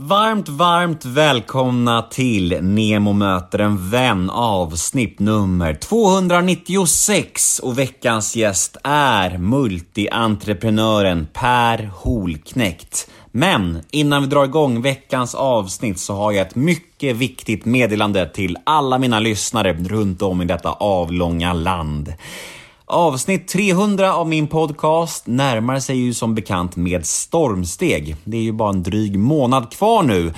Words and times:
Varmt, 0.00 0.48
varmt 0.48 1.04
välkomna 1.04 2.02
till 2.02 2.58
Nemo 2.62 3.12
möter 3.12 3.58
en 3.58 3.90
vän 3.90 4.30
avsnitt 4.30 5.18
nummer 5.18 5.74
296 5.74 7.58
och 7.58 7.78
veckans 7.78 8.36
gäst 8.36 8.76
är 8.84 9.38
multientreprenören 9.38 11.26
Per 11.32 11.90
Holknekt. 11.94 13.10
Men 13.32 13.82
innan 13.90 14.22
vi 14.22 14.28
drar 14.28 14.44
igång 14.44 14.82
veckans 14.82 15.34
avsnitt 15.34 15.98
så 15.98 16.14
har 16.14 16.32
jag 16.32 16.46
ett 16.46 16.54
mycket 16.54 17.16
viktigt 17.16 17.64
meddelande 17.64 18.28
till 18.28 18.56
alla 18.64 18.98
mina 18.98 19.20
lyssnare 19.20 19.72
runt 19.72 20.22
om 20.22 20.42
i 20.42 20.44
detta 20.44 20.72
avlånga 20.72 21.52
land. 21.52 22.12
Avsnitt 22.90 23.48
300 23.48 24.14
av 24.14 24.28
min 24.28 24.46
podcast 24.46 25.26
närmar 25.26 25.80
sig 25.80 25.96
ju 25.96 26.14
som 26.14 26.34
bekant 26.34 26.76
med 26.76 27.06
stormsteg. 27.06 28.16
Det 28.24 28.36
är 28.36 28.42
ju 28.42 28.52
bara 28.52 28.70
en 28.70 28.82
dryg 28.82 29.18
månad 29.18 29.72
kvar 29.72 30.02
nu. 30.02 30.32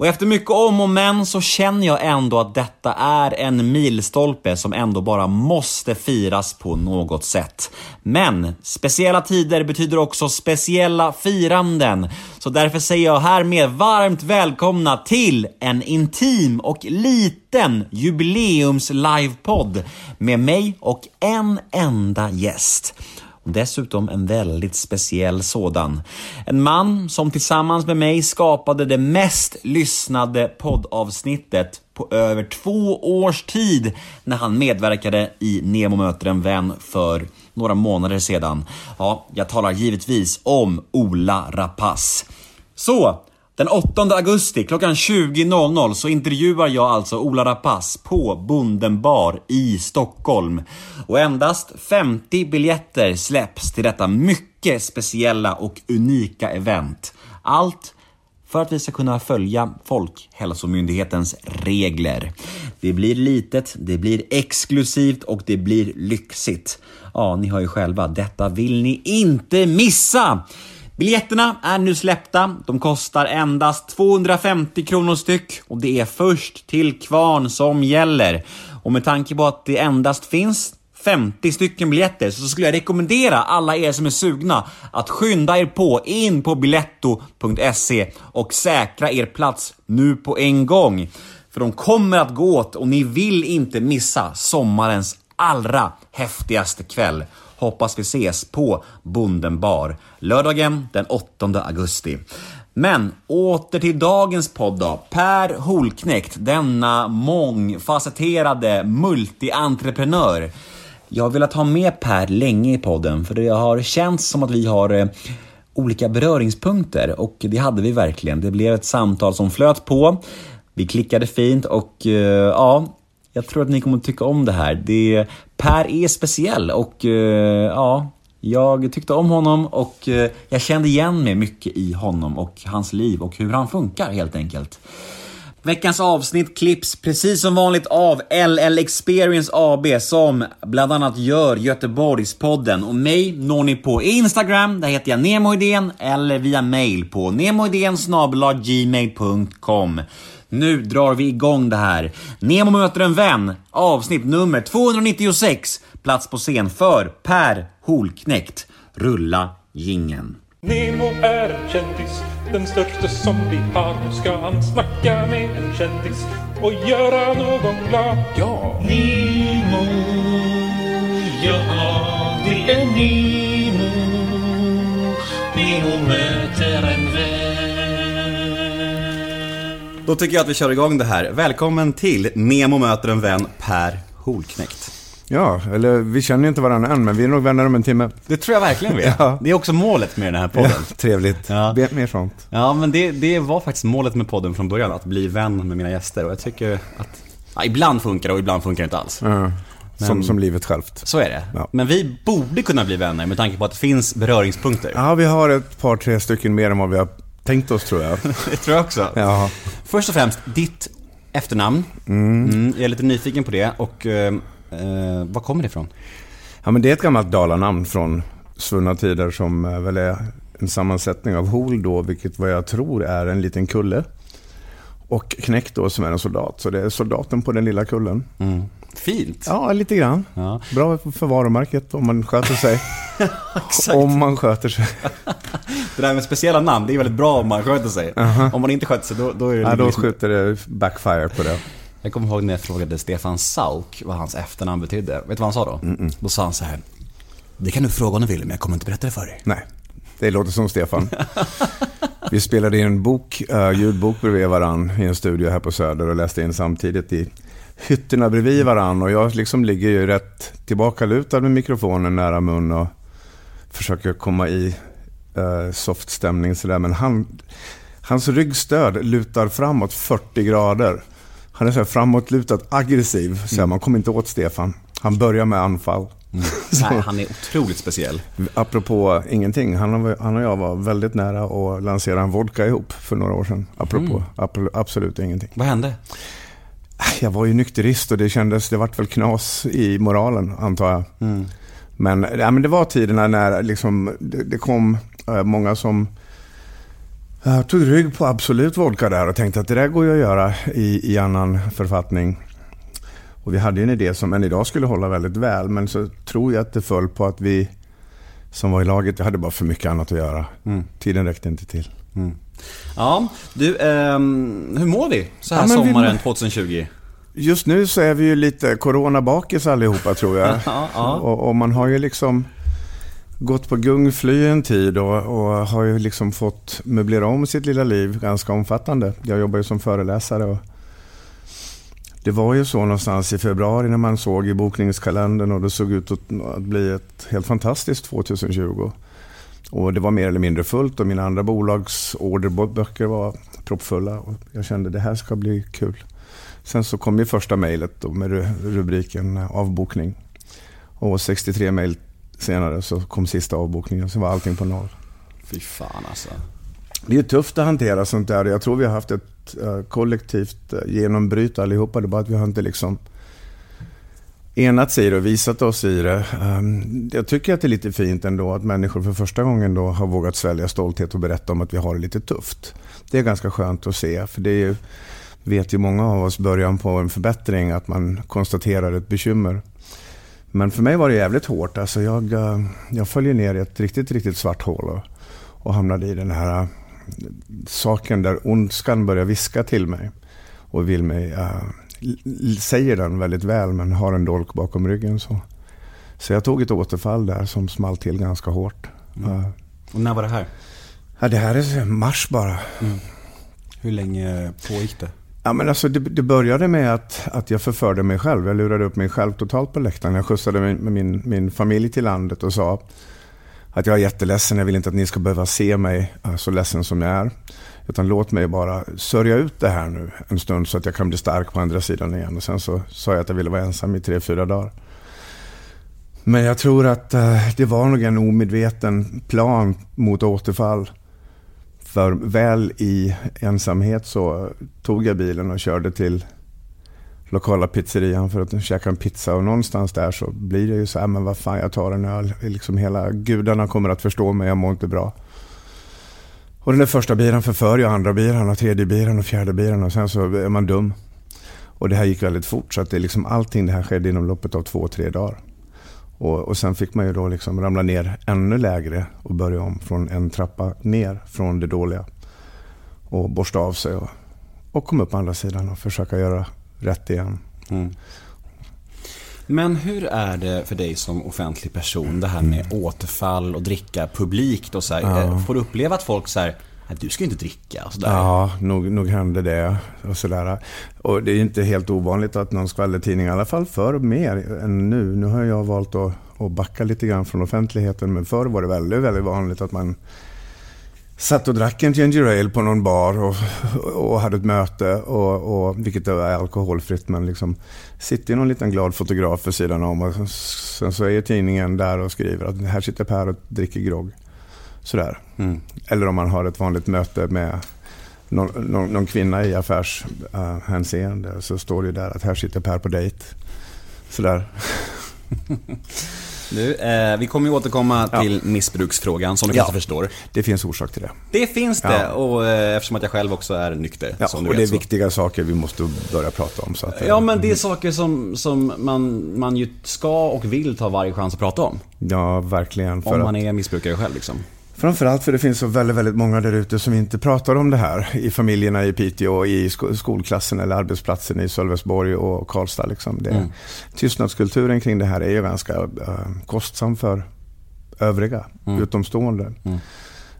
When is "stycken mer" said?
206.20-206.70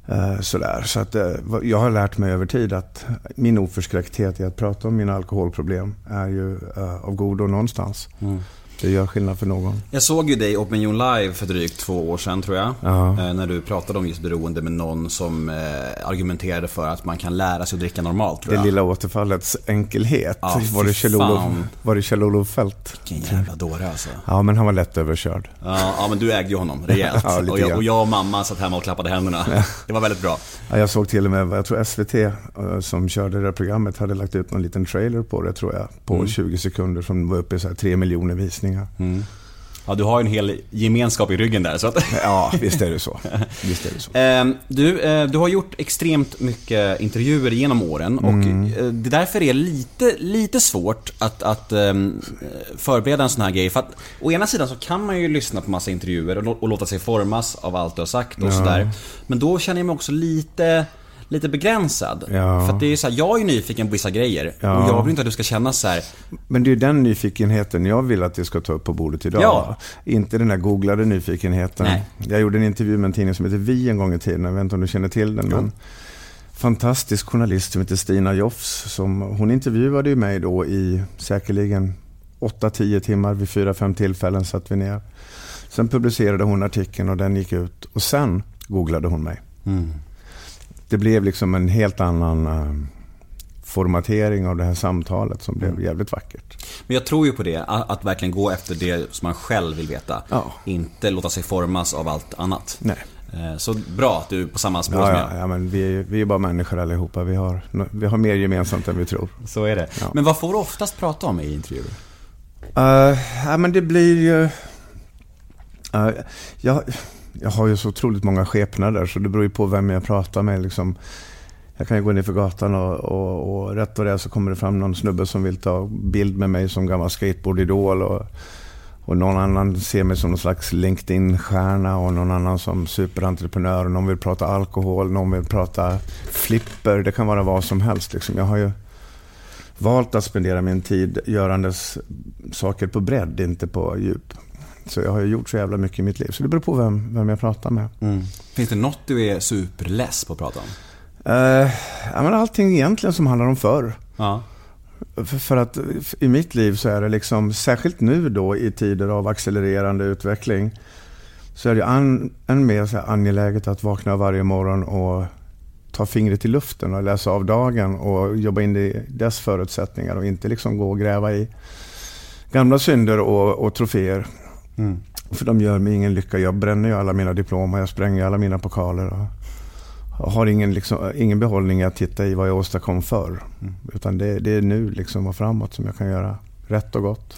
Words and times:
Eh, 0.07 0.41
sådär. 0.41 0.83
Så 0.87 1.01
att, 1.01 1.17
vad- 1.43 1.65
jag 1.65 1.79
har 1.79 1.91
lärt 1.91 2.19
mig 2.19 2.33
över 2.33 2.47
tid 2.47 2.73
att 2.73 3.07
min 3.37 3.59
oförskräckthet 3.59 4.41
i 4.41 4.45
att 4.45 4.57
prata 4.57 4.89
om 4.89 4.97
mina 4.97 5.15
alkoholproblem 5.15 5.95
är 6.11 6.29
ju 6.29 6.55
eh, 6.77 7.05
av 7.05 7.15
godo 7.15 7.47
någonstans. 7.47 8.09
Mm. 8.21 8.39
Det 8.83 8.91
gör 8.91 9.07
skillnad 9.07 9.39
för 9.39 9.47
någon. 9.47 9.83
Jag 9.91 10.03
såg 10.03 10.31
ju 10.31 10.37
dig 10.37 10.57
Opinion 10.57 10.99
Live 10.99 11.33
för 11.35 11.47
drygt 11.47 11.79
två 11.81 12.11
år 12.11 12.19
sedan 12.19 12.43
tror 12.43 12.57
jag. 12.57 12.75
Ja. 12.81 13.09
Eh, 13.11 13.35
När 13.35 13.47
du 13.47 13.61
pratade 13.61 13.99
om 13.99 14.07
just 14.07 14.21
beroende 14.23 14.63
med 14.63 14.73
någon 14.73 15.11
som 15.11 15.49
eh, 15.49 15.55
argumenterade 16.05 16.69
för 16.69 16.87
att 16.89 17.05
man 17.05 17.19
kan 17.19 17.37
lära 17.37 17.67
sig 17.67 17.77
att 17.77 17.81
dricka 17.81 18.03
normalt 18.03 18.43
tror 18.43 18.51
Det 18.51 18.57
jag. 18.57 18.65
lilla 18.67 18.83
återfallets 18.83 19.57
enkelhet. 19.67 20.39
Ja, 20.43 20.61
var, 20.73 20.85
det 20.85 20.93
Kjell-Olof, 20.93 21.43
var 21.83 21.95
det 21.95 22.03
Kjell-Olof 22.03 22.49
Fält? 22.51 23.01
Vilken 23.11 23.37
jävla 23.39 23.55
dåre 23.55 23.89
alltså. 23.91 24.09
Ja, 24.27 24.43
men 24.43 24.57
han 24.57 24.67
var 24.67 24.73
lätt 24.73 24.97
överkörd. 24.97 25.49
Ja, 25.65 25.95
ja 25.99 26.07
men 26.09 26.19
du 26.19 26.33
ägde 26.33 26.51
ju 26.51 26.57
honom 26.57 26.87
rejält. 26.87 27.25
Ja, 27.31 27.51
och, 27.53 27.59
jag, 27.59 27.77
och 27.77 27.83
jag 27.83 28.01
och 28.03 28.09
mamma 28.09 28.45
satt 28.45 28.59
hemma 28.59 28.77
och 28.77 28.83
klappade 28.83 29.09
händerna. 29.11 29.45
Det 29.87 29.93
var 29.93 30.01
väldigt 30.01 30.23
bra. 30.23 30.39
Ja, 30.71 30.79
jag 30.79 30.91
såg 30.91 31.09
till 31.09 31.25
och 31.25 31.31
med, 31.31 31.49
jag 31.59 31.65
tror 31.65 31.85
SVT 31.85 32.15
eh, 32.15 32.81
som 32.81 33.09
körde 33.09 33.39
det 33.41 33.45
här 33.45 33.53
programmet 33.53 33.99
hade 33.99 34.15
lagt 34.15 34.35
ut 34.35 34.51
någon 34.51 34.63
liten 34.63 34.85
trailer 34.87 35.23
på 35.23 35.43
det 35.43 35.53
tror 35.53 35.75
jag. 35.75 35.89
På 36.05 36.15
Mm. 36.15 36.27
20 36.29 36.59
sekunder 36.59 37.03
som 37.03 37.29
var 37.29 37.37
uppe 37.39 37.57
i 37.57 37.59
så 37.59 37.69
här 37.69 37.75
3 37.75 37.97
miljoner 37.97 38.35
visningar. 38.35 38.70
Ja, 39.87 39.95
du 39.95 40.05
har 40.05 40.21
en 40.21 40.27
hel 40.27 40.61
gemenskap 40.71 41.31
i 41.31 41.37
ryggen 41.37 41.63
där. 41.63 41.79
Så 41.79 41.87
att... 41.87 42.05
Ja, 42.23 42.53
visst 42.61 42.83
är 42.83 42.91
det 42.91 42.99
så. 42.99 43.19
Visst 43.65 43.87
är 43.87 43.91
det 43.95 44.01
så. 44.01 44.11
Ehm, 44.15 44.57
Du, 44.69 45.01
eh, 45.01 45.27
du 45.27 45.39
har 45.39 45.49
gjort 45.49 45.75
extremt 45.79 46.41
mycket 46.41 47.01
intervjuer 47.01 47.51
genom 47.51 47.83
åren 47.83 48.19
och 48.19 48.31
Mm. 48.33 48.65
eh, 48.65 48.85
det 48.85 49.09
är 49.09 49.11
därför 49.21 49.43
är 49.43 49.53
lite, 49.55 50.17
lite 50.19 50.61
svårt 50.61 51.13
att, 51.19 51.43
att 51.43 51.73
ehm, 51.73 52.21
förbereda 52.77 53.23
en 53.23 53.29
sån 53.31 53.43
här 53.43 53.51
grej. 53.51 53.71
För 53.71 53.81
att 53.81 53.97
å 54.21 54.33
ena 54.33 54.47
sidan 54.47 54.69
så 54.69 54.77
kan 54.77 55.05
man 55.07 55.21
ju 55.21 55.29
lyssna 55.29 55.61
på 55.61 55.71
massa 55.71 55.91
intervjuer 55.91 56.49
och, 56.49 56.63
och 56.63 56.69
låta 56.69 56.87
sig 56.87 56.99
formas 56.99 57.55
av 57.55 57.77
allt 57.77 57.97
du 57.97 58.03
har 58.03 58.07
sagt 58.07 58.43
och 58.43 58.53
sådär. 58.53 58.91
Men 59.27 59.39
då 59.39 59.59
känner 59.59 59.81
jag 59.81 59.87
mig 59.87 59.95
också 59.95 60.13
lite 60.13 60.87
lite 61.31 61.49
begränsad. 61.49 62.25
Ja. 62.31 62.67
För 62.67 62.75
att 62.75 62.81
det 62.81 62.87
är 62.87 62.97
så 62.97 63.09
här, 63.09 63.15
jag 63.19 63.41
är 63.41 63.45
nyfiken 63.45 63.87
på 63.87 63.93
vissa 63.93 64.11
grejer. 64.11 64.55
Ja. 64.61 64.85
Och 64.85 64.89
jag 64.89 65.03
vill 65.03 65.11
inte 65.11 65.23
att 65.23 65.27
du 65.27 65.33
ska 65.33 65.43
känna 65.43 65.73
så 65.73 65.89
här. 65.89 66.05
Men 66.49 66.63
det 66.63 66.69
är 66.69 66.71
ju 66.71 66.77
den 66.77 67.03
nyfikenheten 67.03 67.87
jag 67.87 68.03
vill 68.03 68.23
att 68.23 68.39
vi 68.39 68.45
ska 68.45 68.61
ta 68.61 68.73
upp 68.73 68.85
på 68.85 68.93
bordet 68.93 69.27
idag. 69.27 69.43
Ja. 69.43 69.77
Inte 70.05 70.39
den 70.39 70.49
där 70.49 70.57
googlade 70.57 71.05
nyfikenheten. 71.05 71.87
Nej. 71.87 72.05
Jag 72.19 72.41
gjorde 72.41 72.59
en 72.59 72.65
intervju 72.65 72.99
med 72.99 73.09
en 73.09 73.13
tidning 73.13 73.35
som 73.35 73.45
heter 73.45 73.59
Vi 73.59 73.89
en 73.91 73.97
gång 73.97 74.15
i 74.15 74.19
tiden. 74.19 74.45
Jag 74.45 74.53
vet 74.53 74.61
inte 74.61 74.75
om 74.75 74.81
du 74.81 74.87
känner 74.87 75.09
till 75.09 75.37
den. 75.37 75.49
Men 75.49 75.73
fantastisk 76.53 77.27
journalist 77.27 77.73
som 77.73 77.81
heter 77.81 77.97
Stina 77.97 78.35
Joffs. 78.35 78.93
Som, 78.93 79.21
hon 79.21 79.51
intervjuade 79.51 80.09
ju 80.09 80.17
mig 80.17 80.41
då 80.41 80.67
i 80.67 81.03
säkerligen 81.17 81.95
8-10 82.41 83.01
timmar. 83.01 83.35
Vid 83.35 83.49
4-5 83.49 83.95
tillfällen 83.95 84.45
satt 84.45 84.71
vi 84.71 84.77
ner. 84.77 85.01
Sen 85.69 85.89
publicerade 85.89 86.45
hon 86.45 86.63
artikeln 86.63 87.09
och 87.09 87.17
den 87.17 87.37
gick 87.37 87.53
ut. 87.53 87.85
Och 87.93 88.03
sen 88.03 88.43
googlade 88.69 89.09
hon 89.09 89.23
mig. 89.23 89.41
Det 90.91 90.99
blev 90.99 91.25
liksom 91.25 91.55
en 91.55 91.69
helt 91.69 92.01
annan 92.01 92.47
eh, 92.47 92.75
formatering 93.65 94.47
av 94.47 94.57
det 94.57 94.65
här 94.65 94.75
samtalet 94.75 95.43
som 95.43 95.59
blev 95.59 95.81
jävligt 95.81 96.13
vackert. 96.13 96.67
Men 96.87 96.95
jag 96.95 97.07
tror 97.07 97.27
ju 97.27 97.33
på 97.33 97.43
det, 97.43 97.57
att, 97.57 97.91
att 97.91 98.05
verkligen 98.05 98.33
gå 98.33 98.51
efter 98.51 98.75
det 98.75 99.15
som 99.15 99.27
man 99.27 99.35
själv 99.35 99.77
vill 99.77 99.89
veta. 99.89 100.23
Ja. 100.29 100.53
Inte 100.65 101.11
låta 101.11 101.31
sig 101.31 101.43
formas 101.43 101.95
av 101.95 102.09
allt 102.09 102.35
annat. 102.39 102.77
Nej. 102.81 102.97
Eh, 103.33 103.57
Så 103.57 103.75
bra 103.97 104.19
att 104.19 104.29
du 104.29 104.43
är 104.43 104.47
på 104.47 104.59
samma 104.59 104.83
spår 104.83 105.01
Ja, 105.01 105.07
som 105.07 105.15
ja, 105.17 105.31
jag. 105.33 105.41
ja 105.41 105.47
men 105.47 105.71
vi, 105.71 106.03
vi 106.09 106.21
är 106.21 106.25
bara 106.25 106.39
människor 106.39 106.79
allihopa. 106.79 107.25
Vi 107.25 107.35
har, 107.37 107.61
vi 107.91 108.07
har 108.07 108.19
mer 108.19 108.35
gemensamt 108.35 108.89
än 108.89 108.99
vi 108.99 109.05
tror. 109.05 109.29
Så 109.47 109.65
är 109.65 109.77
det. 109.77 109.89
Ja. 110.01 110.07
Men 110.15 110.25
vad 110.25 110.39
får 110.39 110.53
du 110.53 110.59
oftast 110.59 110.99
prata 110.99 111.27
om 111.27 111.41
i 111.41 111.55
intervjuer? 111.55 111.91
Uh, 112.79 113.19
ja, 113.47 113.57
men 113.57 113.73
det 113.73 113.81
blir 113.83 114.17
ju... 114.21 114.49
Uh, 115.95 116.11
jag, 116.61 116.83
jag 117.33 117.51
har 117.51 117.67
ju 117.67 117.77
så 117.77 117.89
otroligt 117.89 118.25
många 118.25 118.47
skepnader 118.47 119.07
så 119.07 119.19
det 119.19 119.29
beror 119.29 119.45
ju 119.45 119.51
på 119.51 119.67
vem 119.67 119.91
jag 119.91 120.05
pratar 120.05 120.43
med. 120.43 120.63
Liksom. 120.63 120.95
Jag 121.77 121.89
kan 121.89 121.97
ju 121.97 122.03
gå 122.03 122.13
ner 122.13 122.23
för 122.23 122.33
gatan 122.33 122.75
och, 122.75 122.95
och, 123.01 123.57
och 123.57 123.75
rätt 123.75 123.99
vad 123.99 124.07
det 124.07 124.13
är 124.13 124.17
så 124.17 124.29
kommer 124.29 124.51
det 124.51 124.57
fram 124.57 124.79
någon 124.79 124.95
snubbe 124.95 125.27
som 125.27 125.43
vill 125.43 125.57
ta 125.57 125.87
bild 125.87 126.39
med 126.39 126.51
mig 126.51 126.69
som 126.69 126.87
gammal 126.87 127.11
skateboardidol. 127.11 128.03
Och, 128.03 128.27
och 129.05 129.17
någon 129.17 129.37
annan 129.37 129.81
ser 129.81 130.05
mig 130.05 130.17
som 130.17 130.31
någon 130.31 130.39
slags 130.39 130.73
LinkedIn-stjärna 130.73 131.99
och 131.99 132.13
någon 132.13 132.31
annan 132.31 132.59
som 132.59 132.87
superentreprenör. 132.87 133.85
Och 133.85 133.91
någon 133.91 134.07
vill 134.07 134.17
prata 134.17 134.47
alkohol, 134.47 135.13
någon 135.13 135.31
vill 135.31 135.45
prata 135.45 135.99
flipper. 136.31 136.99
Det 136.99 137.13
kan 137.13 137.27
vara 137.27 137.43
vad 137.43 137.65
som 137.65 137.81
helst. 137.81 138.13
Liksom. 138.13 138.35
Jag 138.37 138.45
har 138.45 138.57
ju 138.57 138.71
valt 139.79 140.15
att 140.15 140.25
spendera 140.25 140.63
min 140.63 140.83
tid 140.83 141.19
görandes 141.27 141.99
saker 142.53 142.87
på 142.87 143.01
bredd, 143.01 143.41
inte 143.41 143.67
på 143.67 143.99
djup. 143.99 144.35
Så 144.91 145.01
jag 145.01 145.13
har 145.13 145.21
ju 145.21 145.27
gjort 145.27 145.49
så 145.49 145.57
jävla 145.57 145.77
mycket 145.77 145.99
i 145.99 146.03
mitt 146.03 146.21
liv. 146.21 146.29
Så 146.31 146.43
det 146.43 146.49
beror 146.49 146.61
på 146.61 146.75
vem, 146.75 147.15
vem 147.15 147.29
jag 147.29 147.41
pratar 147.41 147.71
med. 147.71 147.89
Finns 148.55 148.69
det 148.69 148.77
något 148.77 148.99
du 149.07 149.27
är 149.27 149.41
superless 149.41 150.25
på 150.25 150.33
att 150.33 150.39
prata 150.39 150.61
om? 150.61 150.67
Uh, 151.33 151.71
ja, 152.15 152.23
men 152.23 152.35
allting 152.35 152.75
egentligen 152.75 153.13
som 153.13 153.27
handlar 153.27 153.47
om 153.47 153.57
förr. 153.57 153.93
Ja. 154.17 154.43
För, 155.17 155.25
för 155.25 155.57
att 155.57 155.79
i 156.19 156.29
mitt 156.29 156.55
liv 156.55 156.77
så 156.77 156.89
är 156.89 157.01
det 157.01 157.09
liksom, 157.09 157.53
särskilt 157.53 158.01
nu 158.01 158.29
då 158.29 158.57
i 158.57 158.71
tider 158.71 159.09
av 159.09 159.29
accelererande 159.29 160.05
utveckling, 160.05 160.71
så 161.55 161.69
är 161.69 161.75
det 161.75 161.85
an, 161.85 162.35
än 162.47 162.67
mer 162.67 162.87
så 162.87 162.99
angeläget 162.99 163.69
att 163.69 163.83
vakna 163.83 164.17
varje 164.17 164.43
morgon 164.43 164.83
och 164.83 165.25
ta 165.93 166.07
fingret 166.07 166.45
i 166.45 166.49
luften 166.49 166.95
och 166.95 167.03
läsa 167.03 167.31
av 167.31 167.45
dagen 167.45 167.95
och 167.95 168.37
jobba 168.37 168.61
in 168.61 168.77
i 168.77 169.07
dess 169.09 169.39
förutsättningar 169.41 170.17
och 170.17 170.27
inte 170.27 170.49
liksom 170.49 170.79
gå 170.79 170.91
och 170.91 170.99
gräva 170.99 171.33
i 171.33 171.49
gamla 172.53 172.79
synder 172.79 173.21
och, 173.21 173.59
och 173.59 173.75
troféer. 173.75 174.27
För 175.31 175.45
de 175.45 175.61
gör 175.61 175.79
mig 175.79 175.95
ingen 175.95 176.15
lycka. 176.15 176.39
Jag 176.39 176.55
bränner 176.55 176.89
ju 176.89 176.95
alla 176.95 177.13
mina 177.13 177.33
diplom 177.33 177.75
och 177.75 177.81
jag 177.81 177.89
spränger 177.89 178.25
alla 178.25 178.39
mina 178.39 178.59
pokaler. 178.59 179.07
Och, 180.19 180.33
har 180.33 180.47
ingen, 180.47 180.73
liksom, 180.75 181.13
ingen 181.15 181.41
behållning 181.41 181.83
att 181.83 181.97
titta 181.97 182.27
i 182.27 182.35
vad 182.35 182.49
jag 182.49 182.57
åstadkom 182.57 183.03
förr. 183.03 183.43
Utan 183.95 184.19
det, 184.19 184.39
det 184.39 184.51
är 184.51 184.63
nu 184.63 184.91
liksom 184.91 185.27
och 185.27 185.37
framåt 185.37 185.75
som 185.75 185.85
jag 185.87 185.97
kan 185.97 186.07
göra 186.11 186.37
rätt 186.67 186.97
och 186.97 187.03
gott. 187.03 187.37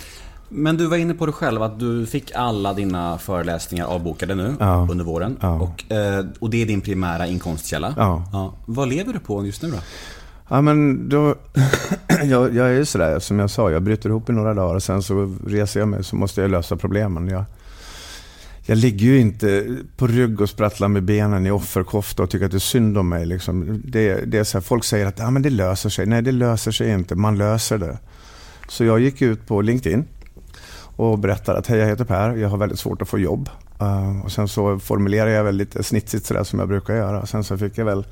Men 0.49 0.77
du 0.77 0.87
var 0.87 0.97
inne 0.97 1.15
på 1.15 1.27
det 1.27 1.33
själv 1.33 1.63
att 1.63 1.79
du 1.81 2.07
fick 2.07 2.33
alla 2.35 2.73
dina 2.75 3.19
föreläsningar 3.19 3.87
avbokade 3.87 4.35
nu 4.35 4.55
Ja. 4.61 4.89
under 4.91 5.05
våren. 5.05 5.37
Ja. 5.41 5.61
Och, 5.61 5.93
eh, 5.93 6.27
och 6.39 6.51
det 6.51 6.63
är 6.63 6.67
din 6.67 6.81
primära 6.81 7.27
inkomstkälla. 7.27 7.95
Ja. 7.97 8.55
Vad 8.67 8.89
lever 8.89 9.13
du 9.13 9.19
på 9.19 9.47
just 9.47 9.63
nu 9.63 9.71
då? 9.71 9.77
Ja, 10.53 10.61
men 10.61 11.09
då, 11.09 11.35
jag, 12.25 12.55
jag 12.55 12.67
är 12.67 12.73
ju 12.73 12.85
sådär, 12.85 13.19
som 13.19 13.39
jag 13.39 13.51
sa, 13.51 13.71
jag 13.71 13.83
bryter 13.83 14.09
ihop 14.09 14.29
i 14.31 14.33
några 14.33 14.55
dagar 14.55 14.75
och 14.75 14.83
sen 14.83 15.03
så 15.03 15.37
reser 15.47 15.81
jag 15.81 15.89
mig 15.89 16.05
så 16.05 16.17
måste 16.17 16.41
jag 16.41 16.51
lösa 16.51 16.77
problemen. 16.77 17.29
Jag, 17.29 17.45
jag 18.67 18.79
ligger 18.79 19.07
ju 19.07 19.21
inte 19.21 19.77
på 19.97 20.07
rygg 20.07 20.41
och 20.41 20.49
sprattlar 20.49 20.89
med 20.89 21.03
benen 21.03 21.47
i 21.47 21.51
offerkofta 21.51 22.23
och 22.23 22.31
tycker 22.31 22.47
att 22.47 22.51
det 22.51 22.57
är 22.57 22.59
synd 22.59 22.99
om 22.99 23.09
mig. 23.09 23.27
Liksom. 23.27 23.83
Det, 23.85 24.15
det 24.15 24.39
är 24.39 24.45
så 24.45 24.59
här, 24.59 24.63
folk 24.63 24.85
säger 24.85 25.07
att 25.07 25.19
ja, 25.19 25.31
men 25.31 25.43
det 25.43 25.51
löser 25.51 25.89
sig. 25.91 26.07
Nej, 26.07 26.23
det 26.23 26.33
löser 26.33 26.71
sig 26.71 26.91
inte. 26.91 27.15
Man 27.15 27.39
löser 27.39 27.79
det. 27.79 27.99
Så 28.69 28.85
jag 28.85 29.01
gick 29.01 29.23
ut 29.23 29.47
på 29.47 29.61
LinkedIn 29.61 30.05
och 30.97 31.19
berättade 31.19 31.59
att 31.59 31.67
hej, 31.67 31.79
jag 31.79 31.87
heter 31.87 32.05
Per. 32.05 32.37
Jag 32.37 32.49
har 32.49 32.59
väldigt 32.59 32.79
svårt 32.79 33.03
att 33.03 33.09
få 33.09 33.19
jobb. 33.19 33.49
Uh, 33.83 34.25
och 34.25 34.33
sen 34.33 34.49
så 34.49 34.79
formulerade 34.79 35.33
jag 35.33 35.45
väl 35.45 35.57
lite 35.57 35.83
snitsigt 35.83 36.27
sådär 36.27 36.45
som 36.45 36.59
jag 36.59 36.69
brukar 36.69 36.95
göra. 36.95 37.27
Sen 37.27 37.45
så 37.45 37.59
fick 37.59 37.79
jag 37.79 37.85
väl 37.85 38.05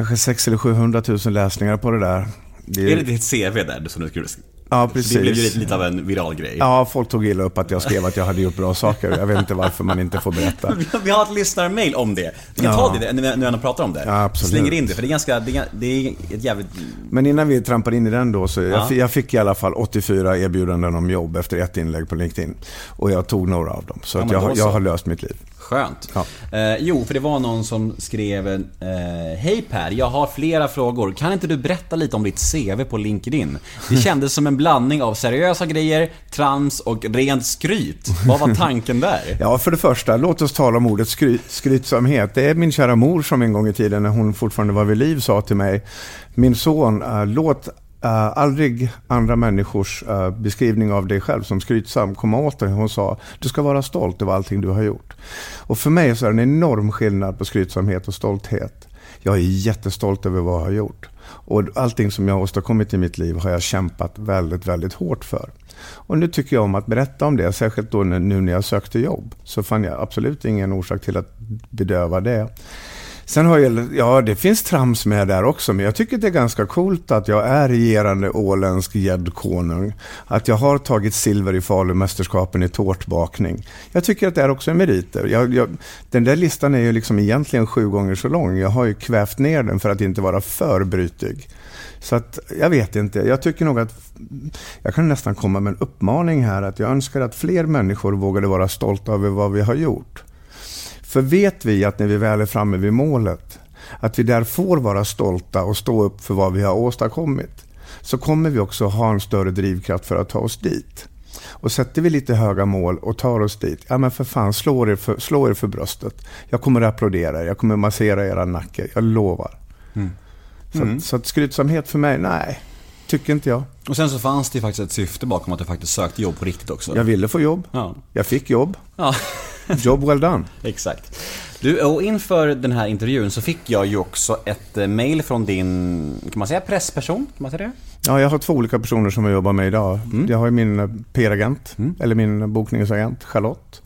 kanske 0.00 0.16
600 0.16 0.50
eller 0.50 0.74
700 0.74 1.02
000 1.08 1.18
läsningar 1.34 1.76
på 1.76 1.90
det 1.90 2.00
där. 2.00 2.26
Det 2.66 2.92
Är 2.92 2.96
det 2.96 3.02
ditt 3.02 3.30
CV 3.30 3.54
där 3.54 3.84
som 3.88 4.02
du 4.02 4.08
skulle... 4.08 4.26
Ja, 4.72 4.90
precis. 4.92 5.12
Det 5.12 5.20
blev 5.20 5.34
ju 5.34 5.42
lite, 5.42 5.58
lite 5.58 5.74
av 5.74 5.82
en 5.82 6.06
viral 6.06 6.34
grej. 6.34 6.56
Ja, 6.58 6.86
folk 6.92 7.08
tog 7.08 7.26
illa 7.26 7.42
upp 7.44 7.58
att 7.58 7.70
jag 7.70 7.82
skrev 7.82 8.04
att 8.04 8.16
jag 8.16 8.24
hade 8.24 8.40
gjort 8.40 8.56
bra 8.56 8.74
saker. 8.74 9.10
Jag 9.18 9.26
vet 9.26 9.38
inte 9.38 9.54
varför 9.54 9.84
man 9.84 9.98
inte 10.00 10.20
får 10.20 10.32
berätta. 10.32 10.74
Vi 11.04 11.10
har- 11.10 11.22
ett 11.22 11.34
lyssnarmail 11.34 11.94
om 11.94 12.14
det. 12.14 12.30
Vi 12.54 12.62
kan 12.62 12.70
Ja. 12.72 12.76
ta 12.76 12.98
det 12.98 13.12
när 13.12 13.50
vi 13.52 13.58
pratar 13.58 13.84
om 13.84 13.92
det. 13.92 14.02
Ja, 14.06 14.24
absolut. 14.24 14.50
Slänger 14.50 14.72
in 14.72 14.86
det, 14.86 14.94
för 14.94 15.02
det 15.02 15.08
är 15.08 15.10
ganska, 15.10 15.40
det 15.40 15.56
är, 15.58 16.06
är 16.06 16.14
ett 16.34 16.44
jävligt... 16.44 16.66
Men 17.10 17.26
innan 17.26 17.48
vi 17.48 17.60
trampar 17.60 17.94
in 17.94 18.06
i 18.06 18.10
den 18.10 18.32
då, 18.32 18.48
så 18.48 18.62
Ja. 18.62 18.68
jag, 18.68 18.88
fi- 18.88 18.98
jag 18.98 19.10
fick 19.10 19.34
i 19.34 19.38
alla 19.38 19.54
fall 19.54 19.74
84 19.74 20.38
erbjudanden 20.38 20.94
om 20.94 21.10
jobb 21.10 21.36
efter 21.36 21.56
ett 21.56 21.76
inlägg 21.76 22.08
på 22.08 22.14
LinkedIn. 22.14 22.54
Och 22.86 23.10
jag 23.10 23.26
tog 23.26 23.48
några 23.48 23.70
av 23.70 23.84
dem. 23.84 24.00
Så 24.04 24.18
Ja, 24.18 24.24
att 24.24 24.32
jag, 24.32 24.56
jag 24.56 24.70
har 24.72 24.80
löst 24.80 25.06
mitt 25.06 25.22
liv. 25.22 25.36
Skönt. 25.70 26.08
Ja. 26.14 26.24
Eh, 26.58 26.76
jo, 26.80 27.04
för 27.04 27.14
det 27.14 27.20
var 27.20 27.38
någon 27.38 27.64
som 27.64 27.94
skrev 27.98 28.48
eh, 28.48 28.58
Hej 29.38 29.64
Per, 29.70 29.90
jag 29.90 30.06
har 30.06 30.26
flera 30.26 30.68
frågor. 30.68 31.12
Kan 31.12 31.32
inte 31.32 31.46
du 31.46 31.56
berätta 31.56 31.96
lite 31.96 32.16
om 32.16 32.22
ditt 32.22 32.52
CV 32.52 32.84
på 32.84 32.96
LinkedIn? 32.96 33.58
Det 33.88 33.96
kändes 34.02 34.32
som 34.32 34.46
en 34.46 34.56
blandning 34.56 35.02
av 35.02 35.14
seriösa 35.14 35.66
grejer, 35.66 36.10
trams 36.30 36.80
och 36.80 37.04
rent 37.04 37.46
skryt. 37.46 38.08
Vad 38.26 38.40
var 38.40 38.54
tanken 38.54 39.00
där? 39.00 39.20
Ja, 39.40 39.58
för 39.58 39.70
det 39.70 39.76
första, 39.76 40.16
låt 40.16 40.42
oss 40.42 40.52
tala 40.52 40.76
om 40.76 40.86
ordet 40.86 41.08
skry, 41.08 41.38
skrytsamhet. 41.48 42.34
Det 42.34 42.42
är 42.42 42.54
min 42.54 42.72
kära 42.72 42.96
mor 42.96 43.22
som 43.22 43.42
en 43.42 43.52
gång 43.52 43.68
i 43.68 43.72
tiden, 43.72 44.02
när 44.02 44.10
hon 44.10 44.34
fortfarande 44.34 44.74
var 44.74 44.84
vid 44.84 44.96
liv, 44.98 45.20
sa 45.20 45.40
till 45.40 45.56
mig, 45.56 45.82
min 46.34 46.54
son, 46.54 47.02
eh, 47.02 47.26
låt 47.26 47.68
Eh, 48.02 48.38
aldrig 48.38 48.90
andra 49.06 49.36
människors 49.36 50.04
uh, 50.08 50.30
beskrivning 50.30 50.92
av 50.92 51.06
dig 51.06 51.20
själv 51.20 51.42
som 51.42 51.60
skrytsam 51.60 52.14
komma 52.14 52.38
åt 52.38 52.58
dig. 52.58 52.70
Hon 52.70 52.88
sa, 52.88 53.18
du 53.38 53.48
ska 53.48 53.62
vara 53.62 53.82
stolt 53.82 54.22
över 54.22 54.32
allting 54.32 54.60
du 54.60 54.68
har 54.68 54.82
gjort. 54.82 55.16
Och 55.58 55.78
för 55.78 55.90
mig 55.90 56.16
så 56.16 56.26
är 56.26 56.32
det 56.32 56.42
en 56.42 56.56
enorm 56.56 56.92
skillnad 56.92 57.38
på 57.38 57.44
skrytsamhet 57.44 58.08
och 58.08 58.14
stolthet. 58.14 58.88
Jag 59.22 59.34
är 59.34 59.40
jättestolt 59.40 60.26
över 60.26 60.40
vad 60.40 60.60
jag 60.60 60.64
har 60.64 60.72
gjort. 60.72 61.08
Och 61.22 61.62
allting 61.74 62.10
som 62.10 62.28
jag 62.28 62.34
har 62.34 62.42
åstadkommit 62.42 62.94
i 62.94 62.98
mitt 62.98 63.18
liv 63.18 63.36
har 63.36 63.50
jag 63.50 63.62
kämpat 63.62 64.18
väldigt, 64.18 64.66
väldigt 64.66 64.92
hårt 64.92 65.24
för. 65.24 65.50
Och 65.82 66.18
nu 66.18 66.28
tycker 66.28 66.56
jag 66.56 66.64
om 66.64 66.74
att 66.74 66.86
berätta 66.86 67.26
om 67.26 67.36
det, 67.36 67.52
särskilt 67.52 67.90
då 67.90 68.02
nu 68.02 68.40
när 68.40 68.52
jag 68.52 68.64
sökte 68.64 68.98
jobb. 68.98 69.34
Så 69.44 69.62
fann 69.62 69.84
jag 69.84 70.00
absolut 70.00 70.44
ingen 70.44 70.72
orsak 70.72 71.02
till 71.02 71.16
att 71.16 71.38
bedöva 71.70 72.20
det. 72.20 72.48
Sen 73.30 73.46
har 73.46 73.58
jag, 73.58 73.88
ja 73.94 74.20
det 74.20 74.36
finns 74.36 74.62
trams 74.62 75.06
med 75.06 75.28
där 75.28 75.44
också, 75.44 75.72
men 75.72 75.84
jag 75.84 75.94
tycker 75.94 76.18
det 76.18 76.26
är 76.26 76.30
ganska 76.30 76.66
coolt 76.66 77.10
att 77.10 77.28
jag 77.28 77.48
är 77.48 77.68
regerande 77.68 78.30
åländsk 78.30 78.94
gäddkonung. 78.94 79.92
Att 80.26 80.48
jag 80.48 80.56
har 80.56 80.78
tagit 80.78 81.14
silver 81.14 81.54
i 81.54 81.60
Falumästerskapen 81.60 82.62
i 82.62 82.68
tårtbakning. 82.68 83.66
Jag 83.92 84.04
tycker 84.04 84.28
att 84.28 84.34
det 84.34 84.42
är 84.42 84.48
också 84.48 84.70
en 84.70 84.76
meriter. 84.76 85.26
Jag, 85.26 85.54
jag, 85.54 85.68
den 86.10 86.24
där 86.24 86.36
listan 86.36 86.74
är 86.74 86.78
ju 86.78 86.92
liksom 86.92 87.18
egentligen 87.18 87.66
sju 87.66 87.88
gånger 87.88 88.14
så 88.14 88.28
lång. 88.28 88.56
Jag 88.56 88.68
har 88.68 88.84
ju 88.84 88.94
kvävt 88.94 89.38
ner 89.38 89.62
den 89.62 89.80
för 89.80 89.90
att 89.90 90.00
inte 90.00 90.20
vara 90.20 90.40
för 90.40 90.84
brytig. 90.84 91.48
Så 92.00 92.16
att, 92.16 92.38
jag 92.60 92.70
vet 92.70 92.96
inte. 92.96 93.18
Jag 93.18 93.42
tycker 93.42 93.64
nog 93.64 93.80
att 93.80 93.94
jag 94.82 94.94
kan 94.94 95.08
nästan 95.08 95.34
komma 95.34 95.60
med 95.60 95.70
en 95.70 95.78
uppmaning 95.80 96.44
här 96.44 96.62
att 96.62 96.78
jag 96.78 96.90
önskar 96.90 97.20
att 97.20 97.34
fler 97.34 97.66
människor 97.66 98.12
vågade 98.12 98.46
vara 98.46 98.68
stolta 98.68 99.12
över 99.12 99.28
vad 99.28 99.52
vi 99.52 99.60
har 99.60 99.74
gjort. 99.74 100.24
För 101.10 101.20
vet 101.20 101.64
vi 101.64 101.84
att 101.84 101.98
när 101.98 102.06
vi 102.06 102.16
väl 102.16 102.40
är 102.40 102.46
framme 102.46 102.76
vid 102.76 102.92
målet, 102.92 103.58
att 104.00 104.18
vi 104.18 104.22
där 104.22 104.44
får 104.44 104.76
vara 104.76 105.04
stolta 105.04 105.62
och 105.62 105.76
stå 105.76 106.02
upp 106.02 106.20
för 106.20 106.34
vad 106.34 106.52
vi 106.52 106.62
har 106.62 106.74
åstadkommit, 106.74 107.64
så 108.00 108.18
kommer 108.18 108.50
vi 108.50 108.58
också 108.58 108.86
ha 108.86 109.12
en 109.12 109.20
större 109.20 109.50
drivkraft 109.50 110.06
för 110.06 110.16
att 110.16 110.28
ta 110.28 110.38
oss 110.38 110.56
dit. 110.56 111.08
Och 111.48 111.72
sätter 111.72 112.02
vi 112.02 112.10
lite 112.10 112.34
höga 112.34 112.64
mål 112.64 112.98
och 112.98 113.18
tar 113.18 113.40
oss 113.40 113.58
dit, 113.58 113.84
ja 113.88 113.98
men 113.98 114.10
för 114.10 114.24
fan 114.24 114.52
slå 114.52 114.88
er 114.88 114.96
för, 114.96 115.18
slå 115.18 115.48
er 115.48 115.54
för 115.54 115.66
bröstet. 115.66 116.26
Jag 116.48 116.60
kommer 116.60 116.80
att 116.80 116.94
applådera 116.94 117.42
er, 117.42 117.46
jag 117.46 117.58
kommer 117.58 117.74
att 117.74 117.80
massera 117.80 118.26
era 118.26 118.44
nacke, 118.44 118.88
jag 118.94 119.04
lovar. 119.04 119.58
Mm. 119.94 120.10
Så, 120.72 120.82
mm. 120.82 121.00
så 121.00 121.16
att 121.16 121.26
skrytsamhet 121.26 121.88
för 121.88 121.98
mig, 121.98 122.18
nej, 122.18 122.60
tycker 123.10 123.32
inte 123.32 123.48
jag. 123.48 123.62
Och 123.88 123.96
sen 123.96 124.10
så 124.10 124.18
fanns 124.18 124.50
det 124.50 124.58
ju 124.58 124.62
faktiskt 124.62 124.80
ett 124.80 124.92
syfte 124.92 125.26
bakom 125.26 125.52
att 125.52 125.58
du 125.58 125.64
faktiskt 125.64 125.92
sökte 125.92 126.22
jobb 126.22 126.38
på 126.38 126.44
riktigt 126.44 126.70
också. 126.70 126.96
Jag 126.96 127.04
ville 127.04 127.28
få 127.28 127.40
jobb. 127.40 127.66
Ja. 127.72 127.94
Jag 128.12 128.26
fick 128.26 128.50
jobb. 128.50 128.76
Ja. 128.96 129.14
Job 129.78 130.04
well 130.04 130.20
done. 130.20 130.44
Exakt. 130.62 131.18
Du, 131.60 131.80
och 131.80 132.02
inför 132.02 132.46
den 132.46 132.72
här 132.72 132.86
intervjun 132.86 133.30
så 133.30 133.42
fick 133.42 133.58
jag 133.66 133.86
ju 133.86 133.96
också 133.96 134.36
ett 134.44 134.76
eh, 134.76 134.86
mail 134.86 135.22
från 135.22 135.44
din, 135.44 136.20
kan 136.32 136.38
man 136.38 136.48
säga 136.48 136.60
pressperson? 136.60 137.16
Kan 137.16 137.42
man 137.42 137.50
säga 137.50 137.66
det? 137.66 137.72
Ja, 138.06 138.20
jag 138.20 138.28
har 138.28 138.38
två 138.38 138.52
olika 138.52 138.78
personer 138.78 139.10
som 139.10 139.24
jag 139.24 139.32
jobbar 139.32 139.52
med 139.52 139.66
idag. 139.66 139.98
Mm. 140.12 140.26
Jag 140.30 140.38
har 140.38 140.50
min 140.50 140.80
eh, 140.80 140.88
PR-agent, 141.12 141.74
mm. 141.78 141.94
eller 142.00 142.14
min 142.14 142.52
bokningsagent, 142.52 143.24
Charlotte. 143.24 143.82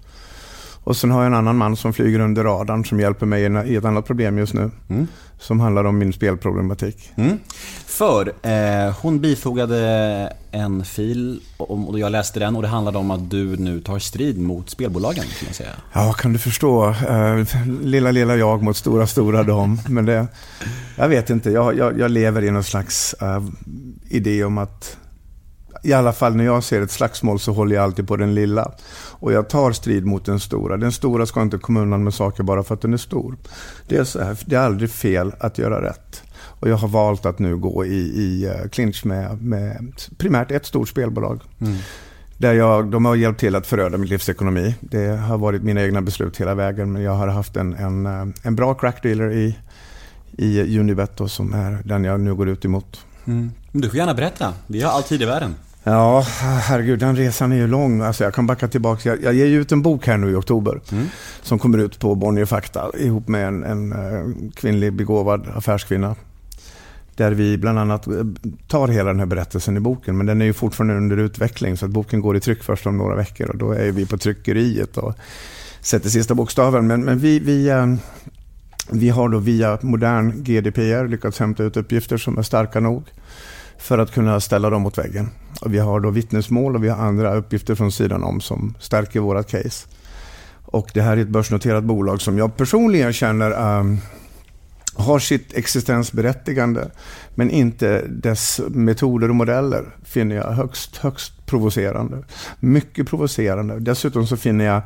Och 0.84 0.96
sen 0.96 1.10
har 1.10 1.20
jag 1.20 1.26
en 1.26 1.34
annan 1.34 1.56
man 1.56 1.76
som 1.76 1.92
flyger 1.92 2.20
under 2.20 2.44
radarn 2.44 2.84
som 2.84 3.00
hjälper 3.00 3.26
mig 3.26 3.42
i 3.42 3.76
ett 3.76 3.84
annat 3.84 4.06
problem 4.06 4.38
just 4.38 4.54
nu. 4.54 4.70
Mm. 4.90 5.06
Som 5.38 5.60
handlar 5.60 5.84
om 5.84 5.98
min 5.98 6.12
spelproblematik. 6.12 7.12
Mm. 7.16 7.38
För 7.86 8.32
eh, 8.42 8.96
hon 9.02 9.20
bifogade 9.20 10.32
en 10.50 10.84
fil 10.84 11.40
och 11.56 11.98
jag 11.98 12.12
läste 12.12 12.40
den 12.40 12.56
och 12.56 12.62
det 12.62 12.68
handlade 12.68 12.98
om 12.98 13.10
att 13.10 13.30
du 13.30 13.56
nu 13.56 13.80
tar 13.80 13.98
strid 13.98 14.38
mot 14.38 14.70
spelbolagen 14.70 15.24
kan 15.24 15.46
man 15.46 15.54
säga. 15.54 15.70
Ja, 15.92 16.12
kan 16.12 16.32
du 16.32 16.38
förstå. 16.38 16.88
Eh, 16.88 17.44
lilla, 17.82 18.10
lilla 18.10 18.36
jag 18.36 18.62
mot 18.62 18.76
stora, 18.76 19.06
stora 19.06 19.42
dom. 19.42 19.80
Men 19.88 20.04
det, 20.04 20.26
jag 20.96 21.08
vet 21.08 21.30
inte, 21.30 21.50
jag, 21.50 21.78
jag, 21.78 21.98
jag 22.00 22.10
lever 22.10 22.44
i 22.44 22.50
någon 22.50 22.64
slags 22.64 23.14
uh, 23.22 23.48
idé 24.08 24.44
om 24.44 24.58
att 24.58 24.96
i 25.84 25.92
alla 25.92 26.12
fall 26.12 26.36
när 26.36 26.44
jag 26.44 26.64
ser 26.64 26.82
ett 26.82 26.90
slagsmål 26.90 27.40
så 27.40 27.52
håller 27.52 27.76
jag 27.76 27.84
alltid 27.84 28.08
på 28.08 28.16
den 28.16 28.34
lilla. 28.34 28.72
Och 29.10 29.32
jag 29.32 29.48
tar 29.48 29.72
strid 29.72 30.06
mot 30.06 30.24
den 30.24 30.40
stora. 30.40 30.76
Den 30.76 30.92
stora 30.92 31.26
ska 31.26 31.42
inte 31.42 31.58
komma 31.58 31.80
undan 31.80 32.04
med 32.04 32.14
saker 32.14 32.42
bara 32.42 32.62
för 32.62 32.74
att 32.74 32.80
den 32.80 32.92
är 32.92 32.96
stor. 32.96 33.36
Det 33.88 33.96
är, 33.96 34.04
så 34.04 34.22
här, 34.22 34.38
det 34.46 34.56
är 34.56 34.60
aldrig 34.60 34.90
fel 34.90 35.32
att 35.40 35.58
göra 35.58 35.88
rätt. 35.88 36.22
Och 36.36 36.68
jag 36.68 36.76
har 36.76 36.88
valt 36.88 37.26
att 37.26 37.38
nu 37.38 37.56
gå 37.56 37.84
i, 37.84 37.96
i 37.96 38.46
uh, 38.46 38.68
clinch 38.68 39.06
med, 39.06 39.42
med 39.42 39.92
primärt 40.18 40.50
ett 40.50 40.66
stort 40.66 40.88
spelbolag. 40.88 41.40
Mm. 41.60 41.76
Där 42.38 42.52
jag, 42.52 42.90
de 42.90 43.04
har 43.04 43.16
hjälpt 43.16 43.40
till 43.40 43.54
att 43.54 43.66
föröda 43.66 43.98
min 43.98 44.08
livsekonomi. 44.08 44.74
Det 44.80 45.06
har 45.06 45.38
varit 45.38 45.62
mina 45.62 45.82
egna 45.82 46.02
beslut 46.02 46.40
hela 46.40 46.54
vägen. 46.54 46.92
Men 46.92 47.02
jag 47.02 47.14
har 47.14 47.28
haft 47.28 47.56
en, 47.56 47.74
en, 47.74 48.06
eh, 48.06 48.26
en 48.42 48.56
bra 48.56 48.74
crackdealer 48.74 49.32
i, 49.32 49.58
i 50.32 50.78
Unibet 50.78 51.16
då, 51.16 51.28
som 51.28 51.52
är 51.54 51.78
den 51.84 52.04
jag 52.04 52.20
nu 52.20 52.34
går 52.34 52.48
ut 52.48 52.64
emot. 52.64 53.00
Mm. 53.24 53.50
Du 53.72 53.88
får 53.88 53.96
gärna 53.96 54.14
berätta. 54.14 54.54
Vi 54.66 54.82
har 54.82 54.92
all 54.92 55.02
tid 55.02 55.22
i 55.22 55.24
världen. 55.24 55.54
Ja, 55.86 56.24
herregud, 56.38 56.98
den 56.98 57.16
resan 57.16 57.52
är 57.52 57.56
ju 57.56 57.66
lång. 57.66 58.00
Alltså 58.00 58.24
jag 58.24 58.34
kan 58.34 58.46
backa 58.46 58.68
tillbaka. 58.68 59.08
Jag, 59.08 59.24
jag 59.24 59.34
ger 59.34 59.46
ut 59.46 59.72
en 59.72 59.82
bok 59.82 60.06
här 60.06 60.16
nu 60.16 60.30
i 60.30 60.34
oktober. 60.34 60.80
Mm. 60.92 61.06
Som 61.42 61.58
kommer 61.58 61.78
ut 61.78 61.98
på 61.98 62.14
Bonnier 62.14 62.44
Fakta 62.44 62.90
ihop 62.98 63.28
med 63.28 63.48
en, 63.48 63.64
en 63.64 63.92
uh, 63.92 64.50
kvinnlig 64.54 64.92
begåvad 64.92 65.48
affärskvinna. 65.54 66.16
Där 67.16 67.32
vi 67.32 67.58
bland 67.58 67.78
annat 67.78 68.06
eh, 68.06 68.12
tar 68.68 68.88
hela 68.88 69.10
den 69.10 69.18
här 69.18 69.26
berättelsen 69.26 69.76
i 69.76 69.80
boken. 69.80 70.16
Men 70.16 70.26
den 70.26 70.40
är 70.40 70.44
ju 70.44 70.52
fortfarande 70.52 70.96
under 70.96 71.16
utveckling. 71.16 71.76
Så 71.76 71.86
att 71.86 71.90
boken 71.90 72.20
går 72.20 72.36
i 72.36 72.40
tryck 72.40 72.62
först 72.62 72.86
om 72.86 72.96
några 72.96 73.16
veckor. 73.16 73.50
Och 73.50 73.56
då 73.56 73.72
är 73.72 73.92
vi 73.92 74.06
på 74.06 74.18
tryckeriet 74.18 74.96
och 74.96 75.14
sätter 75.80 76.08
sista 76.08 76.34
bokstaven. 76.34 76.86
Men, 76.86 77.04
men 77.04 77.18
vi, 77.18 77.38
vi, 77.38 77.72
uh, 77.72 77.94
vi 78.90 79.08
har 79.08 79.28
då 79.28 79.38
via 79.38 79.78
modern 79.82 80.42
GDPR 80.42 81.08
lyckats 81.08 81.38
hämta 81.38 81.62
ut 81.62 81.76
uppgifter 81.76 82.16
som 82.16 82.38
är 82.38 82.42
starka 82.42 82.80
nog 82.80 83.04
för 83.78 83.98
att 83.98 84.10
kunna 84.10 84.40
ställa 84.40 84.70
dem 84.70 84.82
mot 84.82 84.98
väggen. 84.98 85.30
Vi 85.66 85.78
har 85.78 86.00
då 86.00 86.10
vittnesmål 86.10 86.74
och 86.74 86.84
vi 86.84 86.88
har 86.88 86.98
andra 86.98 87.34
uppgifter 87.34 87.74
från 87.74 87.92
sidan 87.92 88.24
om 88.24 88.40
som 88.40 88.74
stärker 88.80 89.20
vårt 89.20 89.50
case. 89.50 89.88
Och 90.64 90.90
det 90.94 91.02
här 91.02 91.16
är 91.16 91.20
ett 91.20 91.28
börsnoterat 91.28 91.84
bolag 91.84 92.20
som 92.20 92.38
jag 92.38 92.56
personligen 92.56 93.12
känner 93.12 93.78
um, 93.80 93.98
har 94.94 95.18
sitt 95.18 95.54
existensberättigande 95.54 96.90
men 97.34 97.50
inte 97.50 98.02
dess 98.06 98.60
metoder 98.68 99.28
och 99.28 99.34
modeller 99.34 99.84
finner 100.04 100.36
jag 100.36 100.52
högst, 100.52 100.96
högst 100.96 101.46
provocerande. 101.46 102.24
Mycket 102.60 103.08
provocerande. 103.08 103.80
Dessutom 103.80 104.26
så 104.26 104.36
finner 104.36 104.64
jag 104.64 104.82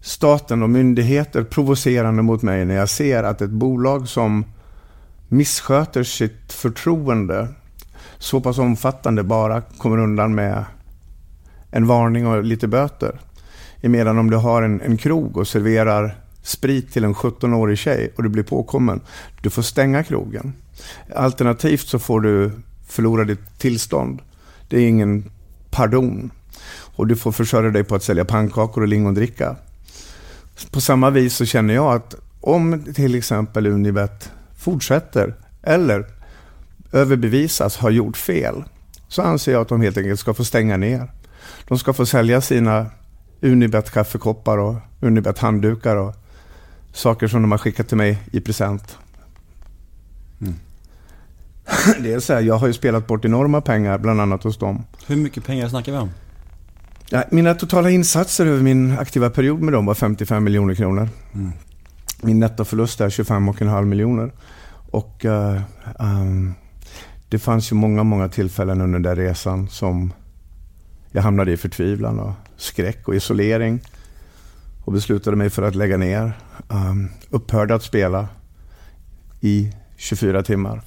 staten 0.00 0.62
och 0.62 0.70
myndigheter 0.70 1.44
provocerande 1.44 2.22
mot 2.22 2.42
mig 2.42 2.64
när 2.64 2.74
jag 2.74 2.88
ser 2.88 3.22
att 3.22 3.42
ett 3.42 3.50
bolag 3.50 4.08
som 4.08 4.44
missköter 5.28 6.02
sitt 6.02 6.52
förtroende 6.52 7.48
så 8.18 8.40
pass 8.40 8.58
omfattande 8.58 9.22
bara 9.22 9.60
kommer 9.60 9.98
undan 9.98 10.34
med 10.34 10.64
en 11.70 11.86
varning 11.86 12.26
och 12.26 12.44
lite 12.44 12.68
böter. 12.68 13.20
Emedan 13.80 14.18
om 14.18 14.30
du 14.30 14.36
har 14.36 14.62
en, 14.62 14.80
en 14.80 14.96
krog 14.96 15.36
och 15.36 15.48
serverar 15.48 16.16
sprit 16.42 16.92
till 16.92 17.04
en 17.04 17.14
17-årig 17.14 17.78
tjej 17.78 18.12
och 18.16 18.22
du 18.22 18.28
blir 18.28 18.42
påkommen, 18.42 19.00
du 19.42 19.50
får 19.50 19.62
stänga 19.62 20.02
krogen. 20.02 20.52
Alternativt 21.14 21.86
så 21.86 21.98
får 21.98 22.20
du 22.20 22.50
förlora 22.86 23.24
ditt 23.24 23.58
tillstånd. 23.58 24.22
Det 24.68 24.76
är 24.76 24.88
ingen 24.88 25.30
pardon. 25.70 26.30
Och 26.96 27.06
du 27.06 27.16
får 27.16 27.32
försörja 27.32 27.70
dig 27.70 27.84
på 27.84 27.94
att 27.94 28.02
sälja 28.02 28.24
pannkakor 28.24 28.82
och 28.82 28.88
lingondricka. 28.88 29.56
På 30.70 30.80
samma 30.80 31.10
vis 31.10 31.36
så 31.36 31.44
känner 31.44 31.74
jag 31.74 31.94
att 31.94 32.14
om 32.40 32.84
till 32.94 33.14
exempel 33.14 33.66
Unibet 33.66 34.30
fortsätter, 34.56 35.34
eller 35.62 36.06
överbevisas 36.94 37.76
ha 37.76 37.90
gjort 37.90 38.16
fel, 38.16 38.64
så 39.08 39.22
anser 39.22 39.52
jag 39.52 39.62
att 39.62 39.68
de 39.68 39.80
helt 39.80 39.96
enkelt 39.96 40.20
ska 40.20 40.34
få 40.34 40.44
stänga 40.44 40.76
ner. 40.76 41.12
De 41.68 41.78
ska 41.78 41.92
få 41.92 42.06
sälja 42.06 42.40
sina 42.40 42.86
Unibet 43.40 43.90
kaffekoppar 43.90 44.58
och 44.58 44.74
Unibet 45.00 45.38
handdukar 45.38 45.96
och 45.96 46.14
saker 46.92 47.28
som 47.28 47.42
de 47.42 47.50
har 47.50 47.58
skickat 47.58 47.88
till 47.88 47.96
mig 47.96 48.18
i 48.32 48.40
present. 48.40 48.98
Mm. 50.40 50.54
Det 52.02 52.12
är 52.12 52.20
så 52.20 52.32
här, 52.32 52.40
jag 52.40 52.54
har 52.54 52.66
ju 52.66 52.72
spelat 52.72 53.06
bort 53.06 53.24
enorma 53.24 53.60
pengar, 53.60 53.98
bland 53.98 54.20
annat 54.20 54.42
hos 54.42 54.58
dem. 54.58 54.84
Hur 55.06 55.16
mycket 55.16 55.44
pengar 55.44 55.68
snackar 55.68 55.92
vi 55.92 55.98
om? 55.98 56.10
Ja, 57.10 57.24
mina 57.30 57.54
totala 57.54 57.90
insatser 57.90 58.46
över 58.46 58.62
min 58.62 58.98
aktiva 58.98 59.30
period 59.30 59.60
med 59.60 59.72
dem 59.72 59.86
var 59.86 59.94
55 59.94 60.44
miljoner 60.44 60.74
kronor. 60.74 61.08
Mm. 61.34 61.52
Min 62.22 62.40
nettoförlust 62.40 63.00
är 63.00 63.08
25,5 63.08 63.84
miljoner. 63.84 64.32
Och 64.90 65.24
uh, 65.24 65.60
um, 65.98 66.54
det 67.34 67.38
fanns 67.38 67.72
ju 67.72 67.76
många, 67.76 68.02
många 68.02 68.28
tillfällen 68.28 68.80
under 68.80 68.92
den 68.92 69.02
där 69.02 69.16
resan 69.16 69.68
som 69.68 70.12
jag 71.12 71.22
hamnade 71.22 71.52
i 71.52 71.56
förtvivlan 71.56 72.18
och 72.18 72.32
skräck 72.56 73.08
och 73.08 73.14
isolering. 73.14 73.80
Och 74.84 74.92
beslutade 74.92 75.36
mig 75.36 75.50
för 75.50 75.62
att 75.62 75.74
lägga 75.74 75.96
ner. 75.96 76.32
Um, 76.68 77.08
upphörde 77.30 77.74
att 77.74 77.82
spela 77.82 78.28
i 79.40 79.72
24 79.96 80.42
timmar. 80.42 80.82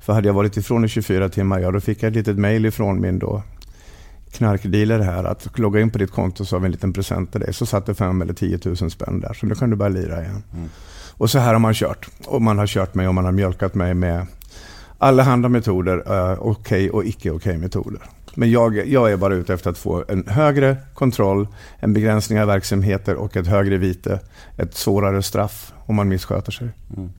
För 0.00 0.12
hade 0.12 0.28
jag 0.28 0.34
varit 0.34 0.56
ifrån 0.56 0.84
i 0.84 0.88
24 0.88 1.28
timmar, 1.28 1.58
ja 1.58 1.70
då 1.70 1.80
fick 1.80 2.02
jag 2.02 2.08
ett 2.08 2.16
litet 2.16 2.38
mail 2.38 2.66
ifrån 2.66 3.00
min 3.00 3.18
då 3.18 3.42
knarkdealer 4.32 5.00
här 5.00 5.24
att 5.24 5.58
logga 5.58 5.80
in 5.80 5.90
på 5.90 5.98
ditt 5.98 6.10
konto 6.10 6.44
så 6.44 6.56
har 6.56 6.60
vi 6.60 6.66
en 6.66 6.72
liten 6.72 6.92
present 6.92 7.32
till 7.32 7.40
dig. 7.40 7.54
Så 7.54 7.66
satt 7.66 7.86
det 7.86 7.94
fem 7.94 8.22
eller 8.22 8.34
10 8.34 8.58
000 8.64 8.90
spänn 8.90 9.20
där. 9.20 9.32
Så 9.34 9.46
nu 9.46 9.54
kan 9.54 9.70
du 9.70 9.76
börja 9.76 9.88
lira 9.88 10.22
igen. 10.22 10.42
Mm. 10.52 10.68
Och 11.12 11.30
så 11.30 11.38
här 11.38 11.52
har 11.52 11.60
man 11.60 11.74
kört. 11.74 12.08
Och 12.26 12.42
man 12.42 12.58
har 12.58 12.66
kört 12.66 12.94
mig 12.94 13.08
och 13.08 13.14
man 13.14 13.24
har 13.24 13.32
mjölkat 13.32 13.74
mig 13.74 13.94
med 13.94 14.26
allehanda 14.98 15.48
metoder, 15.48 15.96
uh, 15.96 16.32
okej 16.32 16.42
okay 16.42 16.90
och 16.90 17.04
icke 17.04 17.30
okej 17.30 17.50
okay 17.50 17.58
metoder. 17.58 18.00
Men 18.34 18.50
jag, 18.50 18.88
jag 18.88 19.12
är 19.12 19.16
bara 19.16 19.34
ute 19.34 19.54
efter 19.54 19.70
att 19.70 19.78
få 19.78 20.04
en 20.08 20.26
högre 20.28 20.76
kontroll, 20.94 21.48
en 21.78 21.92
begränsning 21.92 22.40
av 22.40 22.46
verksamheter 22.46 23.14
och 23.14 23.36
ett 23.36 23.46
högre 23.46 23.76
vite. 23.76 24.20
Ett 24.56 24.74
svårare 24.74 25.22
straff 25.22 25.72
om 25.86 25.96
man 25.96 26.08
missköter 26.08 26.52
sig. 26.52 26.68
Mm. 26.96 27.10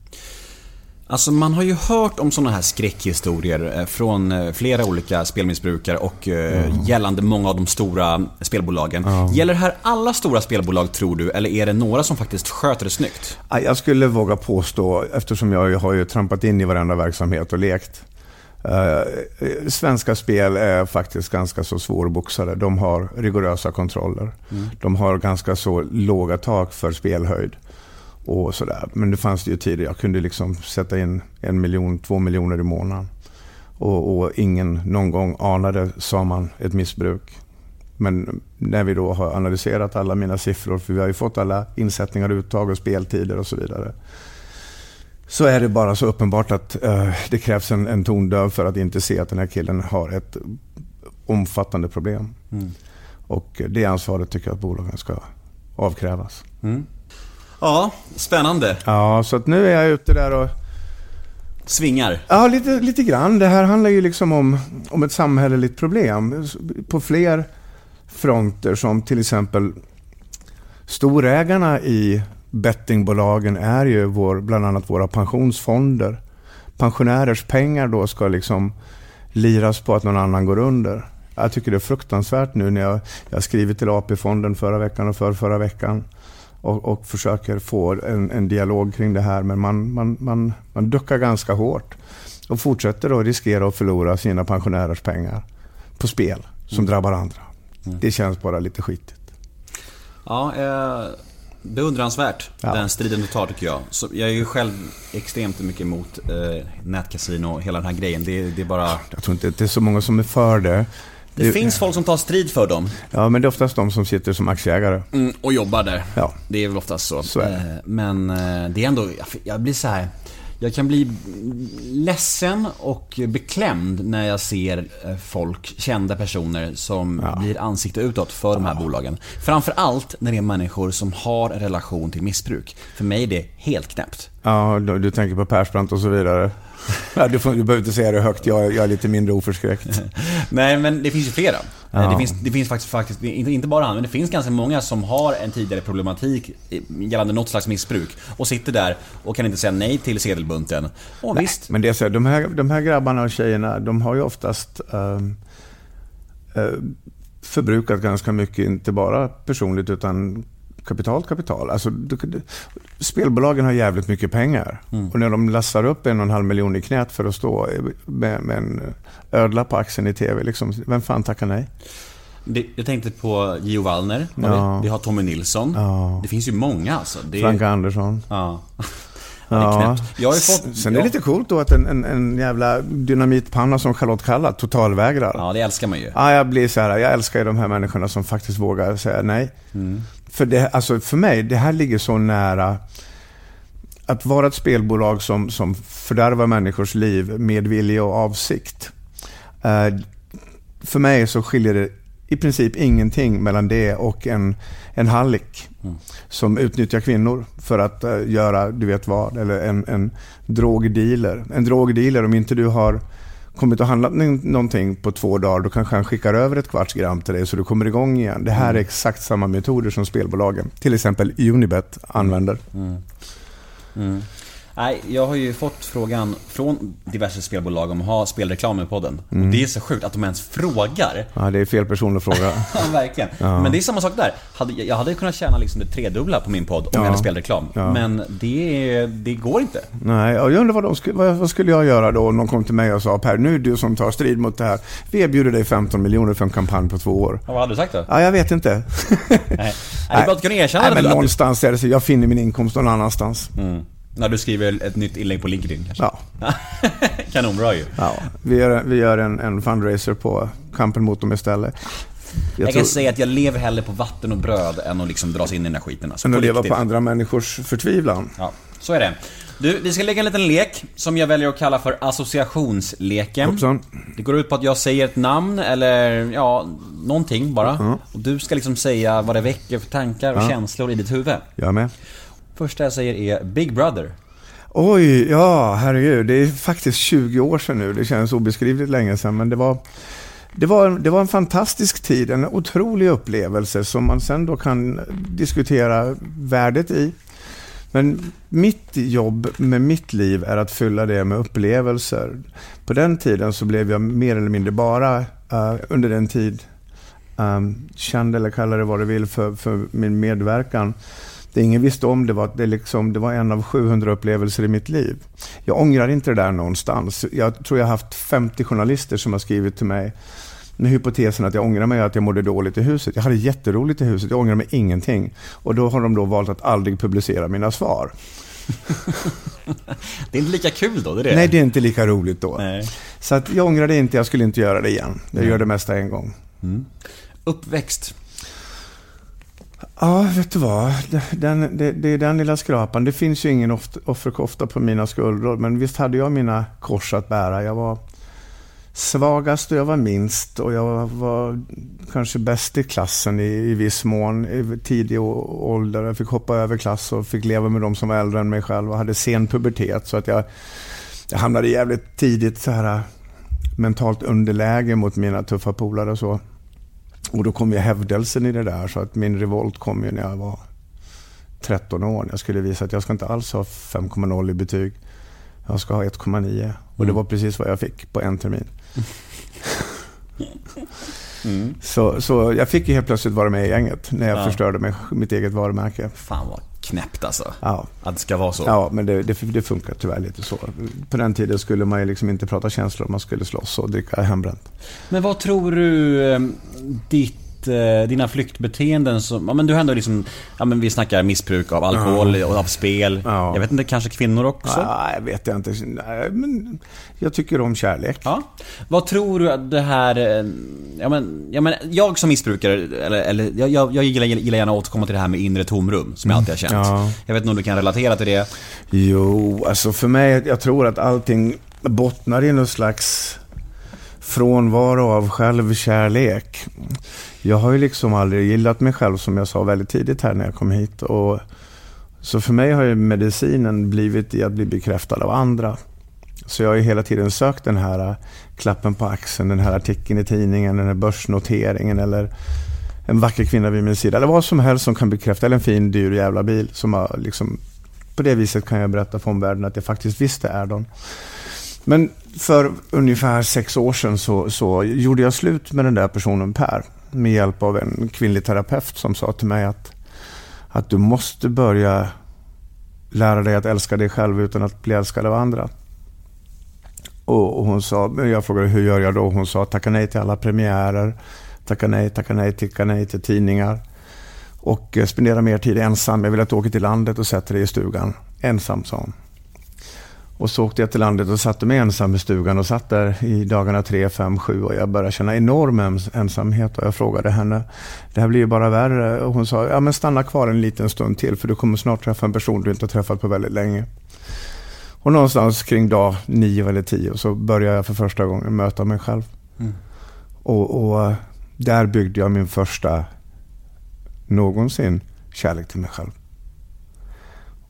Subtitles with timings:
[1.08, 5.96] Alltså man har ju hört om sådana här skräckhistorier eh, från eh, flera olika spelmissbrukare
[5.96, 6.82] och mm.
[6.82, 9.02] gällande många av de stora spelbolagen.
[9.06, 9.30] Ja.
[9.32, 12.84] Gäller det här alla stora spelbolag tror du, eller är det några som faktiskt sköter
[12.84, 13.38] det snyggt?
[13.62, 18.02] Jag skulle våga påstå, eftersom jag har ju trampat in i varenda verksamhet och lekt.
[19.68, 22.54] Svenska spel är faktiskt ganska så svårboxade.
[22.54, 24.32] De har rigorösa kontroller.
[24.50, 24.70] Mm.
[24.80, 27.56] De har ganska så låga tak för spelhöjd
[28.26, 28.88] och sådär.
[28.92, 29.90] Men det fanns det ju tidigare.
[29.90, 33.08] Jag kunde liksom sätta in en miljon, två miljoner i månaden.
[33.78, 37.38] Och, och, ingen någon gång anade, sa man, ett missbruk.
[37.96, 41.66] Men när vi då har analyserat alla mina siffror, för vi har ju fått alla
[41.76, 43.92] insättningar, uttag och speltider och så vidare.
[45.26, 48.76] Så är det bara så uppenbart att uh, det krävs en, en tondöv för att
[48.76, 50.36] inte se att den här killen har ett
[51.26, 52.34] omfattande problem.
[52.52, 52.70] Mm.
[53.26, 55.20] Och det ansvaret tycker jag att bolagen ska
[55.76, 56.44] avkrävas.
[56.62, 56.86] Mm.
[57.60, 58.76] Ja, spännande.
[58.84, 60.48] Ja, så att nu är jag ute där och...
[61.66, 62.18] Svingar?
[62.28, 63.38] Ja, lite, lite grann.
[63.38, 64.58] Det här handlar ju liksom om,
[64.90, 66.46] om ett samhälleligt problem
[66.88, 67.44] på fler
[68.08, 69.72] fronter som till exempel
[70.86, 76.20] storägarna i bettingbolagen är ju vår, bland annat våra pensionsfonder.
[76.78, 78.72] Pensionärers pengar då ska liksom
[79.32, 81.06] liras på att någon annan går under.
[81.34, 85.16] Jag tycker det är fruktansvärt nu när jag, jag skrivit till AP-fonden förra veckan och
[85.16, 86.04] för förra veckan
[86.66, 89.42] och, och försöker få en, en, dialog kring det här.
[89.42, 91.94] Men man, man, man, man duckar ganska hårt
[92.48, 95.42] och fortsätter att riskera att förlora sina pensionärers pengar
[95.98, 96.90] på spel som mm.
[96.90, 97.42] drabbar andra.
[97.86, 97.98] Mm.
[98.00, 99.20] Det känns bara lite skitigt.
[100.24, 101.10] Ja, eh,
[101.62, 102.74] beundransvärt ja.
[102.74, 103.80] den striden du tar tycker jag.
[103.90, 104.72] Så jag är ju själv
[105.12, 108.24] extremt mycket emot eh, nätkasino och hela den här grejen.
[108.24, 108.90] Det, det är bara...
[109.10, 110.86] Jag tror inte att det är så många som är för det.
[111.36, 112.88] Det, det finns folk som tar strid för dem.
[113.10, 115.02] Ja, men det är oftast de som sitter som aktieägare.
[115.12, 116.04] Mm, och jobbar där.
[116.14, 116.34] Ja.
[116.48, 117.22] Det är väl oftast så.
[117.22, 119.08] så eh, men eh, det är ändå,
[119.44, 120.08] jag blir så här.
[120.58, 121.10] Jag kan bli
[121.82, 127.36] ledsen och beklämd när jag ser eh, folk, kända personer som ja.
[127.40, 128.80] blir ansikte utåt för de här ja.
[128.80, 129.16] bolagen.
[129.44, 132.76] Framförallt när det är människor som har en relation till missbruk.
[132.96, 134.30] För mig är det helt knäppt.
[134.42, 136.50] Ja, du, du tänker på Persbrandt och så vidare.
[137.14, 140.02] Ja, du, får, du behöver inte säga det högt, jag, jag är lite mindre oförskräckt.
[140.50, 141.56] Nej, men det finns ju flera.
[141.90, 142.10] Ja.
[142.10, 145.04] Det, finns, det finns faktiskt, faktiskt inte, bara han, men det finns ganska många som
[145.04, 146.50] har en tidigare problematik
[146.88, 150.88] gällande något slags missbruk och sitter där och kan inte säga nej till sedelbunten.
[151.20, 151.70] Och nej, visst.
[151.70, 154.80] Men det är så, de här, de här grabbarna och tjejerna, de har ju oftast
[154.90, 155.36] um,
[156.56, 156.72] uh,
[157.42, 160.44] förbrukat ganska mycket, inte bara personligt utan
[160.86, 161.70] kapital, kapital.
[161.70, 161.92] Alltså,
[162.98, 164.82] spelbolagen har jävligt mycket pengar.
[164.92, 165.10] Mm.
[165.10, 167.68] Och när de lassar upp en och en halv miljon i knät för att stå
[168.04, 168.94] med, med en
[169.32, 171.66] ödla på axeln i TV, liksom, vem fan tackar nej?
[172.44, 174.80] Det, jag tänkte på Gio Wallner, ja.
[174.80, 175.72] vi, har Tommy Nilsson.
[175.76, 176.20] Ja.
[176.22, 177.18] Det finns ju många alltså.
[177.30, 177.40] Det...
[177.40, 178.22] Frank Andersson.
[178.28, 178.60] Ja.
[179.48, 179.96] Ja.
[180.16, 183.78] Jag har fått, Sen är det lite coolt då att en, en, en jävla dynamitpanna
[183.78, 185.32] som Charlotte Kalla totalvägrar.
[185.34, 186.10] Ja, det älskar man ju.
[186.14, 189.22] Ja, jag blir så här, jag älskar ju de här människorna som faktiskt vågar säga
[189.22, 189.50] nej.
[189.74, 190.02] Mm.
[190.30, 192.76] För, det, alltså för mig, det här ligger så nära
[194.06, 198.90] att vara ett spelbolag som, som fördärvar människors liv med vilja och avsikt.
[199.64, 200.00] Uh,
[200.82, 201.88] för mig så skiljer det
[202.28, 204.56] i princip ingenting mellan det och en,
[204.94, 205.96] en hallick mm.
[206.28, 209.36] som utnyttjar kvinnor för att uh, göra du vet vad.
[209.36, 210.10] Eller en, en
[210.46, 211.44] drogdealer.
[211.54, 213.00] En drogdealer, om inte du har
[213.56, 214.12] kommit och handlat
[214.42, 217.56] någonting på två dagar, då kanske han skickar över ett kvarts gram till dig så
[217.56, 218.44] du kommer igång igen.
[218.44, 218.80] Det här är mm.
[218.80, 222.58] exakt samma metoder som spelbolagen, till exempel Unibet, använder.
[222.74, 222.96] Mm.
[223.96, 224.22] Mm.
[224.78, 229.20] Nej, jag har ju fått frågan från diverse spelbolag om att ha spelreklam i podden.
[229.32, 229.46] Mm.
[229.46, 231.26] Och det är så sjukt att de ens frågar.
[231.34, 232.52] Ja, det är fel person att fråga.
[232.74, 233.30] ja, verkligen.
[233.38, 233.62] Ja.
[233.62, 234.32] Men det är samma sak där.
[234.84, 236.98] Jag hade kunnat tjäna liksom det tredubbla på min podd om ja.
[236.98, 237.68] jag hade spelreklam.
[237.74, 237.92] Ja.
[237.92, 239.80] Men det, det går inte.
[240.02, 242.74] Nej, jag undrar vad, de skulle, vad, skulle jag göra då om någon kom till
[242.74, 244.78] mig och sa Per, nu är du som tar strid mot det här.
[245.10, 247.40] Vi erbjuder dig 15 miljoner för en kampanj på två år.
[247.46, 248.04] Ja, vad hade du sagt då?
[248.08, 248.82] Ja, jag vet inte.
[249.28, 249.40] Nej.
[249.48, 249.74] Nej,
[250.08, 251.86] det är bara att kunna erkänna Nej, men någonstans är det så.
[251.86, 253.50] Jag finner min inkomst någon annanstans.
[253.58, 253.82] Mm.
[254.16, 256.04] När du skriver ett nytt inlägg på LinkedIn kanske?
[256.40, 256.54] Ja.
[257.32, 257.84] Kanonbra ju.
[257.98, 261.74] Ja, vi gör, vi gör en, en fundraiser på kampen mot dem istället.
[262.56, 265.32] Jag, jag kan säga att jag lever hellre på vatten och bröd än att liksom
[265.32, 266.12] dras in i den här skiten.
[266.12, 268.30] Alltså, än att leva på andra människors förtvivlan.
[268.38, 269.12] Ja, så är det.
[269.58, 273.50] Du, vi ska lägga en liten lek som jag väljer att kalla för associationsleken.
[273.50, 273.82] Hoppsan.
[274.16, 276.68] Det går ut på att jag säger ett namn eller ja,
[277.04, 277.76] någonting bara.
[277.76, 277.98] -huh.
[278.12, 280.48] Och du ska liksom säga vad det väcker för tankar och -huh.
[280.48, 281.36] känslor i ditt huvud.
[281.54, 281.90] Jag med.
[282.56, 284.10] Första jag säger är Big Brother.
[284.68, 286.26] Oj, ja herregud.
[286.26, 287.92] Det är faktiskt 20 år sedan nu.
[287.92, 289.36] Det känns obeskrivligt länge sedan.
[289.36, 289.78] Men det var,
[290.54, 295.00] det var, det var en fantastisk tid, en otrolig upplevelse som man sen då kan
[295.28, 297.12] diskutera värdet i.
[297.92, 302.36] Men mitt jobb med mitt liv är att fylla det med upplevelser.
[302.86, 306.62] På den tiden så blev jag mer eller mindre bara, uh, under den tid,
[307.38, 310.94] eh, um, känd eller kalla det vad du vill för, för min medverkan.
[311.56, 314.68] Det ingen visste om det var det, liksom, det var en av 700 upplevelser i
[314.68, 315.16] mitt liv.
[315.64, 317.24] Jag ångrar inte det där någonstans.
[317.32, 320.12] Jag tror jag har haft 50 journalister som har skrivit till mig
[320.76, 323.16] med hypotesen att jag ångrar mig att jag mådde dåligt i huset.
[323.16, 325.34] Jag hade jätteroligt i huset, jag ångrar mig ingenting.
[325.50, 328.10] Och då har de då valt att aldrig publicera mina svar.
[330.30, 331.14] det är inte lika kul då?
[331.14, 331.36] Det är det.
[331.36, 332.56] Nej, det är inte lika roligt då.
[332.58, 332.88] Nej.
[333.20, 335.20] Så att jag ångrar det inte, jag skulle inte göra det igen.
[335.30, 336.34] Jag gör det mesta en gång.
[336.62, 336.86] Mm.
[337.44, 338.14] Uppväxt?
[340.00, 340.92] Ja, vet du vad?
[341.30, 343.04] Den, det, det, är den lilla skrapan.
[343.04, 347.28] Det finns ju ingen offerkofta på mina skuldror, men visst hade jag mina kors att
[347.28, 347.62] bära.
[347.62, 347.98] Jag var
[348.92, 351.60] svagast och jag var minst och jag var
[352.12, 356.02] kanske bäst i klassen i, i viss mån i tidig ålder.
[356.02, 358.62] Jag fick hoppa över klass och fick leva med de som var äldre än mig
[358.62, 360.44] själv och hade sen pubertet så att jag,
[361.30, 363.00] jag hamnade jävligt tidigt så här äh,
[363.78, 366.40] mentalt underläge mot mina tuffa polare och så.
[367.30, 370.22] Och då kom ju hävdelsen i det där så att min revolt kom ju när
[370.22, 370.58] jag var
[371.60, 372.26] 13 år.
[372.30, 374.92] Jag skulle visa att jag ska inte alls ha 5,0 i betyg.
[375.66, 376.72] Jag ska ha 1,9.
[376.96, 377.14] Och det mm.
[377.14, 378.68] var precis vad jag fick på en termin.
[381.44, 381.74] Mm.
[381.80, 384.44] Så, så jag fick ju helt plötsligt vara med i gänget när jag ja.
[384.44, 386.10] förstörde mig, mitt eget varumärke.
[386.14, 387.54] Fan vad knäppt alltså.
[387.60, 387.86] Ja.
[388.02, 388.62] Att det ska vara så.
[388.66, 390.58] Ja, men det, det, det funkar tyvärr lite så.
[391.10, 394.22] På den tiden skulle man ju liksom inte prata känslor, man skulle slåss och dricka
[394.22, 394.68] hembränt.
[395.08, 396.40] Men vad tror du eh,
[397.08, 400.24] ditt eh, dina flyktbeteenden som, ja men du har ändå liksom,
[400.58, 402.46] ja men vi snackar missbruk av alkohol ja.
[402.46, 403.22] och av spel.
[403.24, 403.52] Ja.
[403.54, 404.82] Jag vet inte, kanske kvinnor också?
[404.82, 405.70] Nej, jag vet inte.
[405.86, 406.78] Nej, men
[407.18, 408.20] jag tycker om kärlek.
[408.24, 408.42] Ja.
[408.88, 410.46] Vad tror du att det här, eh,
[410.98, 414.72] ja men, ja men jag som missbrukare, eller, eller jag, jag, jag gillar, gillar gärna
[414.72, 416.72] att återkomma till det här med inre tomrum, som jag alltid har känt.
[416.72, 417.10] Ja.
[417.26, 418.48] Jag vet inte om du kan relatera till det?
[418.90, 423.38] Jo, alltså för mig, jag tror att allting bottnar i någon slags
[424.26, 426.66] frånvaro av självkärlek.
[427.42, 430.44] Jag har ju liksom aldrig gillat mig själv som jag sa väldigt tidigt här när
[430.44, 431.02] jag kom hit.
[431.02, 431.40] Och,
[432.20, 435.76] så för mig har ju medicinen blivit i att bli bekräftad av andra.
[436.46, 438.16] Så jag har ju hela tiden sökt den här
[438.56, 442.30] klappen på axeln, den här artikeln i tidningen, den här börsnoteringen eller
[443.06, 444.16] en vacker kvinna vid min sida.
[444.16, 446.70] Eller vad som helst som kan bekräfta, eller en fin dyr jävla bil.
[446.72, 447.58] Som har liksom,
[448.16, 450.84] på det viset kan jag berätta för omvärlden att jag faktiskt visste är de.
[451.88, 456.52] Men för ungefär sex år sedan så, så gjorde jag slut med den där personen
[456.52, 459.92] Per med hjälp av en kvinnlig terapeut som sa till mig att,
[460.68, 462.08] att du måste börja
[463.10, 465.68] lära dig att älska dig själv utan att bli älskad av andra.
[467.24, 469.30] Och, och hon sa, jag frågade hur gör jag då?
[469.30, 471.14] Hon sa tacka nej till alla premiärer,
[471.66, 473.80] tacka nej, tacka nej, tacka nej till tidningar
[474.60, 476.24] och eh, spendera mer tid ensam.
[476.24, 478.14] Jag vill att du åker till landet och sätter dig i stugan.
[478.40, 479.12] Ensam, sa hon.
[480.38, 483.24] Och så åkte jag till landet och satte mig ensam i stugan och satt där
[483.24, 487.62] i dagarna 3, 5, 7 och jag började känna enorm ensamhet och jag frågade henne,
[488.14, 489.20] det här blir ju bara värre.
[489.20, 492.04] Och hon sa, ja men stanna kvar en liten stund till för du kommer snart
[492.04, 493.84] träffa en person du inte har träffat på väldigt länge.
[495.02, 498.98] Och någonstans kring dag 9 eller 10 så började jag för första gången möta mig
[498.98, 499.22] själv.
[499.58, 499.74] Mm.
[500.42, 501.12] Och, och
[501.56, 503.04] där byggde jag min första
[504.26, 505.00] någonsin
[505.32, 506.10] kärlek till mig själv.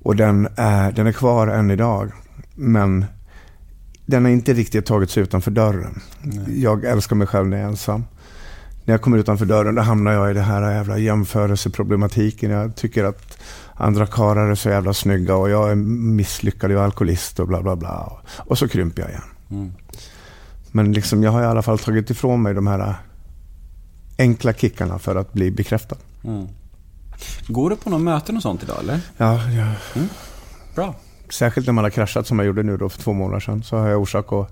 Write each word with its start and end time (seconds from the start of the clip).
Och 0.03 0.17
den 0.17 0.49
är, 0.57 0.93
den 0.93 1.07
är 1.07 1.13
kvar 1.13 1.49
än 1.49 1.71
idag. 1.71 2.13
Men 2.57 3.05
den 4.07 4.25
har 4.25 4.33
inte 4.33 4.53
riktigt 4.53 4.87
tagit 4.87 5.11
sig 5.11 5.23
utanför 5.23 5.51
dörren. 5.51 6.01
Nej. 6.21 6.62
Jag 6.62 6.85
älskar 6.85 7.16
mig 7.16 7.27
själv 7.27 7.49
när 7.49 7.57
jag 7.57 7.64
är 7.64 7.69
ensam. 7.69 8.05
När 8.85 8.95
jag 8.95 9.01
kommer 9.01 9.19
utanför 9.19 9.47
dörren 9.47 9.75
då 9.75 9.83
hamnar 9.83 10.12
jag 10.12 10.31
i 10.31 10.35
det 10.35 10.40
här 10.40 10.73
jävla 10.73 10.99
jämförelseproblematiken. 10.99 12.51
Jag 12.51 12.77
tycker 12.77 13.05
att 13.05 13.38
andra 13.75 14.07
karlar 14.07 14.51
är 14.51 14.55
så 14.55 14.69
jävla 14.69 14.95
snygga 14.95 15.37
och 15.37 15.51
jag 15.51 15.71
är 15.71 15.75
misslyckad, 15.75 16.71
jag 16.71 16.81
är 16.81 16.85
alkoholist 16.85 17.40
och 17.40 17.49
bla 17.49 17.62
bla 17.62 17.77
bla. 17.77 18.12
Och 18.38 18.59
så 18.59 18.69
krymper 18.69 19.03
jag 19.03 19.11
igen. 19.11 19.23
Mm. 19.51 19.73
Men 20.73 20.92
liksom, 20.92 21.23
jag 21.23 21.31
har 21.31 21.42
i 21.42 21.47
alla 21.47 21.62
fall 21.62 21.79
tagit 21.79 22.11
ifrån 22.11 22.42
mig 22.42 22.55
de 22.55 22.66
här 22.66 22.95
enkla 24.19 24.53
kickarna 24.53 24.99
för 24.99 25.16
att 25.16 25.33
bli 25.33 25.51
bekräftad. 25.51 25.97
Mm. 26.25 26.47
Går 27.49 27.71
du 27.71 27.77
på 27.77 27.90
några 27.90 28.05
möten 28.05 28.37
och 28.37 28.42
sånt 28.42 28.62
idag 28.62 28.77
eller? 28.81 29.01
Ja, 29.16 29.51
ja. 29.51 29.73
Mm. 29.95 30.09
Bra 30.75 30.95
särskilt 31.31 31.67
när 31.67 31.75
man 31.75 31.85
har 31.85 31.91
kraschat 31.91 32.27
som 32.27 32.39
jag 32.39 32.47
gjorde 32.47 32.62
nu 32.62 32.77
då 32.77 32.89
för 32.89 33.03
två 33.03 33.12
månader 33.12 33.41
sedan, 33.41 33.62
så 33.62 33.77
har 33.77 33.89
jag 33.89 34.01
orsak 34.01 34.33
att, 34.33 34.51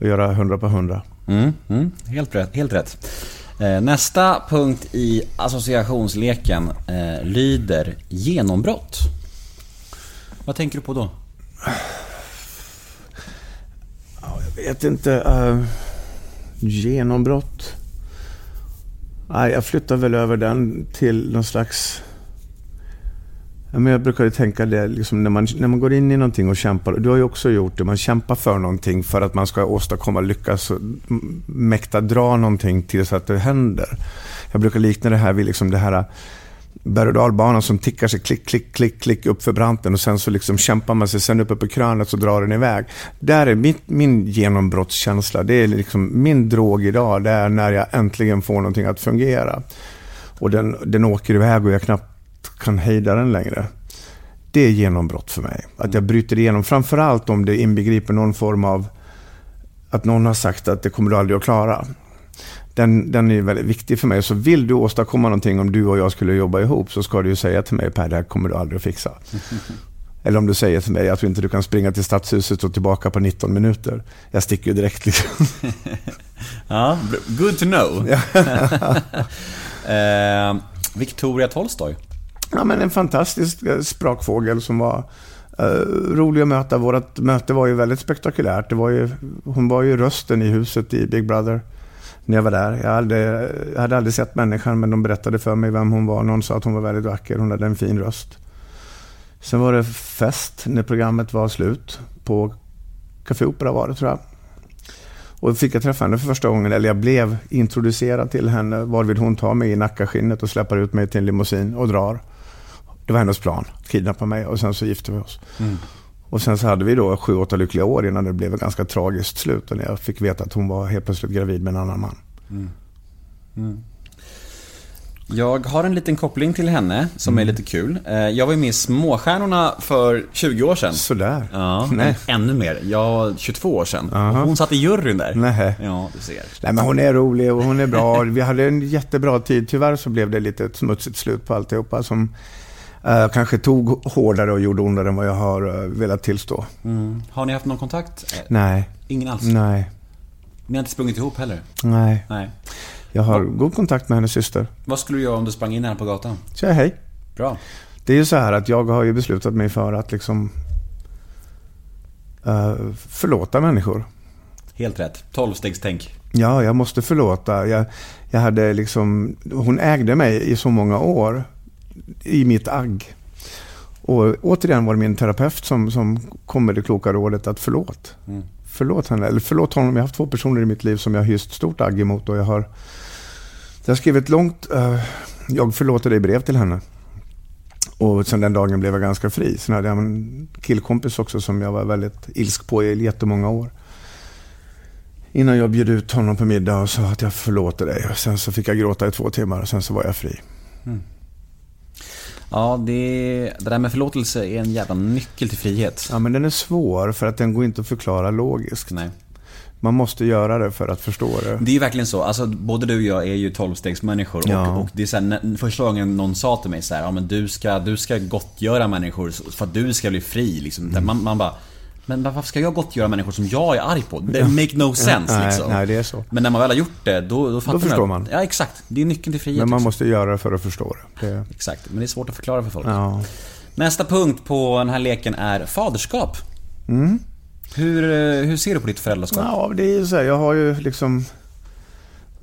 att 0.00 0.08
göra 0.08 0.32
100 0.32 0.58
på 0.58 0.66
100. 0.66 1.02
Mm, 1.26 1.52
mm, 1.68 1.92
helt 2.06 2.34
rätt. 2.34 2.56
Helt 2.56 2.72
rätt. 2.72 3.08
Eh, 3.60 3.80
nästa 3.80 4.42
punkt 4.48 4.88
i 4.92 5.22
associationsleken 5.36 6.70
eh, 6.86 7.24
lyder 7.24 7.96
genombrott. 8.08 8.98
Vad 10.44 10.56
tänker 10.56 10.78
du 10.78 10.82
på 10.82 10.94
då? 10.94 11.10
Ja, 14.22 14.38
jag 14.56 14.64
vet 14.64 14.84
inte. 14.84 15.10
Uh, 15.10 15.64
genombrott? 16.58 17.74
Nej, 19.28 19.52
jag 19.52 19.64
flyttar 19.64 19.96
väl 19.96 20.14
över 20.14 20.36
den 20.36 20.86
till 20.92 21.32
någon 21.32 21.44
slags 21.44 22.02
men 23.80 23.92
jag 23.92 24.00
brukar 24.00 24.24
ju 24.24 24.30
tänka 24.30 24.66
det, 24.66 24.86
liksom 24.88 25.22
när, 25.22 25.30
man, 25.30 25.46
när 25.58 25.68
man 25.68 25.80
går 25.80 25.92
in 25.92 26.12
i 26.12 26.16
någonting 26.16 26.48
och 26.48 26.56
kämpar. 26.56 26.92
Du 26.92 27.08
har 27.08 27.16
ju 27.16 27.22
också 27.22 27.50
gjort 27.50 27.78
det. 27.78 27.84
Man 27.84 27.96
kämpar 27.96 28.34
för 28.34 28.58
någonting 28.58 29.02
för 29.02 29.20
att 29.20 29.34
man 29.34 29.46
ska 29.46 29.64
åstadkomma, 29.64 30.20
lyckas 30.20 30.72
mäkta 31.46 32.00
dra 32.00 32.36
någonting 32.36 32.82
tills 32.82 33.12
att 33.12 33.26
det 33.26 33.38
händer. 33.38 33.98
Jag 34.52 34.60
brukar 34.60 34.80
likna 34.80 35.10
det 35.10 35.16
här 35.16 35.32
vid 35.32 35.46
liksom 35.46 35.70
det 35.70 35.78
här 35.78 35.92
äh, 35.92 36.04
berg 36.82 37.08
och 37.08 37.14
dalbanan 37.14 37.62
som 37.62 37.78
tickar 37.78 38.08
sig 38.08 38.20
klick, 38.20 38.46
klick, 38.46 38.72
klick, 38.72 39.00
klick 39.00 39.26
upp 39.26 39.42
för 39.42 39.52
branten 39.52 39.92
och 39.92 40.00
sen 40.00 40.18
så 40.18 40.30
liksom 40.30 40.58
kämpar 40.58 40.94
man 40.94 41.08
sig 41.08 41.20
sen 41.20 41.40
uppe 41.40 41.56
på 41.56 41.68
krönet 41.68 42.08
så 42.08 42.16
drar 42.16 42.40
den 42.40 42.52
iväg. 42.52 42.84
Där 43.20 43.46
är 43.46 43.54
min, 43.54 43.74
min 43.86 44.26
genombrottskänsla. 44.26 45.42
Det 45.42 45.54
är 45.54 45.66
liksom 45.66 46.22
min 46.22 46.48
drog 46.48 46.84
idag. 46.84 47.24
Det 47.24 47.30
är 47.30 47.48
när 47.48 47.72
jag 47.72 47.86
äntligen 47.90 48.42
får 48.42 48.54
någonting 48.54 48.86
att 48.86 49.00
fungera. 49.00 49.62
Och 50.38 50.50
den, 50.50 50.76
den 50.86 51.04
åker 51.04 51.34
iväg 51.34 51.66
och 51.66 51.72
jag 51.72 51.82
knappt 51.82 52.13
kan 52.58 52.78
hejda 52.78 53.14
den 53.14 53.32
längre. 53.32 53.66
Det 54.50 54.60
är 54.60 54.70
genombrott 54.70 55.30
för 55.30 55.42
mig. 55.42 55.64
Att 55.76 55.94
jag 55.94 56.02
bryter 56.02 56.38
igenom. 56.38 56.64
Framförallt 56.64 57.30
om 57.30 57.44
det 57.44 57.56
inbegriper 57.56 58.14
någon 58.14 58.34
form 58.34 58.64
av 58.64 58.86
att 59.90 60.04
någon 60.04 60.26
har 60.26 60.34
sagt 60.34 60.68
att 60.68 60.82
det 60.82 60.90
kommer 60.90 61.10
du 61.10 61.16
aldrig 61.16 61.36
att 61.36 61.42
klara. 61.42 61.86
Den, 62.74 63.12
den 63.12 63.30
är 63.30 63.42
väldigt 63.42 63.66
viktig 63.66 63.98
för 63.98 64.06
mig. 64.06 64.22
Så 64.22 64.34
vill 64.34 64.66
du 64.66 64.74
åstadkomma 64.74 65.28
någonting 65.28 65.60
om 65.60 65.72
du 65.72 65.86
och 65.86 65.98
jag 65.98 66.12
skulle 66.12 66.34
jobba 66.34 66.60
ihop 66.60 66.92
så 66.92 67.02
ska 67.02 67.22
du 67.22 67.28
ju 67.28 67.36
säga 67.36 67.62
till 67.62 67.76
mig 67.76 67.90
Per, 67.90 68.08
det 68.08 68.16
här 68.16 68.22
kommer 68.22 68.48
du 68.48 68.54
aldrig 68.54 68.76
att 68.76 68.82
fixa. 68.82 69.10
Eller 70.24 70.38
om 70.38 70.46
du 70.46 70.54
säger 70.54 70.80
till 70.80 70.92
mig, 70.92 71.04
jag 71.04 71.18
tror 71.18 71.28
inte 71.28 71.40
du 71.40 71.48
kan 71.48 71.62
springa 71.62 71.92
till 71.92 72.04
stadshuset 72.04 72.64
och 72.64 72.72
tillbaka 72.72 73.10
på 73.10 73.20
19 73.20 73.54
minuter. 73.54 74.02
Jag 74.30 74.42
sticker 74.42 74.66
ju 74.66 74.72
direkt 74.72 75.06
liksom. 75.06 75.46
Ja, 76.68 76.98
good 77.26 77.58
to 77.58 77.64
know. 77.64 78.08
eh, 79.94 80.54
Victoria 80.94 81.48
Tolstoy. 81.48 81.96
Ja, 82.54 82.64
men 82.64 82.80
en 82.80 82.90
fantastisk 82.90 83.62
eh, 83.62 83.80
sprakfågel 83.80 84.62
som 84.62 84.78
var 84.78 85.04
uh, 85.60 85.66
rolig 86.16 86.42
att 86.42 86.48
möta. 86.48 86.78
Vårt 86.78 87.18
möte 87.18 87.52
var 87.52 87.66
ju 87.66 87.74
väldigt 87.74 88.00
spektakulärt. 88.00 88.68
Det 88.68 88.74
var 88.74 88.90
ju, 88.90 89.08
hon 89.44 89.68
var 89.68 89.82
ju 89.82 89.96
rösten 89.96 90.42
i 90.42 90.48
huset 90.48 90.94
i 90.94 91.06
Big 91.06 91.26
Brother 91.26 91.60
när 92.24 92.36
jag 92.36 92.42
var 92.42 92.50
där. 92.50 92.80
Jag 92.82 92.90
hade, 92.90 93.50
jag 93.74 93.80
hade 93.80 93.96
aldrig 93.96 94.14
sett 94.14 94.34
människan, 94.34 94.80
men 94.80 94.90
de 94.90 95.02
berättade 95.02 95.38
för 95.38 95.54
mig 95.54 95.70
vem 95.70 95.92
hon 95.92 96.06
var. 96.06 96.22
Någon 96.22 96.42
sa 96.42 96.56
att 96.56 96.64
hon 96.64 96.74
var 96.74 96.80
väldigt 96.80 97.04
vacker. 97.04 97.38
Hon 97.38 97.50
hade 97.50 97.66
en 97.66 97.76
fin 97.76 97.98
röst. 97.98 98.38
Sen 99.40 99.60
var 99.60 99.72
det 99.72 99.84
fest 99.84 100.64
när 100.66 100.82
programmet 100.82 101.32
var 101.32 101.48
slut. 101.48 102.00
På 102.24 102.54
Café 103.24 103.44
Opera 103.44 103.72
var 103.72 103.88
det, 103.88 103.94
tror 103.94 104.10
jag. 104.10 104.18
Och 105.40 105.58
fick 105.58 105.74
jag 105.74 105.82
träffa 105.82 106.04
henne 106.04 106.18
för 106.18 106.26
första 106.26 106.48
gången, 106.48 106.72
eller 106.72 106.88
jag 106.88 106.96
blev 106.96 107.36
introducerad 107.48 108.30
till 108.30 108.48
henne, 108.48 108.84
varvid 108.84 109.18
hon 109.18 109.36
tar 109.36 109.54
mig 109.54 109.70
i 109.70 109.76
nackaskinnet 109.76 110.42
och 110.42 110.50
släpper 110.50 110.76
ut 110.76 110.92
mig 110.92 111.08
till 111.08 111.18
en 111.18 111.26
limousin 111.26 111.74
och 111.74 111.88
drar. 111.88 112.20
Det 113.06 113.12
var 113.12 113.18
hennes 113.18 113.38
plan, 113.38 113.64
kidnappa 113.86 114.26
mig 114.26 114.46
och 114.46 114.60
sen 114.60 114.74
så 114.74 114.86
gifte 114.86 115.12
vi 115.12 115.18
oss. 115.18 115.40
Mm. 115.60 115.78
Och 116.34 116.42
sen 116.42 116.58
så 116.58 116.66
hade 116.66 116.84
vi 116.84 116.94
då 116.94 117.16
sju, 117.16 117.36
åtta 117.36 117.56
lyckliga 117.56 117.84
år 117.84 118.06
innan 118.06 118.24
det 118.24 118.32
blev 118.32 118.54
ett 118.54 118.60
ganska 118.60 118.84
tragiskt 118.84 119.38
slut. 119.38 119.70
När 119.70 119.84
jag 119.84 120.00
fick 120.00 120.20
veta 120.20 120.44
att 120.44 120.52
hon 120.52 120.68
var 120.68 120.86
helt 120.86 121.04
plötsligt 121.04 121.32
gravid 121.32 121.62
med 121.62 121.70
en 121.74 121.80
annan 121.80 122.00
man. 122.00 122.16
Mm. 122.50 122.70
Mm. 123.56 123.84
Jag 125.26 125.66
har 125.66 125.84
en 125.84 125.94
liten 125.94 126.16
koppling 126.16 126.52
till 126.52 126.68
henne 126.68 127.08
som 127.16 127.34
mm. 127.34 127.48
är 127.48 127.52
lite 127.52 127.62
kul. 127.62 127.98
Eh, 128.04 128.14
jag 128.14 128.46
var 128.46 128.52
ju 128.52 128.58
med 128.58 128.68
i 128.68 128.72
Småstjärnorna 128.72 129.74
för 129.78 130.26
20 130.32 130.62
år 130.62 130.74
sedan. 130.74 130.94
Sådär? 130.94 131.48
Ja, 131.52 131.88
Nej. 131.92 132.16
ännu 132.26 132.54
mer. 132.54 132.78
Jag 132.82 133.38
22 133.38 133.76
år 133.76 133.84
sedan. 133.84 134.10
Uh-huh. 134.10 134.44
hon 134.44 134.56
satt 134.56 134.72
i 134.72 134.76
juryn 134.76 135.18
där. 135.18 135.34
Nej. 135.34 135.74
Ja, 135.82 136.10
du 136.14 136.20
ser. 136.20 136.42
Nej, 136.62 136.72
men 136.72 136.84
hon 136.84 136.98
är 136.98 137.12
rolig 137.12 137.52
och 137.52 137.62
hon 137.62 137.80
är 137.80 137.86
bra. 137.86 138.22
Vi 138.22 138.40
hade 138.40 138.64
en 138.64 138.80
jättebra 138.80 139.40
tid. 139.40 139.68
Tyvärr 139.68 139.96
så 139.96 140.10
blev 140.10 140.30
det 140.30 140.40
lite 140.40 140.64
ett 140.64 140.76
smutsigt 140.76 141.16
slut 141.16 141.46
på 141.46 141.54
alltihopa 141.54 142.02
som 142.02 142.34
uh, 143.06 143.28
kanske 143.28 143.58
tog 143.58 144.04
hårdare 144.04 144.52
och 144.52 144.60
gjorde 144.60 144.82
ondare 144.82 145.08
än 145.08 145.16
vad 145.16 145.26
jag 145.26 145.34
har 145.34 145.68
uh, 145.68 145.90
velat 145.90 146.22
tillstå. 146.22 146.64
Mm. 146.84 147.22
Har 147.30 147.46
ni 147.46 147.52
haft 147.52 147.64
någon 147.64 147.78
kontakt? 147.78 148.34
Nej. 148.48 148.88
Ingen 149.08 149.28
alls? 149.28 149.42
Nej. 149.42 149.90
Ni 150.66 150.76
har 150.76 150.80
inte 150.80 150.90
sprungit 150.90 151.16
ihop 151.16 151.38
heller? 151.38 151.60
Nej. 151.82 152.26
Nej. 152.28 152.50
Jag 153.12 153.22
har 153.22 153.40
Va? 153.40 153.50
god 153.56 153.74
kontakt 153.74 154.08
med 154.08 154.16
hennes 154.16 154.32
syster. 154.32 154.66
Vad 154.84 154.98
skulle 154.98 155.18
du 155.18 155.24
göra 155.24 155.36
om 155.36 155.44
du 155.44 155.52
sprang 155.52 155.74
in 155.74 155.84
här 155.84 155.94
på 155.94 156.04
gatan? 156.04 156.36
Säga 156.54 156.72
hej. 156.72 156.94
Bra. 157.36 157.58
Det 158.04 158.12
är 158.12 158.16
ju 158.16 158.24
så 158.24 158.36
här 158.36 158.52
att 158.52 158.68
jag 158.68 158.84
har 158.84 159.02
ju 159.02 159.12
beslutat 159.12 159.54
mig 159.54 159.68
för 159.68 159.92
att 159.92 160.12
liksom 160.12 160.50
uh, 162.46 162.92
förlåta 162.94 163.60
människor. 163.60 164.04
Helt 164.74 165.00
rätt. 165.00 165.24
Tolvstegstänk. 165.32 166.14
Ja, 166.32 166.62
jag 166.62 166.76
måste 166.76 167.02
förlåta. 167.02 167.66
Jag, 167.66 167.84
jag 168.30 168.40
hade 168.40 168.72
liksom, 168.72 169.36
hon 169.52 169.78
ägde 169.78 170.16
mig 170.16 170.50
i 170.50 170.56
så 170.56 170.70
många 170.70 170.98
år 170.98 171.44
i 172.22 172.44
mitt 172.44 172.68
agg. 172.68 173.14
Och 174.02 174.36
återigen 174.42 174.84
var 174.84 174.94
det 174.94 175.00
min 175.00 175.16
terapeut 175.16 175.64
som, 175.64 175.90
som 175.90 176.20
kom 176.46 176.66
med 176.66 176.74
det 176.74 176.82
kloka 176.82 177.12
rådet 177.12 177.46
att 177.46 177.60
förlåt. 177.60 178.16
Mm. 178.28 178.42
Förlåt 178.66 179.08
henne, 179.08 179.26
eller 179.26 179.40
förlåt 179.40 179.74
honom. 179.74 179.96
Jag 179.96 180.02
har 180.02 180.06
haft 180.06 180.14
två 180.14 180.26
personer 180.26 180.62
i 180.62 180.66
mitt 180.66 180.84
liv 180.84 180.96
som 180.96 181.14
jag 181.14 181.20
har 181.20 181.26
hyst 181.26 181.52
stort 181.52 181.80
agg 181.80 182.00
emot 182.00 182.28
och 182.28 182.36
jag 182.36 182.44
har 182.44 182.68
jag 183.84 183.92
har 183.92 183.96
skrivit 183.96 184.28
långt 184.28 184.66
uh, 184.74 185.00
Jag 185.48 185.74
förlåter 185.74 186.10
dig 186.10 186.20
brev 186.20 186.40
till 186.40 186.56
henne. 186.56 186.80
Och 187.98 188.26
sen 188.26 188.40
den 188.40 188.52
dagen 188.52 188.80
blev 188.80 188.92
jag 188.92 189.00
ganska 189.00 189.30
fri. 189.30 189.58
Sen 189.58 189.74
hade 189.74 189.88
jag 189.88 189.98
en 189.98 190.48
killkompis 190.60 191.18
också 191.18 191.40
som 191.40 191.62
jag 191.62 191.72
var 191.72 191.84
väldigt 191.84 192.28
ilsk 192.34 192.66
på 192.66 192.84
i 192.84 193.04
jättemånga 193.04 193.48
år. 193.48 193.70
Innan 195.32 195.56
jag 195.56 195.70
bjöd 195.70 195.88
ut 195.88 196.12
honom 196.12 196.36
på 196.36 196.44
middag 196.44 196.78
och 196.78 196.90
sa 196.90 197.02
att 197.02 197.22
jag 197.22 197.34
förlåter 197.34 197.86
dig. 197.86 198.06
Och 198.10 198.16
sen 198.16 198.38
så 198.38 198.52
fick 198.52 198.68
jag 198.68 198.78
gråta 198.78 199.06
i 199.06 199.10
två 199.10 199.30
timmar 199.30 199.60
och 199.60 199.68
sen 199.68 199.82
så 199.82 199.94
var 199.94 200.04
jag 200.04 200.16
fri. 200.16 200.40
Mm. 200.86 201.02
Ja, 202.50 202.80
det, 202.86 203.52
det 203.60 203.70
där 203.70 203.78
med 203.78 203.90
förlåtelse 203.90 204.46
är 204.46 204.60
en 204.60 204.72
jävla 204.72 204.94
nyckel 204.94 205.48
till 205.48 205.58
frihet. 205.58 206.08
Ja, 206.10 206.18
men 206.18 206.32
den 206.32 206.44
är 206.44 206.50
svår 206.50 207.12
för 207.12 207.26
att 207.26 207.36
den 207.36 207.54
går 207.54 207.64
inte 207.64 207.80
att 207.80 207.88
förklara 207.88 208.30
logiskt. 208.30 208.90
Nej. 208.90 209.10
Man 209.80 209.94
måste 209.94 210.24
göra 210.24 210.58
det 210.58 210.70
för 210.70 210.88
att 210.88 211.00
förstå 211.00 211.40
det. 211.42 211.58
Det 211.60 211.70
är 211.70 211.72
ju 211.72 211.78
verkligen 211.78 212.06
så. 212.06 212.22
Alltså, 212.22 212.46
både 212.46 212.86
du 212.86 212.96
och 212.96 213.02
jag 213.02 213.28
är 213.28 213.34
ju 213.34 213.50
tolvstegsmänniskor. 213.50 214.42
Ja. 214.46 214.68
Och, 214.68 214.82
och 214.82 214.88
det 214.92 215.02
är 215.02 215.06
så 215.06 215.16
här, 215.16 215.56
första 215.56 215.84
gången 215.84 216.16
någon 216.16 216.34
sa 216.34 216.56
till 216.56 216.70
mig 216.70 216.82
så 216.82 216.94
här, 216.94 217.02
ja, 217.02 217.10
men 217.10 217.28
du 217.28 217.48
ska, 217.48 217.78
du 217.78 217.96
ska 217.96 218.18
gottgöra 218.18 218.88
människor 218.88 219.30
för 219.30 219.64
att 219.64 219.74
du 219.74 219.94
ska 219.94 220.10
bli 220.10 220.20
fri. 220.20 220.60
Liksom. 220.60 220.88
Mm. 220.88 221.06
Man, 221.06 221.22
man 221.22 221.38
bara, 221.38 221.54
men 222.06 222.22
varför 222.22 222.42
ska 222.42 222.60
jag 222.60 222.74
gottgöra 222.74 223.08
människor 223.08 223.32
som 223.32 223.46
jag 223.46 223.76
är 223.76 223.80
arg 223.80 224.02
på? 224.02 224.20
Det 224.20 224.44
make 224.44 224.76
no 224.76 224.94
sense 224.94 225.38
nej, 225.38 225.46
liksom. 225.46 225.72
Nej, 225.72 225.86
det 225.86 225.94
är 225.94 226.02
så. 226.02 226.24
Men 226.30 226.42
när 226.42 226.50
man 226.50 226.60
väl 226.60 226.70
har 226.70 226.76
gjort 226.76 227.04
det, 227.04 227.20
då, 227.20 227.50
då 227.50 227.60
fattar 227.60 227.72
då 227.72 227.80
förstår 227.80 228.06
man. 228.06 228.22
man. 228.22 228.28
Ja, 228.32 228.42
exakt. 228.42 228.82
Det 228.88 229.00
är 229.00 229.04
nyckeln 229.04 229.32
till 229.32 229.40
frihet. 229.40 229.58
Men 229.58 229.70
man 229.70 229.76
liksom. 229.76 229.84
måste 229.84 230.04
göra 230.04 230.30
det 230.30 230.38
för 230.38 230.52
att 230.52 230.62
förstå 230.62 230.96
det. 231.20 231.26
det. 231.26 231.44
Exakt. 231.50 231.90
Men 231.90 231.98
det 231.98 232.04
är 232.04 232.06
svårt 232.06 232.28
att 232.28 232.36
förklara 232.36 232.62
för 232.62 232.70
folk. 232.70 232.86
Ja. 232.86 233.22
Nästa 233.74 234.04
punkt 234.04 234.44
på 234.44 234.78
den 234.78 234.88
här 234.88 234.98
leken 234.98 235.34
är 235.34 235.66
faderskap. 235.66 236.36
Mm. 236.88 237.18
Hur, 237.74 238.04
eh, 238.04 238.46
hur 238.46 238.56
ser 238.56 238.74
du 238.74 238.80
på 238.80 238.86
ditt 238.86 239.00
föräldraskap? 239.00 239.44
Ja, 239.44 239.72
det 239.74 239.82
är 239.82 239.98
ju 239.98 240.06
så 240.06 240.16
här, 240.16 240.22
jag 240.22 240.38
har 240.38 240.52
ju 240.52 240.74
liksom 240.80 241.24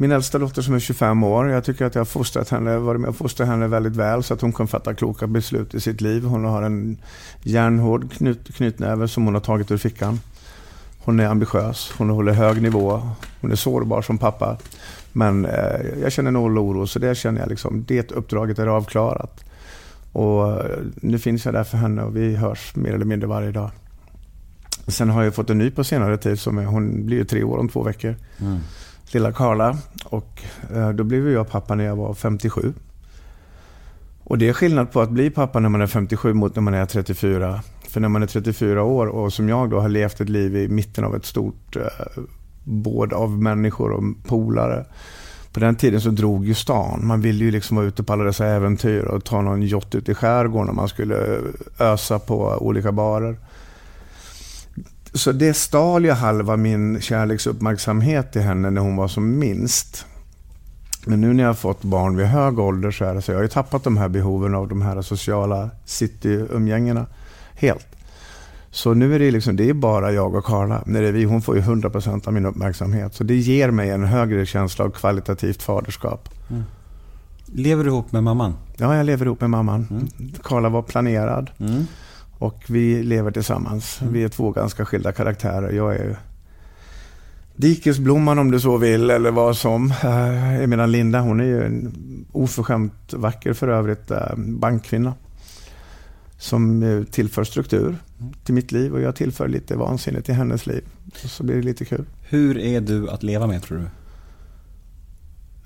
min 0.02 0.12
äldsta 0.12 0.40
dotter 0.40 0.62
som 0.62 0.74
är 0.74 0.80
25 0.80 1.24
år, 1.24 1.50
jag 1.50 1.64
tycker 1.64 1.86
att 1.86 1.96
jag 1.96 2.00
har 2.00 2.06
fostrat 2.06 2.50
henne, 2.50 2.78
varit 2.78 3.02
med 3.02 3.10
och 3.10 3.16
fostrat 3.16 3.48
henne 3.48 3.68
väldigt 3.68 3.96
väl 3.96 4.24
så 4.24 4.34
att 4.34 4.42
hon 4.42 4.54
kan 4.54 4.68
fatta 4.68 4.94
kloka 4.94 5.28
beslut 5.28 5.76
i 5.76 5.80
sitt 5.80 6.02
liv. 6.02 6.24
Hon 6.24 6.46
har 6.46 6.62
en 6.62 6.98
järnhård 7.44 8.12
knut, 8.12 8.56
knytnäve 8.56 9.08
som 9.08 9.26
hon 9.26 9.34
har 9.34 9.42
tagit 9.42 9.72
ur 9.72 9.78
fickan. 9.78 10.20
Hon 11.00 11.20
är 11.20 11.28
ambitiös, 11.28 11.94
hon 11.98 12.10
håller 12.10 12.34
hög 12.34 12.62
nivå, 12.62 13.02
hon 13.42 13.52
är 13.52 13.56
sårbar 13.56 14.02
som 14.02 14.18
pappa. 14.18 14.58
Men 15.12 15.46
eh, 15.46 15.82
jag 16.02 16.12
känner 16.12 16.32
noll 16.32 16.58
oro, 16.58 16.88
så 16.88 17.00
det 17.00 17.16
känner 17.16 17.42
jag 17.42 17.50
liksom, 17.50 17.86
det 17.88 18.12
uppdraget 18.12 18.60
är 18.60 18.68
avklarat. 18.68 19.44
Och 20.12 20.52
eh, 20.52 20.80
nu 20.96 21.20
finns 21.20 21.46
jag 21.46 21.54
där 21.54 21.64
för 21.64 21.78
henne 21.78 22.04
och 22.04 22.18
vi 22.18 22.36
hörs 22.36 22.76
mer 22.76 22.94
eller 22.94 23.06
mindre 23.06 23.28
varje 23.28 23.52
dag. 23.52 23.70
Sen 24.88 25.10
har 25.10 25.24
jag 25.24 25.36
fått 25.36 25.50
en 25.50 25.58
ny 25.58 25.72
på 25.72 25.84
senare 25.84 26.18
tid, 26.18 26.40
som 26.40 26.58
är, 26.58 26.66
hon 26.66 27.06
blir 27.06 27.18
ju 27.18 27.24
tre 27.24 27.44
år 27.44 27.58
om 27.58 27.70
två 27.70 27.84
veckor. 27.84 28.16
Mm. 28.40 28.60
Lilla 29.14 29.32
Karla. 29.32 29.78
Och 30.06 30.44
eh, 30.76 30.90
då 30.90 31.04
blev 31.04 31.30
jag 31.30 31.50
pappa 31.50 31.76
när 31.76 31.84
jag 31.84 31.96
var 31.96 32.14
57. 32.14 32.74
Och 34.24 34.38
det 34.38 34.50
är 34.50 34.54
skillnad 34.54 34.92
på 34.92 35.02
att 35.02 35.10
bli 35.10 35.30
pappa 35.30 35.60
när 35.60 35.70
man 35.70 35.82
är 35.82 35.88
57 35.88 36.34
mot 36.34 36.56
när 36.56 36.62
man 36.62 36.74
är 36.74 36.86
34. 36.86 37.62
För 37.90 38.00
när 38.00 38.10
man 38.10 38.24
är 38.24 38.28
34 38.28 38.84
år 38.84 39.08
och 39.08 39.34
som 39.34 39.50
jag 39.50 39.70
då 39.70 39.80
har 39.80 39.90
levt 39.90 40.22
ett 40.22 40.30
liv 40.30 40.56
i 40.56 40.68
mitten 40.68 41.04
av 41.04 41.16
ett 41.16 41.26
stort 41.26 41.76
eh, 41.76 41.84
båd 42.64 43.14
av 43.14 43.42
människor 43.42 43.92
och 43.92 44.04
polare. 44.28 44.86
På 45.54 45.60
den 45.60 45.76
tiden 45.76 46.02
så 46.02 46.10
drog 46.10 46.46
ju 46.46 46.54
stan. 46.54 47.08
Man 47.08 47.22
ville 47.22 47.46
ju 47.46 47.52
liksom 47.52 47.78
vara 47.78 47.88
ute 47.88 48.04
på 48.04 48.14
alla 48.14 48.24
dessa 48.24 48.48
äventyr 48.48 49.04
och 49.04 49.24
ta 49.24 49.42
någon 49.42 49.62
jott 49.62 49.96
ut 49.96 50.10
i 50.10 50.14
skärgården 50.14 50.70
och 50.70 50.76
man 50.76 50.88
skulle 50.88 51.36
eh, 51.36 51.42
ösa 51.80 52.20
på 52.20 52.58
olika 52.60 52.92
barer. 52.92 53.38
Så 55.14 55.32
det 55.32 55.54
stal 55.54 56.06
ju 56.06 56.12
halva 56.12 56.58
min 56.58 57.02
kärleksuppmärksamhet 57.02 58.32
till 58.32 58.42
henne 58.42 58.70
när 58.70 58.82
hon 58.82 58.96
var 58.96 59.08
som 59.08 59.40
minst. 59.40 60.06
Men 61.06 61.22
nu 61.22 61.34
när 61.34 61.44
jag 61.44 61.50
har 61.50 61.54
fått 61.54 61.84
barn 61.84 62.18
vid 62.18 62.26
hög 62.26 62.60
ålder 62.60 62.92
så 62.92 63.06
är 63.06 63.16
det 63.16 63.22
så 63.22 63.32
jag 63.32 63.38
har 63.38 63.44
ju 63.44 63.50
tappat 63.50 63.84
de 63.84 63.98
här 63.98 64.10
behoven 64.10 64.56
av 64.56 64.68
de 64.68 64.82
här 64.82 65.02
sociala 65.02 65.70
cityumgängena 65.86 67.06
helt. 67.54 67.88
Så 68.72 68.94
nu 68.94 69.16
är 69.16 69.20
det 69.20 69.32
liksom, 69.32 69.56
det 69.56 69.70
är 69.70 69.74
bara 69.74 70.12
jag 70.12 70.36
och 70.36 70.46
Karla. 70.46 70.84
När 70.86 71.02
det 71.02 71.08
är 71.08 71.12
vi, 71.12 71.24
hon 71.24 71.42
får 71.42 71.56
ju 71.56 71.62
100% 71.62 72.28
av 72.28 72.34
min 72.34 72.46
uppmärksamhet. 72.46 73.16
Så 73.16 73.24
det 73.24 73.36
ger 73.36 73.72
mig 73.72 73.90
en 73.90 74.04
högre 74.04 74.46
känsla 74.46 74.86
av 74.86 74.90
kvalitativt 74.90 75.64
faderskap. 75.64 76.30
Mm. 76.50 76.64
Lever 77.46 77.84
du 77.84 77.90
ihop 77.90 78.12
med 78.12 78.24
mamman? 78.24 78.54
Ja, 78.78 78.96
jag 78.96 79.06
lever 79.06 79.26
ihop 79.26 79.42
med 79.42 79.50
mamman. 79.50 79.88
Mm. 79.92 80.08
Karla 80.44 80.70
var 80.70 80.82
planerad. 80.82 81.50
Mm. 81.60 81.86
Och 82.42 82.64
vi 82.68 83.04
lever 83.04 83.32
tillsammans. 83.32 84.02
Mm. 84.02 84.14
Vi 84.14 84.24
är 84.24 84.30
två 84.30 84.52
ganska 84.52 84.86
skilda 84.86 85.12
karaktärer. 85.12 85.72
Jag 85.72 85.96
är 85.96 86.18
dikesblomman 87.56 88.40
om 88.40 88.52
du 88.52 88.60
så 88.60 88.78
vill, 88.78 89.10
eller 89.10 89.32
vad 89.32 89.58
som. 89.58 89.94
Eh, 90.04 90.68
medan 90.68 90.92
Linda, 90.92 91.20
hon 91.20 91.40
är 91.40 91.44
ju 91.44 91.64
en 91.64 91.96
oförskämt 92.32 93.14
vacker 93.14 93.54
för 93.54 93.68
övrigt 93.68 94.12
eh, 94.12 94.36
bankkvinna. 94.38 95.14
Som 96.38 96.84
eh, 96.84 97.04
tillför 97.04 97.44
struktur 97.44 97.96
till 98.44 98.54
mitt 98.54 98.72
liv 98.72 98.94
och 98.94 99.02
jag 99.02 99.16
tillför 99.16 99.48
lite 99.48 99.76
vansinne 99.76 100.22
till 100.22 100.36
hennes 100.36 100.66
liv. 100.66 100.84
Så 101.16 101.44
blir 101.44 101.56
det 101.56 101.62
lite 101.62 101.86
kul. 101.86 102.06
Hur 102.30 102.58
är 102.58 102.82
du 102.82 103.10
att 103.10 103.24
leva 103.24 103.48
med 103.48 103.64
tror 103.64 103.78
du? 103.78 103.86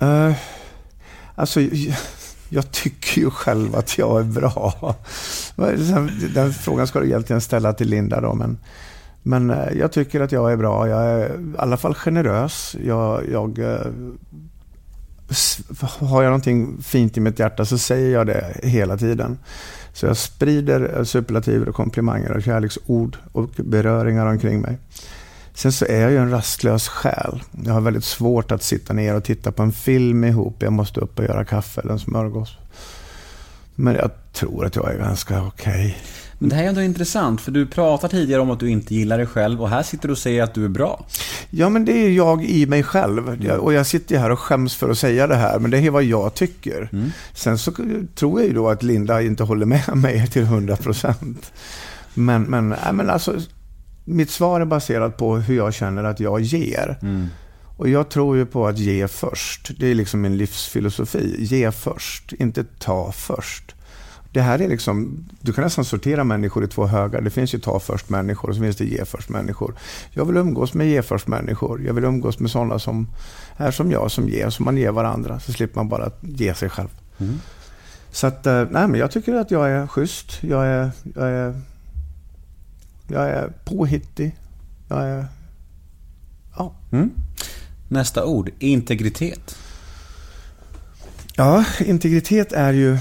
Uh, 0.05 0.35
alltså, 1.35 1.59
jag 2.55 2.71
tycker 2.71 3.21
ju 3.21 3.29
själv 3.29 3.75
att 3.75 3.97
jag 3.97 4.19
är 4.19 4.23
bra. 4.23 4.95
Liksom, 5.57 6.09
den 6.33 6.53
frågan 6.53 6.87
ska 6.87 6.99
du 6.99 7.05
egentligen 7.05 7.41
ställa 7.41 7.73
till 7.73 7.89
Linda 7.89 8.21
då, 8.21 8.33
men, 8.33 8.57
men 9.23 9.49
eh, 9.49 9.77
jag 9.79 9.91
tycker 9.91 10.21
att 10.21 10.31
jag 10.31 10.51
är 10.51 10.57
bra. 10.57 10.87
Jag 10.87 11.03
är 11.03 11.29
i 11.29 11.53
alla 11.57 11.77
fall 11.77 11.93
generös. 11.93 12.75
Jag, 12.83 13.29
jag 13.31 13.59
eh, 13.59 13.91
har 15.99 16.23
jag 16.23 16.29
någonting 16.29 16.77
fint 16.83 17.17
i 17.17 17.19
mitt 17.19 17.39
hjärta 17.39 17.65
så 17.65 17.77
säger 17.77 18.13
jag 18.13 18.27
det 18.27 18.59
hela 18.63 18.97
tiden. 18.97 19.37
Så 19.93 20.05
jag 20.05 20.17
sprider 20.17 20.97
eh, 20.97 21.03
superlativer 21.03 21.69
och 21.69 21.75
komplimanger 21.75 22.31
och 22.31 22.43
kärleksord 22.43 23.17
och 23.31 23.49
beröringar 23.55 24.25
omkring 24.25 24.61
mig. 24.61 24.77
Sen 25.55 25.71
så 25.71 25.85
är 25.85 26.01
jag 26.01 26.11
ju 26.11 26.17
en 26.17 26.31
rastlös 26.31 26.87
själ. 26.87 27.43
Jag 27.65 27.73
har 27.73 27.81
väldigt 27.81 28.03
svårt 28.03 28.51
att 28.51 28.63
sitta 28.63 28.93
ner 28.93 29.15
och 29.15 29.23
titta 29.23 29.51
på 29.51 29.63
en 29.63 29.71
film 29.71 30.23
ihop. 30.23 30.55
Jag 30.59 30.73
måste 30.73 30.99
upp 30.99 31.19
och 31.19 31.25
göra 31.25 31.45
kaffe 31.45 31.81
eller 31.81 31.91
en 31.91 31.99
smörgås. 31.99 32.57
Men 33.75 33.95
jag 33.95 34.11
tror 34.33 34.65
att 34.65 34.75
jag 34.75 34.93
är 34.93 34.97
ganska 34.97 35.41
okej. 35.41 35.73
Okay. 35.73 35.93
Men 36.39 36.49
det 36.49 36.55
här 36.55 36.63
är 36.63 36.67
ändå 36.67 36.81
intressant, 36.81 37.41
för 37.41 37.51
du 37.51 37.65
pratade 37.65 38.11
tidigare 38.11 38.41
om 38.41 38.51
att 38.51 38.59
du 38.59 38.69
inte 38.69 38.95
gillar 38.95 39.17
dig 39.17 39.27
själv 39.27 39.61
och 39.61 39.69
här 39.69 39.83
sitter 39.83 40.07
du 40.07 40.11
och 40.11 40.17
säger 40.17 40.43
att 40.43 40.53
du 40.53 40.65
är 40.65 40.69
bra. 40.69 41.05
Ja, 41.49 41.69
men 41.69 41.85
det 41.85 41.91
är 41.91 42.09
jag 42.09 42.45
i 42.45 42.65
mig 42.65 42.83
själv. 42.83 43.49
Och 43.59 43.73
jag 43.73 43.85
sitter 43.85 44.17
här 44.17 44.29
och 44.29 44.39
skäms 44.39 44.75
för 44.75 44.89
att 44.89 44.97
säga 44.97 45.27
det 45.27 45.35
här, 45.35 45.59
men 45.59 45.71
det 45.71 45.77
är 45.77 45.89
vad 45.89 46.03
jag 46.03 46.33
tycker. 46.33 46.89
Mm. 46.93 47.11
Sen 47.33 47.57
så 47.57 47.71
tror 48.15 48.39
jag 48.39 48.47
ju 48.47 48.53
då 48.53 48.69
att 48.69 48.83
Linda 48.83 49.21
inte 49.21 49.43
håller 49.43 49.65
med 49.65 49.83
mig 49.97 50.27
till 50.27 50.43
100 50.43 50.75
procent. 50.75 51.51
Men, 52.13 52.43
men, 52.43 52.71
äh, 52.71 52.93
men 52.93 53.09
alltså, 53.09 53.39
mitt 54.05 54.29
svar 54.29 54.61
är 54.61 54.65
baserat 54.65 55.17
på 55.17 55.37
hur 55.37 55.55
jag 55.55 55.73
känner 55.73 56.03
att 56.03 56.19
jag 56.19 56.41
ger. 56.41 56.97
Mm. 57.01 57.27
Och 57.77 57.89
jag 57.89 58.09
tror 58.09 58.37
ju 58.37 58.45
på 58.45 58.67
att 58.67 58.77
ge 58.77 59.07
först. 59.07 59.71
Det 59.79 59.87
är 59.87 59.95
liksom 59.95 60.21
min 60.21 60.37
livsfilosofi. 60.37 61.35
Ge 61.39 61.71
först, 61.71 62.33
inte 62.33 62.63
ta 62.63 63.11
först. 63.11 63.75
Det 64.31 64.41
här 64.41 64.61
är 64.61 64.67
liksom, 64.67 65.25
du 65.41 65.53
kan 65.53 65.63
nästan 65.63 65.85
sortera 65.85 66.23
människor 66.23 66.63
i 66.63 66.67
två 66.67 66.85
högar. 66.85 67.21
Det 67.21 67.29
finns 67.29 67.53
ju 67.53 67.59
ta 67.59 67.79
först 67.79 68.09
människor 68.09 68.49
och 68.49 68.55
så 68.55 68.61
finns 68.61 68.75
det 68.75 68.85
ge 68.85 69.05
först 69.05 69.29
människor. 69.29 69.75
Jag 70.11 70.25
vill 70.25 70.37
umgås 70.37 70.73
med 70.73 70.87
ge 70.87 71.01
först 71.01 71.27
människor. 71.27 71.83
Jag 71.85 71.93
vill 71.93 72.03
umgås 72.03 72.39
med 72.39 72.51
sådana 72.51 72.79
som 72.79 73.07
är 73.57 73.71
som 73.71 73.91
jag, 73.91 74.11
som 74.11 74.29
ger, 74.29 74.49
som 74.49 74.65
man 74.65 74.77
ger 74.77 74.91
varandra. 74.91 75.39
Så 75.39 75.53
slipper 75.53 75.75
man 75.75 75.89
bara 75.89 76.11
ge 76.21 76.53
sig 76.53 76.69
själv. 76.69 76.89
Mm. 77.17 77.39
Så 78.11 78.27
att, 78.27 78.45
eh, 78.45 78.63
nej 78.69 78.87
men 78.87 78.99
jag 78.99 79.11
tycker 79.11 79.33
att 79.33 79.51
jag 79.51 79.69
är 79.71 79.87
schysst. 79.87 80.43
Jag 80.43 80.65
är, 80.65 80.91
jag 81.15 81.29
är 81.29 81.61
jag 83.07 83.29
är 83.29 83.53
påhittig. 83.65 84.35
Jag 84.87 85.03
är... 85.03 85.25
Ja. 86.57 86.75
Mm. 86.91 87.11
Nästa 87.87 88.25
ord, 88.25 88.49
integritet. 88.59 89.57
Ja, 91.35 91.65
integritet 91.85 92.51
är 92.51 92.73
ju 92.73 92.93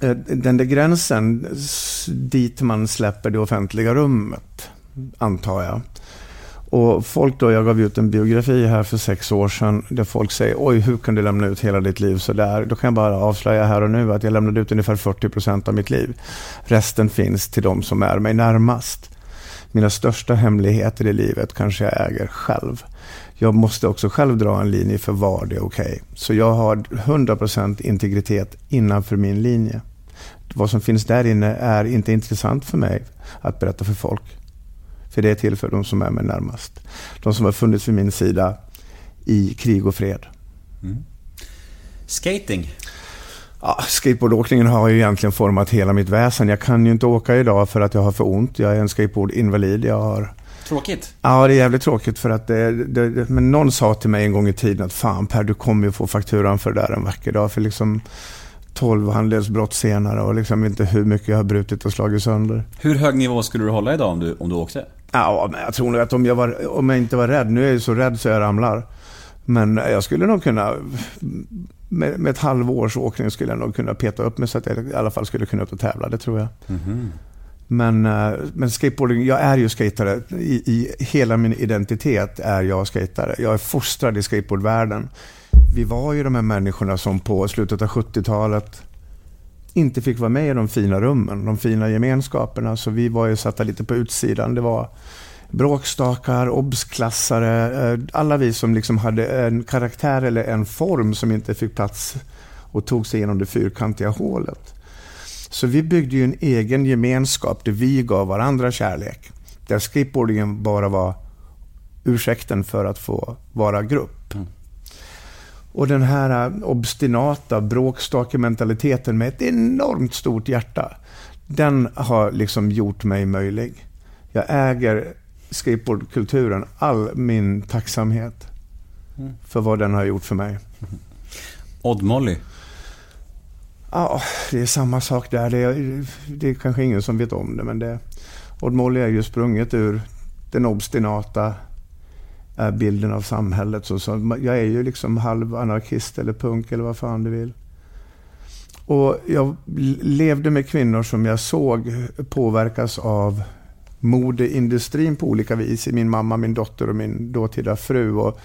eh, 0.00 0.16
den 0.26 0.56
där 0.56 0.64
gränsen 0.64 1.46
dit 2.08 2.60
man 2.60 2.88
släpper 2.88 3.30
det 3.30 3.38
offentliga 3.38 3.94
rummet, 3.94 4.70
antar 5.18 5.62
jag. 5.62 5.80
Och 6.74 7.06
folk 7.06 7.38
då, 7.38 7.52
jag 7.52 7.64
gav 7.64 7.80
ut 7.80 7.98
en 7.98 8.10
biografi 8.10 8.66
här 8.66 8.82
för 8.82 8.96
sex 8.96 9.32
år 9.32 9.48
sedan 9.48 9.84
där 9.88 10.04
folk 10.04 10.32
säger 10.32 10.54
oj, 10.58 10.78
hur 10.78 10.96
kan 10.96 11.14
du 11.14 11.22
lämna 11.22 11.46
ut 11.46 11.60
hela 11.60 11.80
ditt 11.80 12.00
liv 12.00 12.18
så 12.18 12.32
där? 12.32 12.64
Då 12.64 12.76
kan 12.76 12.88
jag 12.88 12.94
bara 12.94 13.16
avslöja 13.16 13.64
här 13.64 13.82
och 13.82 13.90
nu 13.90 14.12
att 14.12 14.22
jag 14.22 14.32
lämnade 14.32 14.60
ut 14.60 14.72
ungefär 14.72 14.96
40 14.96 15.28
procent 15.28 15.68
av 15.68 15.74
mitt 15.74 15.90
liv. 15.90 16.16
Resten 16.64 17.08
finns 17.08 17.48
till 17.48 17.62
de 17.62 17.82
som 17.82 18.02
är 18.02 18.18
mig 18.18 18.34
närmast. 18.34 19.10
Mina 19.72 19.90
största 19.90 20.34
hemligheter 20.34 21.06
i 21.06 21.12
livet 21.12 21.54
kanske 21.54 21.84
jag 21.84 22.10
äger 22.10 22.26
själv. 22.26 22.84
Jag 23.34 23.54
måste 23.54 23.88
också 23.88 24.08
själv 24.08 24.36
dra 24.36 24.60
en 24.60 24.70
linje 24.70 24.98
för 24.98 25.12
var 25.12 25.46
det 25.46 25.56
är 25.56 25.64
okej. 25.64 25.84
Okay. 25.84 25.98
Så 26.14 26.34
jag 26.34 26.52
har 26.52 26.76
100% 26.76 27.82
integritet 27.82 28.56
innanför 28.68 29.16
min 29.16 29.42
linje. 29.42 29.80
Vad 30.54 30.70
som 30.70 30.80
finns 30.80 31.04
där 31.04 31.26
inne 31.26 31.54
är 31.54 31.84
inte 31.84 32.12
intressant 32.12 32.64
för 32.64 32.78
mig 32.78 33.02
att 33.40 33.60
berätta 33.60 33.84
för 33.84 33.94
folk. 33.94 34.22
För 35.14 35.22
det 35.22 35.30
är 35.30 35.34
till 35.34 35.56
för 35.56 35.70
de 35.70 35.84
som 35.84 36.02
är 36.02 36.10
mig 36.10 36.24
närmast. 36.24 36.80
De 37.22 37.34
som 37.34 37.44
har 37.44 37.52
funnits 37.52 37.88
vid 37.88 37.94
min 37.94 38.12
sida 38.12 38.54
i 39.24 39.54
krig 39.54 39.86
och 39.86 39.94
fred. 39.94 40.26
Mm. 40.82 41.04
Skating? 42.06 42.70
Ja, 43.60 43.78
skateboardåkningen 43.88 44.66
har 44.66 44.88
ju 44.88 44.96
egentligen 44.96 45.32
format 45.32 45.70
hela 45.70 45.92
mitt 45.92 46.08
väsen. 46.08 46.48
Jag 46.48 46.60
kan 46.60 46.86
ju 46.86 46.92
inte 46.92 47.06
åka 47.06 47.36
idag 47.36 47.68
för 47.68 47.80
att 47.80 47.94
jag 47.94 48.00
har 48.00 48.12
för 48.12 48.24
ont. 48.24 48.58
Jag 48.58 48.76
är 48.76 48.80
en 48.80 48.88
skateboardinvalid. 48.88 49.84
Jag 49.84 50.00
har... 50.00 50.34
Tråkigt? 50.68 51.14
Ja, 51.22 51.46
det 51.46 51.54
är 51.54 51.56
jävligt 51.56 51.82
tråkigt 51.82 52.18
för 52.18 52.30
att 52.30 52.46
det, 52.46 52.84
det, 52.84 53.28
Men 53.28 53.50
någon 53.50 53.72
sa 53.72 53.94
till 53.94 54.10
mig 54.10 54.24
en 54.24 54.32
gång 54.32 54.48
i 54.48 54.52
tiden 54.52 54.86
att 54.86 54.92
fan 54.92 55.26
Per, 55.26 55.42
du 55.42 55.54
kommer 55.54 55.86
ju 55.86 55.92
få 55.92 56.06
fakturan 56.06 56.58
för 56.58 56.72
det 56.72 56.80
där 56.80 56.92
en 56.92 57.04
vacker 57.04 57.32
dag. 57.32 57.52
För 57.52 57.60
liksom 57.60 58.00
12 58.74 59.10
handledsbrott 59.10 59.74
senare 59.74 60.22
och 60.22 60.34
liksom 60.34 60.64
inte 60.64 60.84
hur 60.84 61.04
mycket 61.04 61.28
jag 61.28 61.36
har 61.36 61.44
brutit 61.44 61.84
och 61.84 61.92
slagit 61.92 62.22
sönder. 62.22 62.64
Hur 62.80 62.94
hög 62.94 63.16
nivå 63.16 63.42
skulle 63.42 63.64
du 63.64 63.70
hålla 63.70 63.94
idag 63.94 64.10
om 64.10 64.20
du, 64.20 64.36
om 64.38 64.48
du 64.48 64.54
åkte? 64.54 64.86
Ja, 65.14 65.48
men 65.52 65.60
jag 65.60 65.74
tror 65.74 65.90
nog 65.90 66.00
att 66.00 66.12
om 66.12 66.26
jag, 66.26 66.34
var, 66.34 66.76
om 66.78 66.88
jag 66.90 66.98
inte 66.98 67.16
var 67.16 67.28
rädd, 67.28 67.50
nu 67.50 67.68
är 67.68 67.72
jag 67.72 67.82
så 67.82 67.94
rädd 67.94 68.20
så 68.20 68.28
jag 68.28 68.40
ramlar. 68.40 68.86
Men 69.44 69.76
jag 69.76 70.04
skulle 70.04 70.26
nog 70.26 70.42
kunna, 70.42 70.74
med, 71.88 72.18
med 72.18 72.30
ett 72.30 72.38
halvårs 72.38 72.96
åkning 72.96 73.30
skulle 73.30 73.52
jag 73.52 73.58
nog 73.58 73.74
kunna 73.74 73.94
peta 73.94 74.22
upp 74.22 74.38
mig 74.38 74.48
så 74.48 74.58
att 74.58 74.66
jag 74.66 74.86
i 74.86 74.94
alla 74.94 75.10
fall 75.10 75.26
skulle 75.26 75.46
kunna 75.46 75.62
upp 75.62 75.72
och 75.72 75.80
tävla, 75.80 76.08
det 76.08 76.18
tror 76.18 76.38
jag. 76.38 76.48
Mm-hmm. 76.66 77.08
Men, 77.66 78.06
eh, 78.06 78.32
men 78.54 78.70
skateboarding, 78.70 79.24
jag 79.24 79.40
är 79.40 79.56
ju 79.56 79.68
skatare. 79.68 80.20
I, 80.28 80.62
I 80.72 80.94
hela 80.98 81.36
min 81.36 81.52
identitet 81.52 82.40
är 82.40 82.62
jag 82.62 82.86
skatare. 82.86 83.34
Jag 83.38 83.54
är 83.54 83.58
fostrad 83.58 84.16
i 84.16 84.22
skateboardvärlden. 84.22 85.08
Vi 85.74 85.84
var 85.84 86.12
ju 86.12 86.22
de 86.22 86.34
här 86.34 86.42
människorna 86.42 86.96
som 86.96 87.20
på 87.20 87.48
slutet 87.48 87.82
av 87.82 87.88
70-talet 87.88 88.82
inte 89.74 90.02
fick 90.02 90.18
vara 90.18 90.28
med 90.28 90.50
i 90.50 90.54
de 90.54 90.68
fina 90.68 91.00
rummen, 91.00 91.44
de 91.44 91.58
fina 91.58 91.90
gemenskaperna. 91.90 92.76
Så 92.76 92.90
vi 92.90 93.08
var 93.08 93.26
ju 93.26 93.36
satta 93.36 93.62
lite 93.62 93.84
på 93.84 93.94
utsidan. 93.94 94.54
Det 94.54 94.60
var 94.60 94.88
bråkstakar, 95.50 96.48
obsklassare, 96.48 97.92
eh, 97.92 97.98
alla 98.12 98.36
vi 98.36 98.52
som 98.52 98.74
liksom 98.74 98.98
hade 98.98 99.26
en 99.26 99.64
karaktär 99.64 100.22
eller 100.22 100.44
en 100.44 100.66
form 100.66 101.14
som 101.14 101.32
inte 101.32 101.54
fick 101.54 101.74
plats 101.74 102.16
och 102.72 102.86
tog 102.86 103.06
sig 103.06 103.18
igenom 103.18 103.38
det 103.38 103.46
fyrkantiga 103.46 104.08
hålet. 104.08 104.74
Så 105.50 105.66
vi 105.66 105.82
byggde 105.82 106.16
ju 106.16 106.24
en 106.24 106.36
egen 106.40 106.86
gemenskap 106.86 107.64
där 107.64 107.72
vi 107.72 108.02
gav 108.02 108.26
varandra 108.28 108.70
kärlek. 108.70 109.30
Där 109.66 109.78
skateboardingen 109.78 110.62
bara 110.62 110.88
var 110.88 111.14
ursäkten 112.04 112.64
för 112.64 112.84
att 112.84 112.98
få 112.98 113.36
vara 113.52 113.82
grupp. 113.82 114.13
Och 115.74 115.86
den 115.86 116.02
här 116.02 116.46
äh, 116.46 116.62
obstinata 116.62 117.60
bråkstakementaliteten 117.60 119.18
med 119.18 119.28
ett 119.28 119.42
enormt 119.42 120.14
stort 120.14 120.48
hjärta, 120.48 120.96
den 121.46 121.88
har 121.94 122.32
liksom 122.32 122.70
gjort 122.70 123.04
mig 123.04 123.26
möjlig. 123.26 123.86
Jag 124.32 124.44
äger 124.48 125.14
skateboardkulturen 125.50 126.64
all 126.78 127.16
min 127.16 127.62
tacksamhet 127.62 128.46
mm. 129.18 129.32
för 129.48 129.60
vad 129.60 129.78
den 129.78 129.94
har 129.94 130.04
gjort 130.04 130.24
för 130.24 130.34
mig. 130.34 130.58
Odd 131.82 132.02
Molly? 132.02 132.36
Ja, 133.90 134.22
det 134.50 134.60
är 134.60 134.66
samma 134.66 135.00
sak 135.00 135.30
där. 135.30 135.50
Det 135.50 135.58
är, 135.58 136.04
det 136.28 136.48
är 136.48 136.54
kanske 136.54 136.84
ingen 136.84 137.02
som 137.02 137.18
vet 137.18 137.32
om 137.32 137.56
det, 137.56 137.64
men 137.64 137.78
det, 137.78 137.98
Odd 138.60 138.72
Molly 138.72 139.00
är 139.00 139.08
ju 139.08 139.22
sprunget 139.22 139.74
ur 139.74 140.00
den 140.50 140.66
obstinata 140.66 141.54
bilden 142.72 143.12
av 143.12 143.20
samhället. 143.20 143.86
Så, 143.86 143.98
så 143.98 144.36
jag 144.42 144.58
är 144.58 144.64
ju 144.64 144.82
liksom 144.82 145.16
halv 145.16 145.54
anarkist 145.54 146.18
eller 146.18 146.32
punk 146.32 146.72
eller 146.72 146.84
vad 146.84 146.96
fan 146.96 147.24
du 147.24 147.30
vill. 147.30 147.52
Och 148.86 149.16
jag 149.26 149.56
levde 150.00 150.50
med 150.50 150.68
kvinnor 150.68 151.02
som 151.02 151.24
jag 151.24 151.40
såg 151.40 151.94
påverkas 152.28 152.98
av 152.98 153.42
modeindustrin 154.00 155.16
på 155.16 155.28
olika 155.28 155.56
vis. 155.56 155.86
Min 155.86 156.10
mamma, 156.10 156.36
min 156.36 156.54
dotter 156.54 156.88
och 156.88 156.96
min 156.96 157.32
dåtida 157.32 157.76
fru. 157.76 158.12
Och 158.12 158.40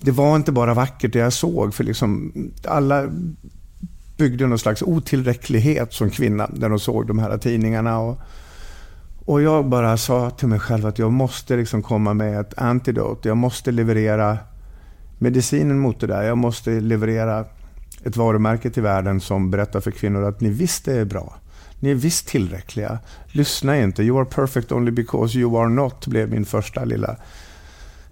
det 0.00 0.10
var 0.10 0.36
inte 0.36 0.52
bara 0.52 0.74
vackert 0.74 1.12
det 1.12 1.18
jag 1.18 1.32
såg. 1.32 1.74
För 1.74 1.84
liksom 1.84 2.32
alla 2.64 3.08
byggde 4.16 4.46
någon 4.46 4.58
slags 4.58 4.82
otillräcklighet 4.82 5.92
som 5.92 6.10
kvinna 6.10 6.50
när 6.52 6.68
de 6.68 6.78
såg 6.78 7.06
de 7.06 7.18
här 7.18 7.38
tidningarna. 7.38 7.98
Och, 7.98 8.18
och 9.26 9.42
jag 9.42 9.66
bara 9.66 9.96
sa 9.96 10.30
till 10.30 10.48
mig 10.48 10.58
själv 10.58 10.86
att 10.86 10.98
jag 10.98 11.12
måste 11.12 11.56
liksom 11.56 11.82
komma 11.82 12.14
med 12.14 12.40
ett 12.40 12.54
antidot. 12.56 13.24
Jag 13.24 13.36
måste 13.36 13.72
leverera 13.72 14.38
medicinen 15.18 15.78
mot 15.78 16.00
det 16.00 16.06
där. 16.06 16.22
Jag 16.22 16.38
måste 16.38 16.70
leverera 16.70 17.44
ett 18.04 18.16
varumärke 18.16 18.70
till 18.70 18.82
världen 18.82 19.20
som 19.20 19.50
berättar 19.50 19.80
för 19.80 19.90
kvinnor 19.90 20.24
att 20.24 20.40
ni 20.40 20.48
visst 20.48 20.88
är 20.88 21.04
bra. 21.04 21.34
Ni 21.80 21.90
är 21.90 21.94
visst 21.94 22.28
tillräckliga. 22.28 22.98
Lyssna 23.26 23.78
inte. 23.78 24.02
You 24.02 24.18
are 24.18 24.24
perfect 24.24 24.72
only 24.72 24.90
because 24.90 25.38
you 25.38 25.60
are 25.60 25.68
not, 25.68 26.06
blev 26.06 26.30
min 26.30 26.44
första 26.44 26.84
lilla 26.84 27.16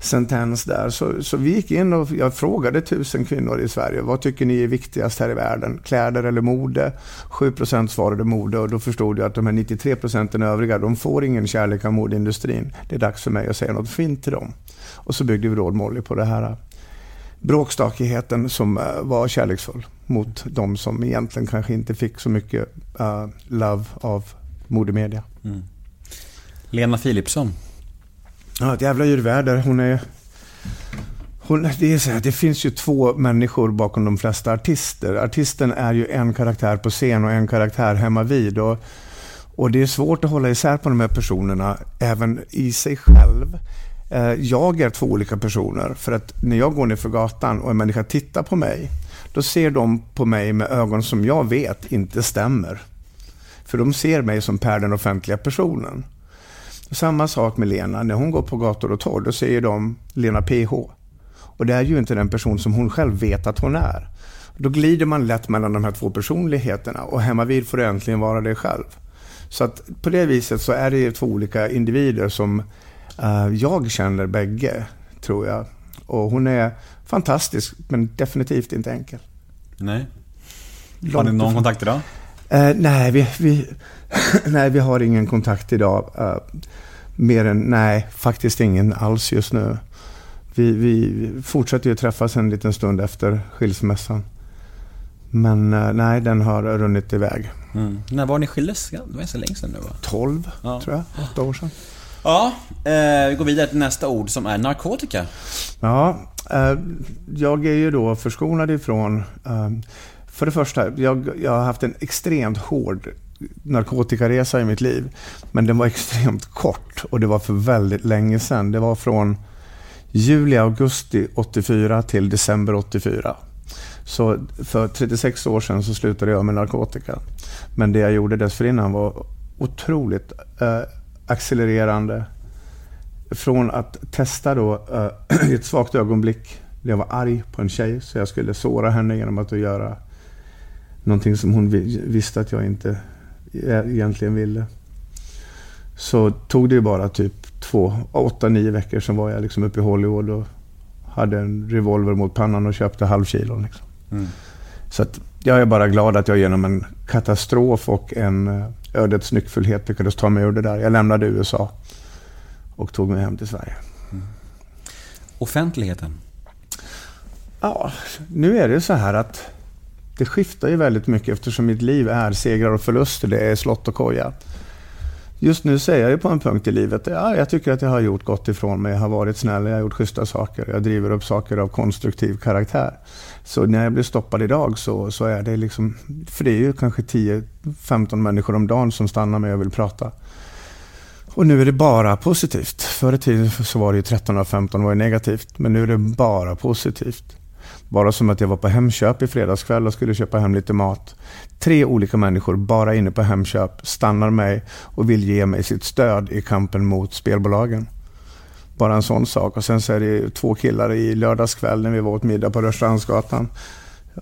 sentens 0.04 0.64
där. 0.64 0.90
Så, 0.90 1.22
så 1.22 1.36
vi 1.36 1.54
gick 1.54 1.70
in 1.70 1.92
och 1.92 2.10
jag 2.10 2.34
frågade 2.34 2.80
tusen 2.80 3.24
kvinnor 3.24 3.60
i 3.60 3.68
Sverige, 3.68 4.02
vad 4.02 4.20
tycker 4.20 4.46
ni 4.46 4.62
är 4.62 4.66
viktigast 4.66 5.20
här 5.20 5.30
i 5.30 5.34
världen? 5.34 5.80
Kläder 5.84 6.24
eller 6.24 6.40
mode? 6.40 6.92
7% 7.30 7.86
svarade 7.86 8.24
mode 8.24 8.58
och 8.58 8.68
då 8.68 8.78
förstod 8.78 9.18
jag 9.18 9.26
att 9.26 9.34
de 9.34 9.46
här 9.46 9.52
93 9.52 9.96
procenten 9.96 10.42
övriga, 10.42 10.78
de 10.78 10.96
får 10.96 11.24
ingen 11.24 11.46
kärlek 11.46 11.84
av 11.84 11.92
modeindustrin. 11.92 12.72
Det 12.88 12.94
är 12.94 12.98
dags 12.98 13.22
för 13.22 13.30
mig 13.30 13.48
att 13.48 13.56
säga 13.56 13.72
något 13.72 13.88
fint 13.88 14.22
till 14.22 14.32
dem. 14.32 14.52
Och 14.94 15.14
så 15.14 15.24
byggde 15.24 15.48
vi 15.48 15.54
Råd 15.54 15.74
Molly 15.74 16.00
på 16.00 16.14
det 16.14 16.24
här 16.24 16.42
äh, 16.42 16.56
bråkstakigheten 17.40 18.48
som 18.48 18.78
äh, 18.78 18.84
var 19.02 19.28
kärleksfull 19.28 19.86
mot 20.06 20.44
de 20.46 20.76
som 20.76 21.04
egentligen 21.04 21.46
kanske 21.46 21.74
inte 21.74 21.94
fick 21.94 22.20
så 22.20 22.28
mycket 22.28 22.68
uh, 23.00 23.26
love 23.48 23.84
av 23.94 24.24
modemedia. 24.68 25.22
Mm. 25.44 25.62
Lena 26.70 26.98
Philipsson. 26.98 27.52
Ja, 28.60 28.74
ett 28.74 28.80
jävla 28.80 29.04
djurväder. 29.04 29.56
Hon 29.56 29.80
är... 29.80 30.00
Hon, 31.40 31.62
det, 31.62 31.92
är 31.92 31.98
så 31.98 32.10
här, 32.10 32.20
det 32.20 32.32
finns 32.32 32.64
ju 32.64 32.70
två 32.70 33.14
människor 33.14 33.70
bakom 33.70 34.04
de 34.04 34.18
flesta 34.18 34.52
artister. 34.52 35.14
Artisten 35.14 35.72
är 35.72 35.94
ju 35.94 36.06
en 36.06 36.34
karaktär 36.34 36.76
på 36.76 36.90
scen 36.90 37.24
och 37.24 37.30
en 37.30 37.46
karaktär 37.46 37.94
hemma 37.94 38.22
vid. 38.22 38.58
Och, 38.58 38.78
och 39.56 39.70
det 39.70 39.82
är 39.82 39.86
svårt 39.86 40.24
att 40.24 40.30
hålla 40.30 40.50
isär 40.50 40.76
på 40.76 40.88
de 40.88 41.00
här 41.00 41.08
personerna, 41.08 41.78
även 42.00 42.40
i 42.50 42.72
sig 42.72 42.96
själv. 42.96 43.58
Eh, 44.10 44.32
jag 44.32 44.80
är 44.80 44.90
två 44.90 45.06
olika 45.06 45.36
personer, 45.36 45.94
för 45.94 46.12
att 46.12 46.42
när 46.42 46.56
jag 46.56 46.74
går 46.74 46.86
ner 46.86 46.96
för 46.96 47.08
gatan 47.08 47.60
och 47.60 47.70
en 47.70 47.76
människa 47.76 48.04
tittar 48.04 48.42
på 48.42 48.56
mig, 48.56 48.90
då 49.32 49.42
ser 49.42 49.70
de 49.70 50.02
på 50.14 50.24
mig 50.24 50.52
med 50.52 50.70
ögon 50.70 51.02
som 51.02 51.24
jag 51.24 51.48
vet 51.48 51.92
inte 51.92 52.22
stämmer. 52.22 52.82
För 53.64 53.78
de 53.78 53.92
ser 53.92 54.22
mig 54.22 54.42
som 54.42 54.58
Per 54.58 54.80
den 54.80 54.92
offentliga 54.92 55.36
personen. 55.36 56.04
Samma 56.94 57.28
sak 57.28 57.56
med 57.56 57.68
Lena. 57.68 58.02
När 58.02 58.14
hon 58.14 58.30
går 58.30 58.42
på 58.42 58.56
gator 58.56 58.92
och 58.92 59.00
torg, 59.00 59.24
då 59.24 59.32
säger 59.32 59.60
de 59.60 59.96
Lena 60.12 60.42
PH. 60.42 60.72
Och 61.56 61.66
det 61.66 61.74
är 61.74 61.82
ju 61.82 61.98
inte 61.98 62.14
den 62.14 62.28
person 62.28 62.58
som 62.58 62.74
hon 62.74 62.90
själv 62.90 63.20
vet 63.20 63.46
att 63.46 63.58
hon 63.58 63.76
är. 63.76 64.08
Då 64.56 64.68
glider 64.68 65.06
man 65.06 65.26
lätt 65.26 65.48
mellan 65.48 65.72
de 65.72 65.84
här 65.84 65.90
två 65.90 66.10
personligheterna 66.10 67.02
och 67.02 67.20
hemma 67.22 67.44
vid 67.44 67.68
får 67.68 67.76
du 67.76 67.84
äntligen 67.84 68.20
vara 68.20 68.40
dig 68.40 68.54
själv. 68.54 68.84
Så 69.48 69.64
att 69.64 69.82
på 70.02 70.10
det 70.10 70.26
viset 70.26 70.60
så 70.60 70.72
är 70.72 70.90
det 70.90 70.98
ju 70.98 71.12
två 71.12 71.26
olika 71.26 71.68
individer 71.68 72.28
som 72.28 72.62
eh, 73.18 73.48
jag 73.52 73.90
känner 73.90 74.26
bägge, 74.26 74.84
tror 75.20 75.46
jag. 75.46 75.66
Och 76.06 76.30
hon 76.30 76.46
är 76.46 76.70
fantastisk, 77.06 77.74
men 77.88 78.10
definitivt 78.16 78.72
inte 78.72 78.92
enkel. 78.92 79.18
Nej. 79.76 80.06
Har 81.14 81.24
ni 81.24 81.32
någon 81.32 81.36
ifrån. 81.36 81.54
kontakt 81.54 81.82
idag? 81.82 82.00
Eh, 82.48 82.70
nej, 82.74 83.10
vi, 83.10 83.26
vi, 83.38 83.66
nej, 84.46 84.70
vi 84.70 84.78
har 84.78 85.00
ingen 85.00 85.26
kontakt 85.26 85.72
idag. 85.72 86.10
eh, 86.18 86.36
mer 87.16 87.44
än, 87.44 87.58
nej, 87.60 88.06
faktiskt 88.10 88.60
ingen 88.60 88.92
alls 88.92 89.32
just 89.32 89.52
nu. 89.52 89.76
Vi, 90.54 90.72
vi 90.72 91.30
fortsätter 91.42 91.90
ju 91.90 91.96
träffas 91.96 92.36
en 92.36 92.50
liten 92.50 92.72
stund 92.72 93.00
efter 93.00 93.40
skilsmässan. 93.52 94.24
Men 95.30 95.72
eh, 95.72 95.92
nej, 95.92 96.20
den 96.20 96.40
har 96.40 96.62
runnit 96.62 97.12
iväg. 97.12 97.50
Mm. 97.74 98.02
När 98.10 98.26
var 98.26 98.38
ni 98.38 98.46
skildes? 98.46 98.90
Det 98.90 99.00
var 99.16 99.24
så 99.24 99.38
länge 99.38 99.54
sedan 99.54 99.70
nu 99.70 99.78
va? 99.78 99.90
12, 100.02 100.50
Ja. 100.62 100.80
tror 100.84 100.96
jag. 100.96 101.04
Åtta 101.24 101.42
år 101.42 101.52
sedan. 101.52 101.70
Ja, 102.24 102.52
eh, 102.84 103.28
vi 103.30 103.34
går 103.38 103.44
vidare 103.44 103.66
till 103.66 103.78
nästa 103.78 104.08
ord 104.08 104.30
som 104.30 104.46
är 104.46 104.58
narkotika. 104.58 105.26
Ja, 105.80 106.18
eh, 106.50 106.74
jag 107.36 107.66
är 107.66 107.72
ju 107.74 107.90
då 107.90 108.16
förskonad 108.16 108.70
ifrån... 108.70 109.18
Eh, 109.46 109.70
för 110.26 110.46
det 110.46 110.52
första, 110.52 110.88
jag, 110.96 111.28
jag 111.42 111.50
har 111.50 111.64
haft 111.64 111.82
en 111.82 111.94
extremt 112.00 112.58
hård 112.58 113.08
narkotikaresa 113.62 114.60
i 114.60 114.64
mitt 114.64 114.80
liv. 114.80 115.16
Men 115.52 115.66
den 115.66 115.78
var 115.78 115.86
extremt 115.86 116.46
kort 116.46 117.04
och 117.10 117.20
det 117.20 117.26
var 117.26 117.38
för 117.38 117.52
väldigt 117.52 118.04
länge 118.04 118.38
sedan. 118.38 118.72
Det 118.72 118.80
var 118.80 118.94
från 118.94 119.36
juli, 120.10 120.56
augusti 120.56 121.28
84 121.34 122.02
till 122.02 122.28
december 122.28 122.74
84. 122.74 123.36
Så 124.04 124.38
för 124.64 124.88
36 124.88 125.46
år 125.46 125.60
sedan 125.60 125.82
så 125.82 125.94
slutade 125.94 126.32
jag 126.32 126.44
med 126.44 126.54
narkotika. 126.54 127.18
Men 127.76 127.92
det 127.92 127.98
jag 127.98 128.12
gjorde 128.12 128.36
dessförinnan 128.36 128.92
var 128.92 129.26
otroligt 129.58 130.32
eh, 130.60 130.80
accelererande. 131.26 132.24
Från 133.30 133.70
att 133.70 134.12
testa 134.12 134.54
då 134.54 134.86
eh, 134.92 135.48
i 135.50 135.54
ett 135.54 135.64
svagt 135.64 135.94
ögonblick, 135.94 136.60
när 136.82 136.90
jag 136.90 136.96
var 136.96 137.08
arg 137.10 137.42
på 137.52 137.62
en 137.62 137.68
tjej, 137.68 138.00
så 138.00 138.18
jag 138.18 138.28
skulle 138.28 138.54
såra 138.54 138.90
henne 138.90 139.16
genom 139.16 139.38
att 139.38 139.52
göra 139.52 139.96
någonting 141.04 141.36
som 141.36 141.54
hon 141.54 141.70
visste 142.06 142.40
att 142.40 142.52
jag 142.52 142.66
inte 142.66 142.98
egentligen 143.62 144.34
ville. 144.34 144.64
Så 145.96 146.30
tog 146.30 146.68
det 146.68 146.74
ju 146.74 146.80
bara 146.80 147.08
typ 147.08 147.60
två, 147.60 147.92
åtta, 148.12 148.48
nio 148.48 148.70
veckor, 148.70 149.00
sen 149.00 149.16
var 149.16 149.30
jag 149.30 149.42
liksom 149.42 149.62
uppe 149.62 149.80
i 149.80 149.82
Hollywood 149.82 150.30
och 150.30 150.46
hade 151.08 151.38
en 151.38 151.68
revolver 151.70 152.14
mot 152.14 152.34
pannan 152.34 152.66
och 152.66 152.74
köpte 152.74 153.04
halvkilon. 153.06 153.62
Liksom. 153.62 153.86
Mm. 154.10 154.26
Så 154.90 155.02
att 155.02 155.20
jag 155.42 155.60
är 155.60 155.66
bara 155.66 155.88
glad 155.88 156.16
att 156.16 156.28
jag 156.28 156.38
genom 156.38 156.64
en 156.64 156.84
katastrof 157.06 157.88
och 157.88 158.16
en 158.16 158.48
eh, 158.48 158.66
ödets 158.94 159.32
nyckfullhet 159.32 159.88
lyckades 159.88 160.14
ta 160.14 160.28
mig 160.28 160.44
ur 160.44 160.52
det 160.52 160.62
där. 160.62 160.76
Jag 160.76 160.92
lämnade 160.92 161.26
USA 161.26 161.70
och 162.76 162.92
tog 162.92 163.08
mig 163.08 163.20
hem 163.20 163.36
till 163.36 163.48
Sverige. 163.48 163.74
Offentligheten. 165.38 166.14
Ja, 167.60 167.92
nu 168.28 168.58
är 168.58 168.68
det 168.68 168.80
så 168.80 168.92
här 168.92 169.14
att 169.14 169.53
det 170.18 170.24
skiftar 170.24 170.68
ju 170.68 170.76
väldigt 170.76 171.06
mycket 171.06 171.28
eftersom 171.28 171.66
mitt 171.66 171.82
liv 171.82 172.08
är 172.08 172.32
segrar 172.32 172.70
och 172.70 172.80
förluster. 172.80 173.28
Det 173.28 173.38
är 173.38 173.56
slott 173.56 173.88
och 173.88 173.94
koja. 173.94 174.32
Just 175.38 175.64
nu 175.64 175.78
säger 175.78 176.02
jag 176.02 176.10
ju 176.10 176.18
på 176.18 176.28
en 176.28 176.40
punkt 176.40 176.66
i 176.66 176.72
livet, 176.72 177.06
ja, 177.06 177.36
jag 177.36 177.50
tycker 177.50 177.72
att 177.72 177.82
jag 177.82 177.88
har 177.88 178.00
gjort 178.00 178.24
gott 178.24 178.48
ifrån 178.48 178.82
mig. 178.82 178.92
Jag 178.92 179.00
har 179.00 179.08
varit 179.08 179.36
snäll, 179.36 179.64
jag 179.64 179.72
har 179.72 179.80
gjort 179.80 179.92
schyssta 179.92 180.26
saker. 180.26 180.68
Jag 180.72 180.82
driver 180.82 181.10
upp 181.10 181.24
saker 181.24 181.56
av 181.56 181.68
konstruktiv 181.68 182.36
karaktär. 182.36 182.98
Så 183.44 183.66
när 183.66 183.84
jag 183.84 183.92
blir 183.92 184.02
stoppad 184.02 184.42
idag 184.42 184.78
så, 184.78 185.10
så 185.10 185.24
är 185.24 185.42
det 185.42 185.56
liksom, 185.56 185.96
för 186.30 186.44
det 186.44 186.50
är 186.50 186.58
ju 186.58 186.72
kanske 186.72 187.02
10-15 187.02 188.16
människor 188.16 188.54
om 188.54 188.66
dagen 188.66 188.92
som 188.92 189.08
stannar 189.08 189.38
mig 189.38 189.52
och 189.52 189.60
vill 189.60 189.70
prata. 189.70 190.12
Och 191.34 191.46
nu 191.46 191.60
är 191.60 191.64
det 191.64 191.72
bara 191.72 192.16
positivt. 192.16 192.82
Förr 192.82 193.12
i 193.12 193.18
tiden 193.18 193.50
så 193.50 193.78
var 193.78 193.92
det 193.92 193.96
ju 193.96 194.02
13 194.02 194.38
av 194.38 194.44
15 194.44 194.82
var 194.82 194.90
ju 194.90 194.96
negativt. 194.96 195.58
Men 195.58 195.72
nu 195.72 195.82
är 195.82 195.86
det 195.86 195.98
bara 195.98 196.56
positivt. 196.56 197.36
Bara 197.88 198.12
som 198.12 198.30
att 198.30 198.40
jag 198.40 198.48
var 198.48 198.56
på 198.56 198.68
Hemköp 198.68 199.22
i 199.22 199.26
fredagskväll 199.26 199.86
och 199.86 199.92
skulle 199.92 200.14
köpa 200.14 200.38
hem 200.38 200.54
lite 200.54 200.72
mat. 200.72 201.14
Tre 201.58 201.84
olika 201.84 202.16
människor 202.16 202.56
bara 202.56 202.94
inne 202.94 203.10
på 203.10 203.22
Hemköp 203.22 203.86
stannar 203.86 204.30
mig 204.30 204.62
och 204.70 205.10
vill 205.10 205.24
ge 205.24 205.46
mig 205.46 205.62
sitt 205.62 205.84
stöd 205.84 206.28
i 206.32 206.42
kampen 206.42 206.86
mot 206.86 207.14
spelbolagen. 207.14 207.86
Bara 208.76 208.94
en 208.94 209.02
sån 209.02 209.26
sak. 209.26 209.56
Och 209.56 209.64
sen 209.64 209.80
så 209.80 209.92
är 209.92 210.00
det 210.00 210.34
två 210.34 210.54
killar 210.54 210.92
i 210.92 211.14
lördagskväll 211.14 211.82
när 211.82 211.90
vi 211.90 212.00
var 212.00 212.10
åt 212.10 212.22
middag 212.22 212.50
på 212.50 212.62
Rörstrandsgatan. 212.62 213.48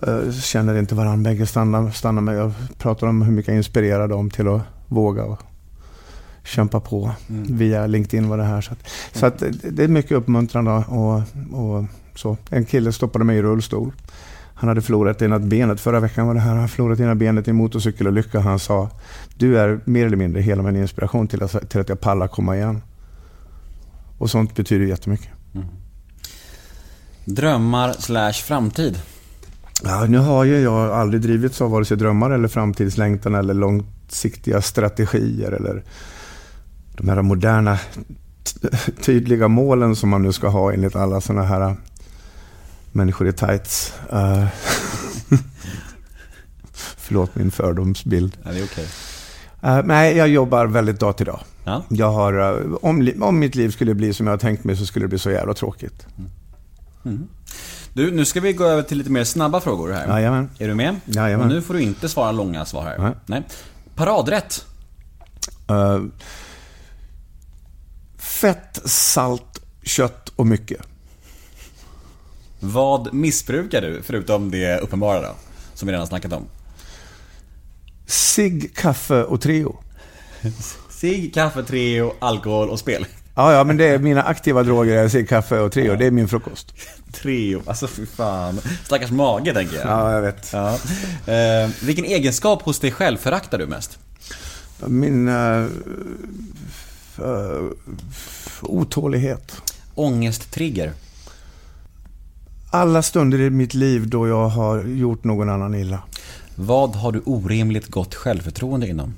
Eh, 0.06 0.30
Känner 0.32 0.78
inte 0.78 0.94
varandra, 0.94 1.30
bägge 1.30 1.46
stannar, 1.46 1.90
stannar 1.90 2.22
mig 2.22 2.40
och 2.40 2.52
pratar 2.78 3.06
om 3.06 3.22
hur 3.22 3.32
mycket 3.32 3.48
jag 3.48 3.56
inspirerar 3.56 4.08
dem 4.08 4.30
till 4.30 4.48
att 4.48 4.60
våga 4.88 5.24
och 5.24 5.40
kämpa 6.44 6.80
på. 6.80 7.10
Via 7.50 7.86
LinkedIn 7.86 8.28
var 8.28 8.36
det 8.38 8.44
här. 8.44 8.60
Så, 8.60 8.72
att, 8.72 8.78
så 9.12 9.26
att 9.26 9.38
det- 9.38 9.70
det 9.70 9.84
är 9.84 9.88
mycket 9.88 10.12
uppmuntrande 10.12 10.70
och, 10.70 11.14
och 11.52 11.84
så. 12.14 12.36
En 12.50 12.64
kille 12.64 12.92
stoppade 12.92 13.24
mig 13.24 13.36
i 13.38 13.42
rullstol. 13.42 13.92
Han 14.54 14.68
hade 14.68 14.82
förlorat 14.82 15.22
ena 15.22 15.38
benet. 15.38 15.80
Förra 15.80 16.00
veckan 16.00 16.26
var 16.26 16.34
det 16.34 16.40
här. 16.40 16.48
Han 16.48 16.58
hade 16.58 16.68
förlorat 16.68 17.00
ena 17.00 17.14
benet 17.14 17.48
i 17.48 17.50
en 17.50 17.56
motorcykelolycka. 17.56 18.40
Han 18.40 18.58
sa, 18.58 18.90
du 19.36 19.58
är 19.58 19.80
mer 19.84 20.06
eller 20.06 20.16
mindre 20.16 20.42
hela 20.42 20.62
min 20.62 20.76
inspiration 20.76 21.28
till 21.28 21.42
att, 21.42 21.70
till 21.70 21.80
att 21.80 21.88
jag 21.88 22.00
pallar 22.00 22.28
komma 22.28 22.56
igen. 22.56 22.82
Och 24.18 24.30
sånt 24.30 24.54
betyder 24.54 24.86
jättemycket. 24.86 25.28
Drömmar 27.24 27.92
slash 27.92 28.32
framtid. 28.32 28.98
Ja, 29.84 30.04
nu 30.08 30.18
har 30.18 30.44
ju 30.44 30.60
jag 30.60 30.90
aldrig 30.90 31.22
drivits 31.22 31.60
av 31.60 31.70
vare 31.70 31.84
sig 31.84 31.96
drömmar 31.96 32.30
eller 32.30 32.48
framtidslängtan 32.48 33.34
eller 33.34 33.54
långsiktiga 33.54 34.62
strategier 34.62 35.52
eller 35.52 35.82
de 36.96 37.08
här 37.08 37.22
moderna 37.22 37.78
tydliga 39.02 39.48
målen 39.48 39.96
som 39.96 40.10
man 40.10 40.22
nu 40.22 40.32
ska 40.32 40.48
ha 40.48 40.72
enligt 40.72 40.96
alla 40.96 41.20
sådana 41.20 41.44
här 41.44 41.76
människor 42.94 43.28
i 43.28 43.32
tights. 43.32 43.92
Uh, 44.12 44.46
förlåt 46.72 47.34
min 47.34 47.50
fördomsbild. 47.50 48.36
Ja, 48.44 48.50
det 48.52 48.58
är 48.58 48.64
okej. 48.64 48.86
Eh, 49.62 49.82
nej, 49.84 50.16
jag 50.16 50.28
jobbar 50.28 50.66
väldigt 50.66 51.00
dag 51.00 51.16
till 51.16 51.26
dag. 51.26 51.40
Ja. 51.64 51.84
Jag 51.88 52.12
har, 52.12 52.60
eh, 52.60 52.74
om, 52.82 53.12
om 53.20 53.38
mitt 53.38 53.54
liv 53.54 53.70
skulle 53.70 53.94
bli 53.94 54.14
som 54.14 54.26
jag 54.26 54.32
har 54.32 54.38
tänkt 54.38 54.64
mig 54.64 54.76
så 54.76 54.86
skulle 54.86 55.04
det 55.04 55.08
bli 55.08 55.18
så 55.18 55.30
jävla 55.30 55.54
tråkigt. 55.54 56.06
Du, 57.92 58.10
nu 58.10 58.24
ska 58.24 58.40
vi 58.40 58.52
gå 58.52 58.64
över 58.64 58.82
till 58.82 58.98
lite 58.98 59.10
mer 59.10 59.24
snabba 59.24 59.60
frågor 59.60 59.92
här. 59.92 60.08
Jajamän. 60.08 60.50
Är 60.58 60.68
du 60.68 60.74
med? 60.74 61.00
Jajamän. 61.04 61.46
Och 61.46 61.52
nu 61.54 61.62
får 61.62 61.74
du 61.74 61.80
inte 61.80 62.08
svara 62.08 62.32
långa 62.32 62.64
svar 62.64 62.84
här. 62.84 62.98
Nej. 62.98 63.12
Nej. 63.26 63.42
Paradrätt. 63.94 64.66
Eh, 65.68 66.00
fett, 68.18 68.80
salt, 68.84 69.62
kött 69.82 70.28
och 70.36 70.46
mycket. 70.46 70.82
Vad 72.64 73.14
missbrukar 73.14 73.80
du, 73.80 74.02
förutom 74.02 74.50
det 74.50 74.78
uppenbara 74.78 75.20
då? 75.20 75.34
Som 75.74 75.86
vi 75.86 75.92
redan 75.92 76.06
snackat 76.06 76.32
om. 76.32 76.44
Cigg, 78.06 78.76
kaffe 78.76 79.24
och 79.24 79.40
Treo. 79.40 79.76
Cigg, 80.90 81.34
kaffe, 81.34 81.62
Treo, 81.62 82.14
alkohol 82.18 82.70
och 82.70 82.78
spel. 82.78 83.06
Ja, 83.34 83.52
ja, 83.52 83.64
men 83.64 83.76
det 83.76 83.88
är 83.88 83.98
mina 83.98 84.22
aktiva 84.22 84.62
droger 84.62 84.96
är 84.96 85.08
cigg, 85.08 85.28
kaffe 85.28 85.58
och 85.58 85.72
Treo. 85.72 85.96
Det 85.96 86.06
är 86.06 86.10
min 86.10 86.28
frukost. 86.28 86.74
Treo, 87.12 87.62
alltså 87.66 87.86
fy 87.86 88.06
fan. 88.06 88.60
Stackars 88.84 89.10
mage 89.10 89.54
tänker 89.54 89.76
jag. 89.76 89.86
Ja, 89.86 90.12
jag 90.12 90.22
vet. 90.22 90.52
Ja. 90.52 90.78
Eh, 91.32 91.70
vilken 91.82 92.04
egenskap 92.04 92.62
hos 92.62 92.78
dig 92.78 92.92
själv 92.92 93.16
föraktar 93.16 93.58
du 93.58 93.66
mest? 93.66 93.98
Min 94.86 95.28
uh, 95.28 95.68
otålighet. 98.62 99.62
Ångesttrigger. 99.94 100.92
Alla 102.72 103.02
stunder 103.02 103.40
i 103.40 103.50
mitt 103.50 103.74
liv 103.74 104.08
då 104.08 104.28
jag 104.28 104.48
har 104.48 104.84
gjort 104.84 105.24
någon 105.24 105.48
annan 105.48 105.74
illa. 105.74 106.02
Vad 106.54 106.96
har 106.96 107.12
du 107.12 107.20
orimligt 107.20 107.86
gott 107.86 108.14
självförtroende 108.14 108.88
inom? 108.88 109.14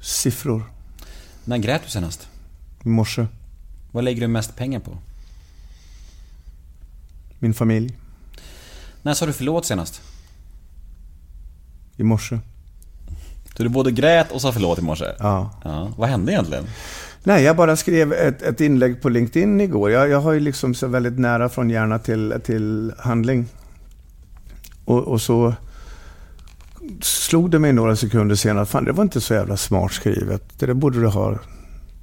Siffror. 0.00 0.62
När 1.44 1.58
grät 1.58 1.82
du 1.84 1.90
senast? 1.90 2.28
I 2.84 2.88
morse. 2.88 3.26
Vad 3.90 4.04
lägger 4.04 4.20
du 4.20 4.28
mest 4.28 4.56
pengar 4.56 4.80
på? 4.80 4.98
Min 7.38 7.54
familj. 7.54 7.96
När 9.02 9.14
sa 9.14 9.26
du 9.26 9.32
förlåt 9.32 9.66
senast? 9.66 10.02
I 11.96 12.02
morse. 12.02 12.38
Så 13.56 13.62
du 13.62 13.68
både 13.68 13.92
grät 13.92 14.32
och 14.32 14.40
sa 14.40 14.52
förlåt 14.52 14.78
i 14.78 14.82
morse? 14.82 15.06
Ja. 15.18 15.50
ja. 15.64 15.92
Vad 15.96 16.08
hände 16.08 16.32
egentligen? 16.32 16.66
Nej, 17.24 17.44
jag 17.44 17.56
bara 17.56 17.76
skrev 17.76 18.12
ett, 18.12 18.42
ett 18.42 18.60
inlägg 18.60 19.02
på 19.02 19.08
LinkedIn 19.08 19.60
igår. 19.60 19.90
Jag, 19.90 20.08
jag 20.08 20.20
har 20.20 20.32
ju 20.32 20.40
liksom 20.40 20.74
så 20.74 20.86
väldigt 20.86 21.18
nära 21.18 21.48
från 21.48 21.70
hjärna 21.70 21.98
till, 21.98 22.34
till 22.44 22.92
handling. 22.98 23.46
Och, 24.84 24.98
och 24.98 25.20
så 25.20 25.54
slog 27.00 27.50
det 27.50 27.58
mig 27.58 27.72
några 27.72 27.96
sekunder 27.96 28.34
senare, 28.34 28.66
fan 28.66 28.84
det 28.84 28.92
var 28.92 29.02
inte 29.02 29.20
så 29.20 29.34
jävla 29.34 29.56
smart 29.56 29.92
skrivet. 29.92 30.42
Det 30.58 30.66
där 30.66 30.74
borde 30.74 31.00
du 31.00 31.06
ha 31.06 31.38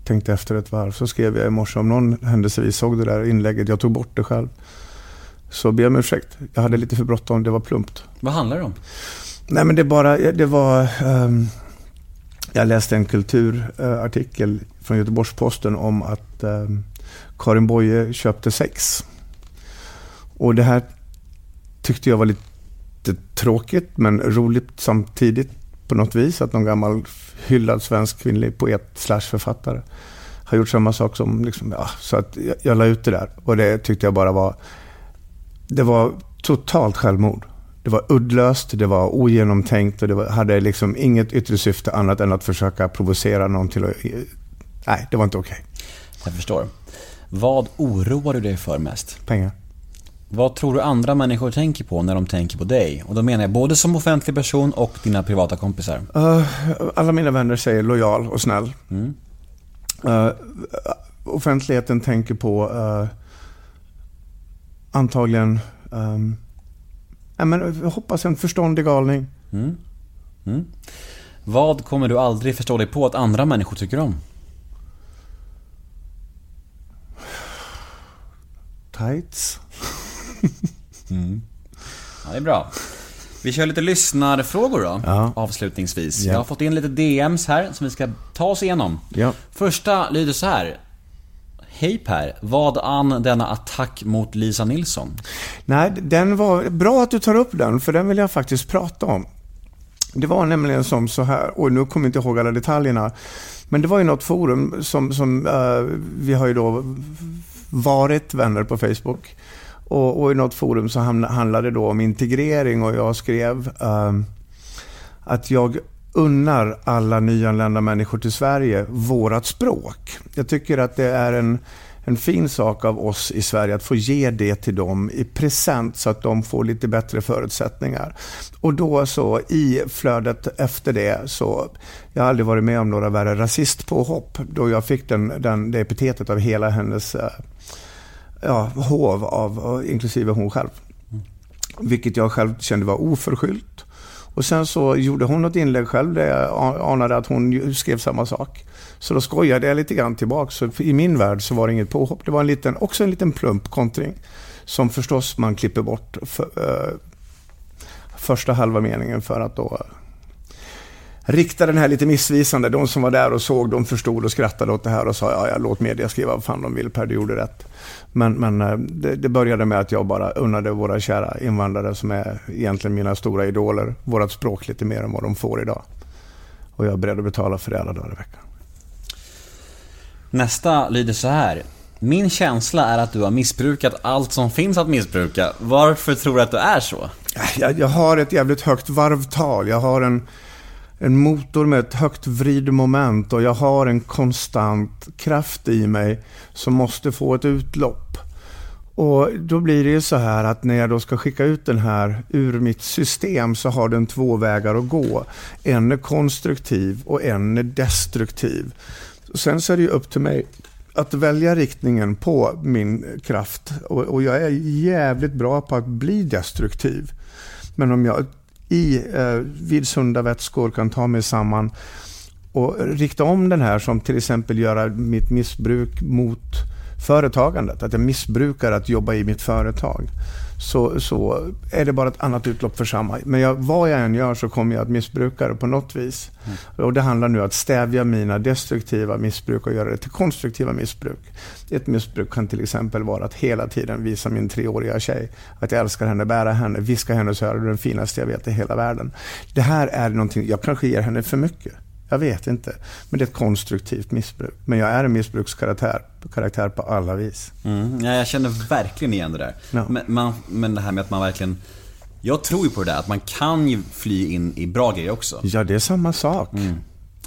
tänkt 0.03 0.29
efter 0.29 0.55
ett 0.55 0.71
varv. 0.71 0.91
Så 0.91 1.07
skrev 1.07 1.37
jag 1.37 1.47
i 1.47 1.49
morse, 1.49 1.79
om 1.79 1.89
någon 1.89 2.17
händelsevis 2.23 2.77
såg 2.77 2.97
det 2.97 3.05
där 3.05 3.29
inlägget, 3.29 3.69
jag 3.69 3.79
tog 3.79 3.91
bort 3.91 4.09
det 4.15 4.23
själv. 4.23 4.49
Så 5.49 5.71
be 5.71 5.87
om 5.87 5.95
ursäkt. 5.95 6.37
Jag 6.53 6.61
hade 6.61 6.77
lite 6.77 6.95
för 6.95 7.03
bråttom, 7.03 7.43
det 7.43 7.51
var 7.51 7.59
plumpt. 7.59 8.03
Vad 8.19 8.33
handlar 8.33 8.57
det 8.57 8.63
om? 8.63 8.73
Nej 9.47 9.65
men 9.65 9.75
det 9.75 9.83
bara, 9.83 10.17
det 10.17 10.45
var... 10.45 10.87
Um, 11.03 11.47
jag 12.53 12.67
läste 12.67 12.95
en 12.95 13.05
kulturartikel 13.05 14.59
från 14.81 14.97
Göteborgs-Posten 14.97 15.75
om 15.75 16.03
att 16.03 16.43
eh, 16.43 16.65
Karin 17.39 17.67
Boye 17.67 18.13
köpte 18.13 18.51
sex. 18.51 19.05
Och 20.37 20.55
det 20.55 20.63
här 20.63 20.81
tyckte 21.81 22.09
jag 22.09 22.17
var 22.17 22.25
lite 22.25 23.15
tråkigt 23.35 23.97
men 23.97 24.21
roligt 24.21 24.69
samtidigt 24.75 25.51
på 25.87 25.95
något 25.95 26.15
vis. 26.15 26.41
Att 26.41 26.53
någon 26.53 26.65
gammal 26.65 27.03
hyllad 27.47 27.81
svensk 27.81 28.19
kvinnlig 28.19 28.57
poet 28.57 28.89
slash 28.95 29.21
författare 29.21 29.81
har 30.43 30.57
gjort 30.57 30.69
samma 30.69 30.93
sak 30.93 31.17
som... 31.17 31.45
Liksom, 31.45 31.71
ja, 31.71 31.89
så 31.99 32.17
att 32.17 32.37
jag, 32.37 32.55
jag 32.61 32.77
la 32.77 32.85
ut 32.85 33.03
det 33.03 33.11
där 33.11 33.29
och 33.43 33.57
det 33.57 33.77
tyckte 33.77 34.05
jag 34.05 34.13
bara 34.13 34.31
var... 34.31 34.55
Det 35.67 35.83
var 35.83 36.13
totalt 36.43 36.97
självmord. 36.97 37.45
Det 37.83 37.89
var 37.89 38.05
uddlöst, 38.09 38.79
det 38.79 38.85
var 38.85 39.15
ogenomtänkt 39.15 40.01
och 40.01 40.07
det 40.07 40.15
var, 40.15 40.29
hade 40.29 40.59
liksom 40.59 40.95
inget 40.97 41.33
yttre 41.33 41.57
syfte 41.57 41.91
annat 41.91 42.19
än 42.19 42.31
att 42.31 42.43
försöka 42.43 42.89
provocera 42.89 43.47
någon 43.47 43.69
till 43.69 43.83
att... 43.83 43.95
Nej, 44.89 45.07
det 45.11 45.17
var 45.17 45.23
inte 45.23 45.37
okej. 45.37 45.57
Okay. 45.61 45.65
Jag 46.25 46.33
förstår. 46.33 46.67
Vad 47.29 47.67
oroar 47.77 48.33
du 48.33 48.39
dig 48.39 48.57
för 48.57 48.77
mest? 48.77 49.25
Pengar. 49.25 49.51
Vad 50.29 50.55
tror 50.55 50.73
du 50.73 50.81
andra 50.81 51.15
människor 51.15 51.51
tänker 51.51 51.83
på 51.83 52.03
när 52.03 52.15
de 52.15 52.27
tänker 52.27 52.57
på 52.57 52.63
dig? 52.63 53.03
Och 53.07 53.15
då 53.15 53.21
menar 53.21 53.43
jag 53.43 53.51
både 53.51 53.75
som 53.75 53.95
offentlig 53.95 54.35
person 54.35 54.71
och 54.73 54.99
dina 55.03 55.23
privata 55.23 55.55
kompisar. 55.55 56.01
Uh, 56.15 56.45
alla 56.95 57.11
mina 57.11 57.31
vänner 57.31 57.55
säger 57.55 57.83
lojal 57.83 58.27
och 58.27 58.41
snäll. 58.41 58.73
Mm. 58.89 59.13
Uh, 60.05 60.31
offentligheten 61.23 62.01
tänker 62.01 62.33
på 62.33 62.69
uh, 62.69 63.07
antagligen 64.91 65.59
um, 65.91 66.37
ja, 67.37 67.45
men, 67.45 67.79
jag 67.83 67.89
hoppas 67.89 68.25
en 68.25 68.35
förståndig 68.35 68.85
galning. 68.85 69.27
Mm. 69.51 69.77
Mm. 70.45 70.65
Vad 71.43 71.85
kommer 71.85 72.07
du 72.07 72.19
aldrig 72.19 72.55
förstå 72.55 72.77
dig 72.77 72.87
på 72.87 73.05
att 73.05 73.15
andra 73.15 73.45
människor 73.45 73.75
tycker 73.75 73.99
om? 73.99 74.15
Tights. 78.99 79.59
mm. 81.09 81.41
Ja, 82.25 82.31
det 82.31 82.37
är 82.37 82.41
bra. 82.41 82.71
Vi 83.43 83.51
kör 83.51 83.65
lite 83.65 83.81
lyssnarfrågor 83.81 84.81
då, 84.81 85.01
ja. 85.05 85.33
avslutningsvis. 85.35 86.19
Ja. 86.19 86.31
Jag 86.31 86.39
har 86.39 86.43
fått 86.43 86.61
in 86.61 86.75
lite 86.75 86.87
DMs 86.87 87.47
här 87.47 87.69
som 87.73 87.85
vi 87.85 87.91
ska 87.91 88.07
ta 88.33 88.45
oss 88.45 88.63
igenom. 88.63 88.99
Ja. 89.09 89.33
Första 89.51 90.09
lyder 90.09 90.33
så 90.33 90.45
här. 90.45 90.77
Hej 91.67 91.97
Per, 91.97 92.37
vad 92.41 92.77
an 92.77 93.23
denna 93.23 93.47
attack 93.47 94.03
mot 94.03 94.35
Lisa 94.35 94.65
Nilsson? 94.65 95.21
Nej, 95.65 95.93
den 96.01 96.35
var 96.35 96.69
bra 96.69 97.03
att 97.03 97.11
du 97.11 97.19
tar 97.19 97.35
upp 97.35 97.49
den, 97.51 97.79
för 97.79 97.93
den 97.93 98.07
vill 98.07 98.17
jag 98.17 98.31
faktiskt 98.31 98.67
prata 98.67 99.05
om. 99.05 99.25
Det 100.13 100.27
var 100.27 100.45
nämligen 100.45 100.83
som 100.83 101.07
så 101.07 101.23
här, 101.23 101.59
och 101.59 101.71
nu 101.71 101.85
kommer 101.85 102.05
jag 102.05 102.09
inte 102.09 102.19
ihåg 102.19 102.39
alla 102.39 102.51
detaljerna, 102.51 103.11
men 103.69 103.81
det 103.81 103.87
var 103.87 103.97
ju 103.97 104.03
något 104.03 104.23
forum 104.23 104.83
som, 104.83 105.13
som 105.13 105.47
uh, 105.47 105.99
vi 106.19 106.33
har 106.33 106.47
ju 106.47 106.53
då 106.53 106.83
varit 107.69 108.33
vänner 108.33 108.63
på 108.63 108.77
Facebook. 108.77 109.35
Och, 109.89 110.21
och 110.21 110.31
i 110.31 110.35
något 110.35 110.53
forum 110.53 110.89
så 110.89 110.99
handlade 110.99 111.67
det 111.67 111.73
då 111.73 111.87
om 111.87 112.01
integrering 112.01 112.83
och 112.83 112.95
jag 112.95 113.15
skrev 113.15 113.67
uh, 113.67 114.21
att 115.23 115.51
jag 115.51 115.77
unnar 116.13 116.79
alla 116.83 117.19
nyanlända 117.19 117.81
människor 117.81 118.17
till 118.17 118.31
Sverige 118.31 118.85
vårat 118.89 119.45
språk. 119.45 120.17
Jag 120.33 120.47
tycker 120.47 120.77
att 120.77 120.95
det 120.95 121.05
är 121.05 121.33
en, 121.33 121.59
en 122.03 122.17
fin 122.17 122.49
sak 122.49 122.85
av 122.85 123.05
oss 123.05 123.31
i 123.31 123.41
Sverige 123.41 123.75
att 123.75 123.83
få 123.83 123.95
ge 123.95 124.31
det 124.31 124.55
till 124.55 124.75
dem 124.75 125.09
i 125.13 125.23
present 125.23 125.97
så 125.97 126.09
att 126.09 126.21
de 126.21 126.43
får 126.43 126.63
lite 126.63 126.87
bättre 126.87 127.21
förutsättningar. 127.21 128.15
Och 128.61 128.73
då 128.73 129.05
så 129.05 129.39
i 129.39 129.81
flödet 129.87 130.59
efter 130.59 130.93
det 130.93 131.29
så, 131.29 131.69
jag 132.13 132.23
har 132.23 132.29
aldrig 132.29 132.45
varit 132.45 132.63
med 132.63 132.79
om 132.79 132.89
några 132.89 133.09
värre 133.09 133.35
rasistpåhopp 133.35 134.37
då 134.49 134.69
jag 134.69 134.85
fick 134.85 135.09
den, 135.09 135.33
den, 135.39 135.71
det 135.71 135.79
epitetet 135.79 136.29
av 136.29 136.39
hela 136.39 136.69
hennes 136.69 137.15
eh, 137.15 137.29
ja, 138.41 138.71
hov, 138.75 139.25
av, 139.25 139.81
eh, 139.83 139.91
inklusive 139.91 140.31
hon 140.31 140.49
själv. 140.49 140.69
Vilket 141.79 142.17
jag 142.17 142.31
själv 142.31 142.59
kände 142.59 142.85
var 142.85 143.01
oförskyllt. 143.01 143.85
Och 144.33 144.45
sen 144.45 144.65
så 144.65 144.95
gjorde 144.95 145.25
hon 145.25 145.41
något 145.41 145.55
inlägg 145.55 145.87
själv 145.87 146.13
där 146.13 146.27
jag 146.27 146.81
anade 146.81 147.17
att 147.17 147.27
hon 147.27 147.73
skrev 147.75 147.97
samma 147.97 148.25
sak. 148.25 148.65
Så 148.99 149.13
då 149.13 149.21
skojade 149.21 149.67
jag 149.67 149.77
lite 149.77 149.93
grann 149.93 150.15
tillbaka. 150.15 150.51
Så 150.51 150.69
i 150.77 150.93
min 150.93 151.17
värld 151.17 151.41
så 151.41 151.55
var 151.55 151.67
det 151.67 151.73
inget 151.73 151.89
påhopp. 151.89 152.25
Det 152.25 152.31
var 152.31 152.39
en 152.39 152.47
liten, 152.47 152.77
också 152.77 153.03
en 153.03 153.09
liten 153.09 153.31
plump 153.31 153.69
kontring. 153.69 154.13
Som 154.65 154.89
förstås 154.89 155.37
man 155.37 155.55
klipper 155.55 155.81
bort 155.81 156.17
för, 156.21 156.43
eh, 156.43 156.97
första 158.17 158.53
halva 158.53 158.81
meningen 158.81 159.21
för 159.21 159.39
att 159.39 159.55
då 159.55 159.77
rikta 161.25 161.65
den 161.65 161.77
här 161.77 161.87
lite 161.87 162.05
missvisande. 162.05 162.69
De 162.69 162.87
som 162.87 163.01
var 163.01 163.11
där 163.11 163.33
och 163.33 163.41
såg, 163.41 163.69
de 163.69 163.85
förstod 163.85 164.25
och 164.25 164.31
skrattade 164.31 164.71
åt 164.71 164.83
det 164.83 164.89
här 164.89 165.07
och 165.07 165.15
sa 165.15 165.31
ja, 165.31 165.47
ja 165.47 165.57
låt 165.57 165.79
media 165.79 166.09
skriva 166.09 166.33
vad 166.33 166.43
fan 166.43 166.61
de 166.61 166.75
vill 166.75 166.89
Per, 166.89 167.05
du 167.05 167.15
gjorde 167.15 167.35
rätt. 167.35 167.67
Men, 168.11 168.33
men 168.33 168.61
eh, 168.61 168.77
det, 168.77 169.15
det, 169.15 169.29
började 169.29 169.65
med 169.65 169.79
att 169.79 169.91
jag 169.91 170.05
bara 170.05 170.31
unnade 170.31 170.71
våra 170.71 170.99
kära 170.99 171.37
invandrare 171.41 171.95
som 171.95 172.11
är 172.11 172.39
egentligen 172.47 172.95
mina 172.95 173.15
stora 173.15 173.45
idoler, 173.45 173.95
vårat 174.03 174.31
språk 174.31 174.67
lite 174.67 174.85
mer 174.85 175.01
än 175.01 175.11
vad 175.11 175.23
de 175.23 175.35
får 175.35 175.61
idag. 175.61 175.81
Och 176.75 176.85
jag 176.85 176.93
är 176.93 176.97
beredd 176.97 177.17
att 177.17 177.25
betala 177.25 177.57
för 177.57 177.71
det 177.71 177.79
alla 177.79 177.93
dagar 177.93 178.07
i 178.07 178.15
veckan. 178.15 178.41
Nästa 180.29 180.89
lyder 180.89 181.13
så 181.13 181.27
här. 181.27 181.63
Min 181.99 182.29
känsla 182.29 182.85
är 182.85 182.97
att 182.97 183.13
du 183.13 183.21
har 183.21 183.31
missbrukat 183.31 183.95
allt 184.01 184.31
som 184.31 184.51
finns 184.51 184.77
att 184.77 184.87
missbruka. 184.87 185.53
Varför 185.59 186.15
tror 186.15 186.35
du 186.35 186.41
att 186.41 186.51
du 186.51 186.57
är 186.57 186.79
så? 186.79 187.09
Jag, 187.57 187.79
jag 187.79 187.87
har 187.87 188.17
ett 188.17 188.31
jävligt 188.31 188.61
högt 188.61 188.89
varvtal. 188.89 189.67
Jag 189.67 189.79
har 189.79 190.01
en 190.01 190.27
en 190.99 191.17
motor 191.17 191.65
med 191.65 191.79
ett 191.79 191.93
högt 191.93 192.27
vridmoment 192.27 193.33
och 193.33 193.41
jag 193.41 193.53
har 193.53 193.87
en 193.87 193.99
konstant 193.99 195.07
kraft 195.17 195.67
i 195.67 195.87
mig 195.87 196.19
som 196.53 196.73
måste 196.73 197.11
få 197.11 197.35
ett 197.35 197.45
utlopp. 197.45 198.17
Och 198.95 199.29
då 199.39 199.59
blir 199.59 199.83
det 199.83 199.89
ju 199.89 200.01
så 200.01 200.15
här 200.15 200.43
att 200.43 200.63
när 200.63 200.75
jag 200.75 200.89
då 200.89 200.99
ska 200.99 201.17
skicka 201.17 201.45
ut 201.45 201.65
den 201.65 201.77
här 201.77 202.23
ur 202.29 202.59
mitt 202.59 202.81
system 202.81 203.55
så 203.55 203.69
har 203.69 203.89
den 203.89 204.05
två 204.05 204.37
vägar 204.37 204.75
att 204.75 204.89
gå. 204.89 205.25
En 205.63 205.91
är 205.91 205.97
konstruktiv 205.97 207.01
och 207.05 207.23
en 207.23 207.57
är 207.57 207.63
destruktiv. 207.63 208.73
Sen 209.35 209.61
så 209.61 209.73
är 209.73 209.77
det 209.77 209.83
ju 209.83 209.89
upp 209.89 210.09
till 210.09 210.21
mig 210.21 210.45
att 210.93 211.13
välja 211.13 211.55
riktningen 211.55 212.15
på 212.15 212.59
min 212.63 213.05
kraft. 213.23 213.73
Och, 213.89 214.23
jag 214.23 214.43
är 214.43 214.49
jävligt 214.63 215.33
bra 215.33 215.61
på 215.61 215.75
att 215.75 215.87
bli 215.87 216.23
destruktiv. 216.23 217.11
Men 217.75 217.91
om 217.91 218.05
jag 218.05 218.25
i, 218.69 219.01
eh, 219.13 219.35
vid 219.61 219.87
sunda 219.87 220.21
vätskor 220.21 220.71
kan 220.71 220.89
ta 220.89 221.07
mig 221.07 221.21
samman 221.21 221.71
och 222.51 222.75
rikta 222.79 223.23
om 223.23 223.49
den 223.49 223.61
här 223.61 223.79
som 223.79 223.99
till 223.99 224.17
exempel 224.17 224.59
göra 224.59 224.87
mitt 224.87 225.29
missbruk 225.29 226.01
mot 226.01 226.55
företagandet. 227.07 227.83
Att 227.83 227.93
jag 227.93 228.01
missbrukar 228.01 228.71
att 228.71 228.89
jobba 228.89 229.13
i 229.13 229.23
mitt 229.23 229.41
företag 229.41 230.09
så, 230.59 230.99
så 230.99 231.47
är 231.71 231.85
det 231.85 231.93
bara 231.93 232.07
ett 232.07 232.23
annat 232.23 232.47
utlopp 232.47 232.77
för 232.77 232.85
samma. 232.85 233.17
Men 233.25 233.39
jag, 233.39 233.55
vad 233.55 233.91
jag 233.91 233.99
än 233.99 234.13
gör 234.13 234.33
så 234.35 234.49
kommer 234.49 234.75
jag 234.75 234.81
att 234.81 234.89
missbruka 234.89 235.47
det 235.47 235.55
på 235.55 235.67
något 235.67 235.95
vis. 235.95 236.31
Mm. 236.45 236.85
Och 236.85 236.93
det 236.93 237.01
handlar 237.01 237.27
nu 237.27 237.39
om 237.39 237.45
att 237.45 237.53
stävja 237.53 238.03
mina 238.03 238.39
destruktiva 238.39 239.17
missbruk 239.17 239.67
och 239.67 239.73
göra 239.73 239.89
det 239.89 239.97
till 239.97 240.09
konstruktiva 240.09 240.73
missbruk. 240.73 241.19
Ett 241.69 241.87
missbruk 241.87 242.29
kan 242.29 242.47
till 242.47 242.61
exempel 242.61 243.03
vara 243.03 243.25
att 243.25 243.33
hela 243.33 243.67
tiden 243.67 244.03
visa 244.03 244.29
min 244.29 244.49
treåriga 244.49 244.99
tjej 244.99 245.31
att 245.59 245.71
jag 245.71 245.81
älskar 245.81 246.07
henne, 246.07 246.25
bära 246.25 246.51
henne, 246.51 246.79
viska 246.79 247.13
hennes 247.13 247.41
öra, 247.41 247.53
du 247.53 247.63
är 247.63 247.67
den 247.67 247.77
finaste 247.77 248.21
jag 248.21 248.27
vet 248.27 248.47
i 248.47 248.51
hela 248.51 248.75
världen. 248.75 249.11
Det 249.53 249.61
här 249.61 249.87
är 249.87 250.09
någonting, 250.09 250.47
jag 250.47 250.61
kanske 250.61 250.87
ger 250.87 251.01
henne 251.01 251.23
för 251.23 251.37
mycket. 251.37 251.73
Jag 252.09 252.19
vet 252.19 252.47
inte. 252.47 252.75
Men 253.09 253.17
det 253.17 253.23
är 253.23 253.27
ett 253.27 253.33
konstruktivt 253.33 254.11
missbruk. 254.11 254.53
Men 254.65 254.79
jag 254.79 254.89
är 254.89 255.03
en 255.03 255.11
missbrukskaraktär 255.13 256.01
karaktär 256.33 256.69
på 256.69 256.81
alla 256.81 257.15
vis. 257.15 257.51
Mm, 257.63 258.01
ja, 258.05 258.11
jag 258.13 258.27
känner 258.27 258.49
verkligen 258.69 259.13
igen 259.13 259.31
det 259.31 259.37
där. 259.37 259.55
Ja. 259.71 259.85
Men, 259.89 260.03
man, 260.07 260.33
men 260.47 260.75
det 260.75 260.81
här 260.81 260.91
med 260.91 261.01
att 261.01 261.09
man 261.09 261.21
verkligen... 261.21 261.57
Jag 262.21 262.43
tror 262.43 262.63
ju 262.65 262.69
på 262.69 262.83
det 262.83 262.91
där, 262.91 262.99
att 262.99 263.07
man 263.07 263.19
kan 263.19 263.67
ju 263.67 263.81
fly 263.91 264.27
in 264.33 264.53
i 264.57 264.67
bra 264.67 264.91
grejer 264.91 265.11
också. 265.11 265.39
Ja, 265.43 265.63
det 265.63 265.75
är 265.75 265.79
samma 265.79 266.13
sak. 266.13 266.49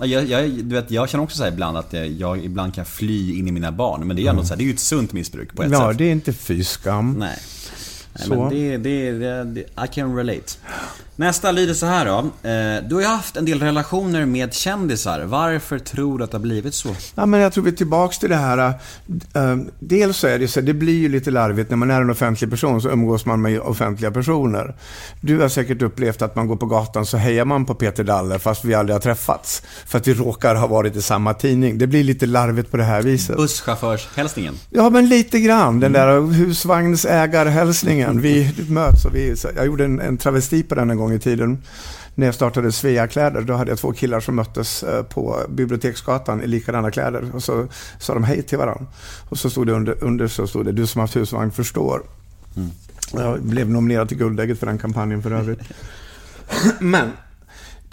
Ja, 0.00 0.06
Jag, 0.06 0.24
jag, 0.26 0.50
du 0.50 0.74
vet, 0.74 0.90
jag 0.90 1.08
känner 1.08 1.24
också 1.24 1.36
så 1.36 1.46
ibland 1.46 1.76
att 1.76 1.92
jag, 1.92 2.06
jag 2.08 2.44
ibland 2.44 2.74
kan 2.74 2.84
fly 2.84 3.38
in 3.38 3.48
i 3.48 3.52
mina 3.52 3.72
barn. 3.72 4.06
Men 4.06 4.16
det 4.16 4.26
är 4.26 4.30
ändå 4.30 4.42
så 4.44 4.48
här, 4.48 4.56
det 4.56 4.62
är 4.62 4.66
ju 4.66 4.72
ett 4.72 4.80
sunt 4.80 5.12
missbruk 5.12 5.56
på 5.56 5.62
ett 5.62 5.72
Ja, 5.72 5.88
sätt. 5.90 5.98
det 5.98 6.04
är 6.04 6.12
inte 6.12 6.32
fy 6.32 6.64
skam. 6.64 7.12
Nej. 7.18 7.38
Så. 8.22 8.34
men 8.34 8.48
det, 8.50 8.76
det, 8.76 9.12
det, 9.12 9.44
det, 9.44 9.60
I 9.60 9.88
can 9.94 10.16
relate. 10.16 10.52
Nästa 11.16 11.50
lyder 11.52 11.74
så 11.74 11.86
här 11.86 12.06
då. 12.06 12.18
Eh, 12.48 12.88
Du 12.88 12.94
har 12.94 13.02
ju 13.02 13.08
haft 13.08 13.36
en 13.36 13.44
del 13.44 13.60
relationer 13.60 14.26
med 14.26 14.54
kändisar. 14.54 15.20
Varför 15.24 15.78
tror 15.78 16.18
du 16.18 16.24
att 16.24 16.30
det 16.30 16.36
har 16.36 16.42
blivit 16.42 16.74
så? 16.74 16.88
Ja, 17.14 17.26
men 17.26 17.40
jag 17.40 17.52
tror 17.52 17.64
vi 17.64 17.70
är 17.70 17.74
tillbaka 17.76 18.14
till 18.20 18.28
det 18.28 18.36
här. 18.36 18.58
äh, 19.34 19.56
dels 19.78 20.16
så 20.16 20.26
är 20.26 20.38
det 20.38 20.48
så, 20.48 20.60
det 20.60 20.74
blir 20.74 20.98
ju 20.98 21.08
lite 21.08 21.30
larvigt 21.30 21.70
när 21.70 21.76
man 21.76 21.90
är 21.90 22.00
en 22.00 22.10
offentlig 22.10 22.50
person 22.50 22.82
så 22.82 22.88
umgås 22.90 23.26
man 23.26 23.42
med 23.42 23.60
offentliga 23.60 24.10
personer. 24.10 24.74
Du 25.20 25.40
har 25.40 25.48
säkert 25.48 25.82
upplevt 25.82 26.22
att 26.22 26.36
man 26.36 26.46
går 26.46 26.56
på 26.56 26.66
gatan 26.66 27.06
så 27.06 27.16
hejar 27.16 27.44
man 27.44 27.64
på 27.66 27.74
Peter 27.74 28.04
Dalle 28.04 28.38
fast 28.38 28.64
vi 28.64 28.74
aldrig 28.74 28.94
har 28.94 29.00
träffats. 29.00 29.62
För 29.86 29.98
att 29.98 30.08
vi 30.08 30.14
råkar 30.14 30.54
ha 30.54 30.66
varit 30.66 30.96
i 30.96 31.02
samma 31.02 31.34
tidning. 31.34 31.78
Det 31.78 31.86
blir 31.86 32.04
lite 32.04 32.26
larvigt 32.26 32.70
på 32.70 32.76
det 32.76 32.84
här 32.84 33.02
viset. 33.02 33.36
Busschaufförshälsningen. 33.36 34.54
Ja, 34.70 34.90
men 34.90 35.08
lite 35.08 35.40
grann. 35.40 35.80
Den 35.80 35.92
där 35.92 36.20
husvagnsägarhälsningen. 36.32 38.11
Vi 38.20 38.54
möts 38.68 39.04
och 39.04 39.14
vi... 39.14 39.36
Jag 39.56 39.66
gjorde 39.66 39.84
en, 39.84 40.00
en 40.00 40.16
travesti 40.16 40.62
på 40.62 40.74
den 40.74 40.90
en 40.90 40.96
gång 40.96 41.12
i 41.12 41.18
tiden. 41.18 41.62
När 42.14 42.26
jag 42.26 42.34
startade 42.34 42.72
Svea 42.72 43.06
kläder, 43.06 43.40
då 43.40 43.54
hade 43.54 43.70
jag 43.70 43.78
två 43.78 43.92
killar 43.92 44.20
som 44.20 44.36
möttes 44.36 44.82
eh, 44.82 45.02
på 45.02 45.40
Biblioteksgatan 45.48 46.42
i 46.42 46.46
likadana 46.46 46.90
kläder. 46.90 47.30
Och 47.34 47.42
så 47.42 47.66
sa 47.98 48.14
de 48.14 48.24
hej 48.24 48.42
till 48.42 48.58
varandra. 48.58 48.86
Och 49.28 49.38
så 49.38 49.50
stod 49.50 49.66
det 49.66 49.72
under, 49.72 50.04
under 50.04 50.28
så 50.28 50.46
stod 50.46 50.64
det, 50.64 50.72
du 50.72 50.86
som 50.86 51.00
haft 51.00 51.16
husvagn 51.16 51.50
förstår. 51.50 52.02
Jag 53.12 53.42
blev 53.42 53.70
nominerad 53.70 54.08
till 54.08 54.18
Guldägget 54.18 54.58
för 54.58 54.66
den 54.66 54.78
kampanjen 54.78 55.22
för 55.22 55.30
övrigt. 55.30 55.60
Men, 56.78 57.12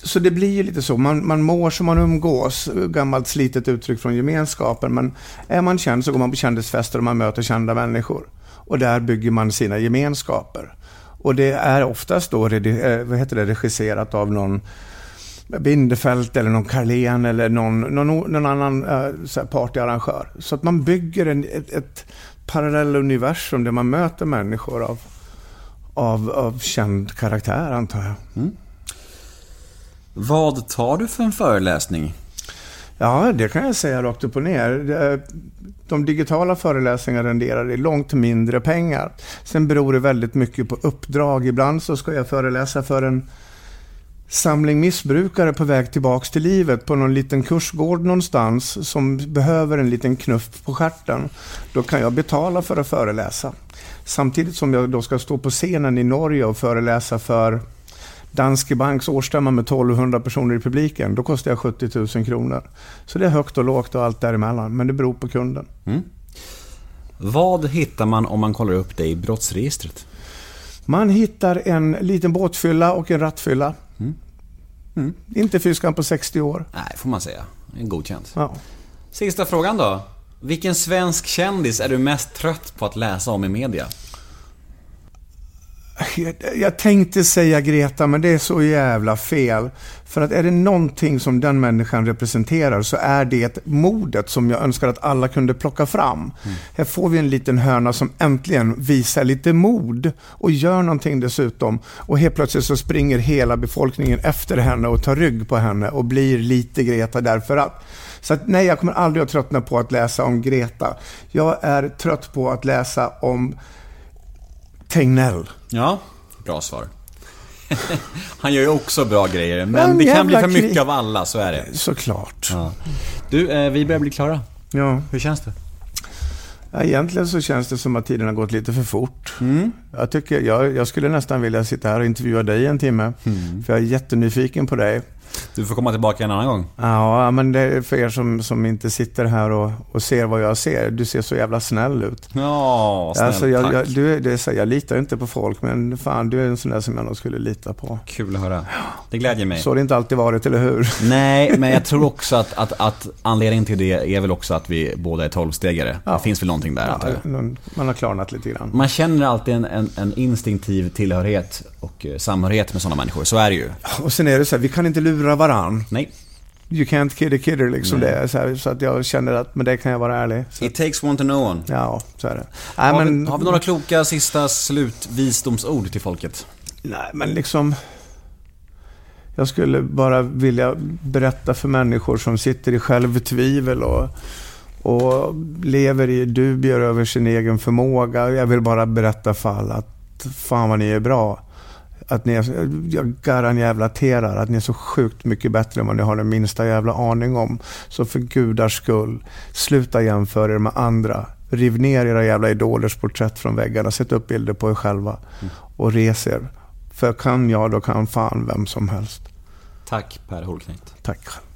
så 0.03 0.19
det 0.19 0.31
blir 0.31 0.49
ju 0.49 0.63
lite 0.63 0.81
så. 0.81 0.97
Man, 0.97 1.27
man 1.27 1.41
mår 1.41 1.69
som 1.69 1.85
man 1.85 1.97
umgås. 1.97 2.69
Gammalt 2.87 3.27
slitet 3.27 3.67
uttryck 3.67 3.99
från 3.99 4.15
gemenskapen. 4.15 4.93
Men 4.93 5.13
är 5.47 5.61
man 5.61 5.77
känd 5.77 6.05
så 6.05 6.11
går 6.11 6.19
man 6.19 6.31
på 6.31 6.35
kändisfester 6.35 6.99
och 6.99 7.03
man 7.03 7.17
möter 7.17 7.41
kända 7.41 7.73
människor. 7.73 8.27
Och 8.69 8.79
där 8.79 8.99
bygger 8.99 9.31
man 9.31 9.51
sina 9.51 9.77
gemenskaper. 9.77 10.73
Och 11.21 11.35
det 11.35 11.51
är 11.51 11.83
oftast 11.83 12.31
då 12.31 12.47
eh, 12.47 13.03
vad 13.03 13.19
heter 13.19 13.35
det, 13.35 13.45
regisserat 13.45 14.13
av 14.13 14.31
någon 14.31 14.61
Bindefält 15.47 16.37
eller 16.37 16.49
någon 16.49 16.65
Carlén 16.65 17.25
eller 17.25 17.49
någon, 17.49 17.81
någon, 17.81 18.07
någon 18.31 18.45
annan 18.45 18.85
eh, 18.85 19.25
så 19.25 19.39
här 19.39 19.47
partyarrangör. 19.47 20.29
Så 20.39 20.55
att 20.55 20.63
man 20.63 20.83
bygger 20.83 21.25
en, 21.25 21.43
ett, 21.43 21.73
ett 21.73 22.05
parallelluniversum 22.45 23.63
där 23.63 23.71
man 23.71 23.89
möter 23.89 24.25
människor 24.25 24.83
av, 24.83 24.99
av, 25.93 26.29
av 26.29 26.59
känd 26.59 27.11
karaktär 27.11 27.71
antar 27.71 28.03
jag. 28.03 28.15
Vad 30.13 30.67
tar 30.67 30.97
du 30.97 31.07
för 31.07 31.23
en 31.23 31.31
föreläsning? 31.31 32.13
Ja, 32.97 33.31
det 33.35 33.49
kan 33.49 33.65
jag 33.65 33.75
säga 33.75 34.03
rakt 34.03 34.23
upp 34.23 34.35
och 34.35 34.43
ner. 34.43 34.69
De 35.89 36.05
digitala 36.05 36.55
föreläsningarna 36.55 37.29
renderar 37.29 37.71
i 37.71 37.77
långt 37.77 38.13
mindre 38.13 38.61
pengar. 38.61 39.11
Sen 39.43 39.67
beror 39.67 39.93
det 39.93 39.99
väldigt 39.99 40.33
mycket 40.33 40.69
på 40.69 40.77
uppdrag. 40.81 41.45
Ibland 41.45 41.83
så 41.83 41.97
ska 41.97 42.13
jag 42.13 42.29
föreläsa 42.29 42.83
för 42.83 43.03
en 43.03 43.29
samling 44.27 44.79
missbrukare 44.79 45.53
på 45.53 45.63
väg 45.63 45.91
tillbaks 45.91 46.29
till 46.29 46.41
livet 46.41 46.85
på 46.85 46.95
någon 46.95 47.13
liten 47.13 47.43
kursgård 47.43 48.01
någonstans 48.01 48.89
som 48.89 49.17
behöver 49.17 49.77
en 49.77 49.89
liten 49.89 50.15
knuff 50.15 50.63
på 50.63 50.73
stjärten. 50.73 51.29
Då 51.73 51.83
kan 51.83 52.01
jag 52.01 52.13
betala 52.13 52.61
för 52.61 52.77
att 52.77 52.87
föreläsa. 52.87 53.53
Samtidigt 54.05 54.55
som 54.55 54.73
jag 54.73 54.89
då 54.89 55.01
ska 55.01 55.19
stå 55.19 55.37
på 55.37 55.49
scenen 55.49 55.97
i 55.97 56.03
Norge 56.03 56.45
och 56.45 56.57
föreläsa 56.57 57.19
för 57.19 57.59
Danske 58.31 58.75
Banks 58.75 59.07
årsstämma 59.07 59.51
med 59.51 59.61
1200 59.61 60.19
personer 60.19 60.55
i 60.55 60.59
publiken. 60.59 61.15
Då 61.15 61.23
kostar 61.23 61.51
jag 61.51 61.59
70 61.59 62.17
000 62.17 62.25
kronor. 62.25 62.69
Så 63.05 63.19
det 63.19 63.25
är 63.25 63.29
högt 63.29 63.57
och 63.57 63.63
lågt 63.63 63.95
och 63.95 64.05
allt 64.05 64.21
däremellan. 64.21 64.77
Men 64.77 64.87
det 64.87 64.93
beror 64.93 65.13
på 65.13 65.27
kunden. 65.27 65.67
Vad 67.17 67.69
hittar 67.69 68.05
man 68.05 68.25
om 68.25 68.39
man 68.39 68.53
kollar 68.53 68.73
upp 68.73 68.97
dig 68.97 69.11
i 69.11 69.15
brottsregistret? 69.15 70.05
Man 70.85 71.09
hittar 71.09 71.61
en 71.65 71.91
liten 71.91 72.33
båtfylla 72.33 72.93
och 72.93 73.11
en 73.11 73.19
rattfylla. 73.19 73.73
Inte 75.35 75.59
fyskan 75.59 75.93
på 75.93 76.03
60 76.03 76.41
år. 76.41 76.65
Nej, 76.73 76.93
får 76.97 77.09
man 77.09 77.21
säga. 77.21 77.43
En 77.79 77.89
godkänt. 77.89 78.31
Ja. 78.35 78.53
Sista 79.11 79.45
frågan 79.45 79.77
då. 79.77 80.01
Vilken 80.41 80.75
svensk 80.75 81.25
kändis 81.25 81.79
är 81.79 81.89
du 81.89 81.97
mest 81.97 82.33
trött 82.33 82.73
på 82.77 82.85
att 82.85 82.95
läsa 82.95 83.31
om 83.31 83.43
i 83.43 83.49
media? 83.49 83.87
Jag, 86.17 86.35
jag 86.55 86.77
tänkte 86.77 87.23
säga 87.23 87.61
Greta, 87.61 88.07
men 88.07 88.21
det 88.21 88.29
är 88.29 88.37
så 88.37 88.63
jävla 88.63 89.17
fel. 89.17 89.69
För 90.05 90.21
att 90.21 90.31
är 90.31 90.43
det 90.43 90.51
någonting 90.51 91.19
som 91.19 91.39
den 91.39 91.59
människan 91.59 92.05
representerar 92.05 92.81
så 92.81 92.97
är 93.01 93.25
det 93.25 93.65
modet 93.65 94.29
som 94.29 94.49
jag 94.49 94.61
önskar 94.63 94.87
att 94.87 95.03
alla 95.03 95.27
kunde 95.27 95.53
plocka 95.53 95.85
fram. 95.85 96.31
Här 96.77 96.85
får 96.85 97.09
vi 97.09 97.17
en 97.17 97.29
liten 97.29 97.57
höna 97.57 97.93
som 97.93 98.11
äntligen 98.17 98.75
visar 98.81 99.23
lite 99.23 99.53
mod 99.53 100.11
och 100.21 100.51
gör 100.51 100.81
någonting 100.83 101.19
dessutom. 101.19 101.79
Och 101.85 102.19
helt 102.19 102.35
plötsligt 102.35 102.63
så 102.63 102.77
springer 102.77 103.17
hela 103.17 103.57
befolkningen 103.57 104.19
efter 104.19 104.57
henne 104.57 104.87
och 104.87 105.03
tar 105.03 105.15
rygg 105.15 105.49
på 105.49 105.57
henne 105.57 105.89
och 105.89 106.05
blir 106.05 106.37
lite 106.37 106.83
Greta 106.83 107.21
därför 107.21 107.57
att. 107.57 107.85
Så 108.21 108.33
att, 108.33 108.47
nej, 108.47 108.65
jag 108.65 108.79
kommer 108.79 108.93
aldrig 108.93 109.23
att 109.23 109.29
tröttna 109.29 109.61
på 109.61 109.79
att 109.79 109.91
läsa 109.91 110.23
om 110.23 110.41
Greta. 110.41 110.97
Jag 111.31 111.57
är 111.61 111.89
trött 111.89 112.33
på 112.33 112.51
att 112.51 112.65
läsa 112.65 113.07
om 113.21 113.55
Tegnell. 114.89 115.49
Ja, 115.69 115.99
bra 116.45 116.61
svar. 116.61 116.87
Han 118.39 118.53
gör 118.53 118.61
ju 118.61 118.67
också 118.67 119.05
bra 119.05 119.27
grejer, 119.27 119.65
men 119.65 119.97
det 119.97 120.05
kan 120.05 120.27
bli 120.27 120.35
för 120.35 120.47
mycket 120.47 120.81
av 120.81 120.89
alla, 120.89 121.25
så 121.25 121.39
är 121.39 121.51
det. 121.51 121.77
Såklart. 121.77 122.49
Ja. 122.51 122.73
Du, 123.29 123.51
eh, 123.51 123.71
vi 123.71 123.85
börjar 123.85 123.99
bli 123.99 124.11
klara. 124.11 124.41
Ja. 124.71 125.01
Hur 125.11 125.19
känns 125.19 125.39
det? 125.41 125.51
Ja, 126.71 126.83
egentligen 126.83 127.27
så 127.27 127.41
känns 127.41 127.67
det 127.67 127.77
som 127.77 127.95
att 127.95 128.05
tiden 128.05 128.27
har 128.27 128.33
gått 128.33 128.51
lite 128.51 128.73
för 128.73 128.83
fort. 128.83 129.33
Jag, 129.91 130.11
tycker, 130.11 130.41
jag, 130.41 130.75
jag 130.75 130.87
skulle 130.87 131.09
nästan 131.09 131.41
vilja 131.41 131.63
sitta 131.63 131.89
här 131.89 131.99
och 131.99 132.05
intervjua 132.05 132.43
dig 132.43 132.65
en 132.65 132.79
timme. 132.79 133.13
För 133.65 133.73
jag 133.73 133.77
är 133.77 133.85
jättenyfiken 133.85 134.67
på 134.67 134.75
dig. 134.75 135.01
Du 135.55 135.65
får 135.65 135.75
komma 135.75 135.91
tillbaka 135.91 136.23
en 136.23 136.31
annan 136.31 136.47
gång. 136.47 136.65
Ja, 136.75 137.31
men 137.31 137.51
det 137.51 137.59
är 137.59 137.81
för 137.81 137.97
er 137.97 138.09
som, 138.09 138.43
som 138.43 138.65
inte 138.65 138.89
sitter 138.89 139.25
här 139.25 139.49
och, 139.51 139.71
och 139.91 140.03
ser 140.03 140.25
vad 140.25 140.41
jag 140.41 140.57
ser. 140.57 140.91
Du 140.91 141.05
ser 141.05 141.21
så 141.21 141.35
jävla 141.35 141.59
snäll 141.59 142.03
ut. 142.03 142.29
Ja, 142.33 143.13
snällt, 143.15 143.27
alltså, 143.27 143.47
jag, 143.47 143.63
tack. 143.63 143.73
jag, 143.73 143.87
du, 143.87 144.19
det 144.19 144.31
är 144.33 144.37
så, 144.37 144.51
jag 144.51 144.67
litar 144.67 144.97
inte 144.97 145.17
på 145.17 145.27
folk, 145.27 145.61
men 145.61 145.97
fan, 145.97 146.29
du 146.29 146.41
är 146.41 146.47
en 146.47 146.57
sån 146.57 146.71
där 146.71 146.81
som 146.81 146.95
jag 146.97 147.05
nog 147.05 147.17
skulle 147.17 147.39
lita 147.39 147.73
på. 147.73 147.99
Kul 148.05 148.35
att 148.35 148.41
höra. 148.41 148.65
Det 149.09 149.17
glädjer 149.17 149.45
mig. 149.45 149.59
Så 149.59 149.69
har 149.69 149.75
det 149.75 149.81
inte 149.81 149.95
alltid 149.95 150.17
varit, 150.17 150.45
eller 150.45 150.59
hur? 150.59 150.89
Nej, 151.09 151.57
men 151.57 151.69
jag 151.71 151.85
tror 151.85 152.03
också 152.13 152.35
att, 152.35 152.53
att, 152.53 152.73
att 152.77 153.07
anledningen 153.21 153.65
till 153.65 153.77
det 153.77 154.15
är 154.15 154.21
väl 154.21 154.31
också 154.31 154.53
att 154.53 154.69
vi 154.69 154.93
båda 154.97 155.25
är 155.25 155.29
tolvstegare. 155.29 155.97
Ja. 156.03 156.11
Det 156.13 156.19
finns 156.19 156.41
väl 156.41 156.47
någonting 156.47 156.75
där, 156.75 156.87
Ja, 157.01 157.09
jag. 157.23 157.57
man 157.75 157.87
har 157.87 157.93
klarnat 157.93 158.31
lite 158.31 158.49
grann. 158.49 158.71
Man 158.73 158.87
känner 158.87 159.27
alltid 159.27 159.53
en, 159.53 159.65
en, 159.65 159.89
en 159.95 160.13
instinktiv 160.13 160.89
tillhörighet 160.89 161.63
och 161.79 162.05
eh, 162.05 162.17
samhörighet 162.17 162.73
med 162.73 162.81
sådana 162.81 162.95
människor. 162.95 163.23
Så 163.23 163.37
är 163.37 163.49
det 163.49 163.55
ju. 163.55 163.69
Och 164.01 164.13
sen 164.13 164.27
är 164.27 164.39
det 164.39 164.45
så 164.45 164.55
här, 164.55 164.61
vi 164.61 164.69
kan 164.69 164.85
inte 164.85 165.01
lura 165.01 165.18
varann. 165.23 165.83
Nej. 165.89 166.11
You 166.71 166.85
can't 166.85 167.09
kid 167.15 167.33
a 167.33 167.37
kidder 167.43 167.69
liksom. 167.69 167.99
Nej. 167.99 168.11
Det 168.11 168.27
så, 168.27 168.37
här, 168.37 168.55
så 168.55 168.69
att 168.69 168.81
jag 168.81 169.05
känner 169.05 169.31
att 169.33 169.55
med 169.55 169.65
det 169.65 169.77
kan 169.77 169.91
jag 169.91 169.99
vara 169.99 170.17
ärlig. 170.17 170.43
Så, 170.51 170.65
It 170.65 170.75
takes 170.75 171.03
one 171.03 171.17
to 171.17 171.23
know 171.23 171.47
one. 171.47 171.61
ja, 171.67 172.01
så 172.17 172.27
är 172.27 172.35
det. 172.35 172.45
Nej, 172.77 172.91
Har, 172.91 173.05
men, 173.05 173.25
vi, 173.25 173.31
har 173.31 173.37
vi 173.37 173.43
några 173.43 173.59
kloka 173.59 174.05
sista 174.05 174.47
slutvisdomsord 174.47 175.91
till 175.91 176.01
folket? 176.01 176.47
nej, 176.81 177.09
men 177.13 177.29
liksom... 177.29 177.75
Jag 179.35 179.47
skulle 179.47 179.81
bara 179.81 180.21
vilja 180.21 180.75
berätta 181.03 181.53
för 181.53 181.67
människor 181.67 182.17
som 182.17 182.37
sitter 182.37 182.71
i 182.71 182.79
självtvivel 182.79 183.83
och, 183.83 184.09
och 184.81 185.35
lever 185.63 186.09
i 186.09 186.25
dubier 186.25 186.79
över 186.79 187.05
sin 187.05 187.27
egen 187.27 187.59
förmåga. 187.59 188.29
Jag 188.29 188.45
vill 188.47 188.61
bara 188.61 188.85
berätta 188.85 189.33
för 189.33 189.49
alla 189.49 189.73
att 189.73 190.25
fan 190.35 190.69
vad 190.69 190.79
ni 190.79 190.89
är 190.89 190.99
bra. 190.99 191.43
Att 192.09 192.25
ni 192.25 192.33
är, 192.33 192.69
jag 192.89 193.13
garanterar 193.21 194.37
att 194.37 194.49
ni 194.49 194.57
är 194.57 194.61
så 194.61 194.73
sjukt 194.73 195.25
mycket 195.25 195.51
bättre 195.51 195.81
än 195.81 195.87
vad 195.87 195.95
ni 195.95 196.03
har 196.03 196.15
den 196.15 196.29
minsta 196.29 196.65
jävla 196.65 196.93
aning 196.93 197.35
om. 197.35 197.59
Så 197.89 198.05
för 198.05 198.19
gudars 198.19 198.77
skull, 198.77 199.23
sluta 199.51 200.01
jämföra 200.01 200.53
er 200.53 200.57
med 200.57 200.71
andra. 200.75 201.25
Riv 201.49 201.79
ner 201.79 202.05
era 202.05 202.25
jävla 202.25 202.49
idolers 202.49 202.95
porträtt 202.95 203.39
från 203.39 203.55
väggarna. 203.55 203.91
Sätt 203.91 204.11
upp 204.11 204.27
bilder 204.27 204.53
på 204.53 204.69
er 204.69 204.75
själva. 204.75 205.17
Och 205.75 205.93
res 205.93 206.27
er. 206.27 206.49
För 206.91 207.13
kan 207.13 207.49
jag, 207.49 207.71
då 207.71 207.81
kan 207.81 208.07
fan 208.07 208.45
vem 208.47 208.65
som 208.65 208.89
helst. 208.89 209.21
Tack 209.89 210.19
Per 210.29 210.43
Holknekt. 210.43 210.93
Tack 211.01 211.25
själv. 211.25 211.48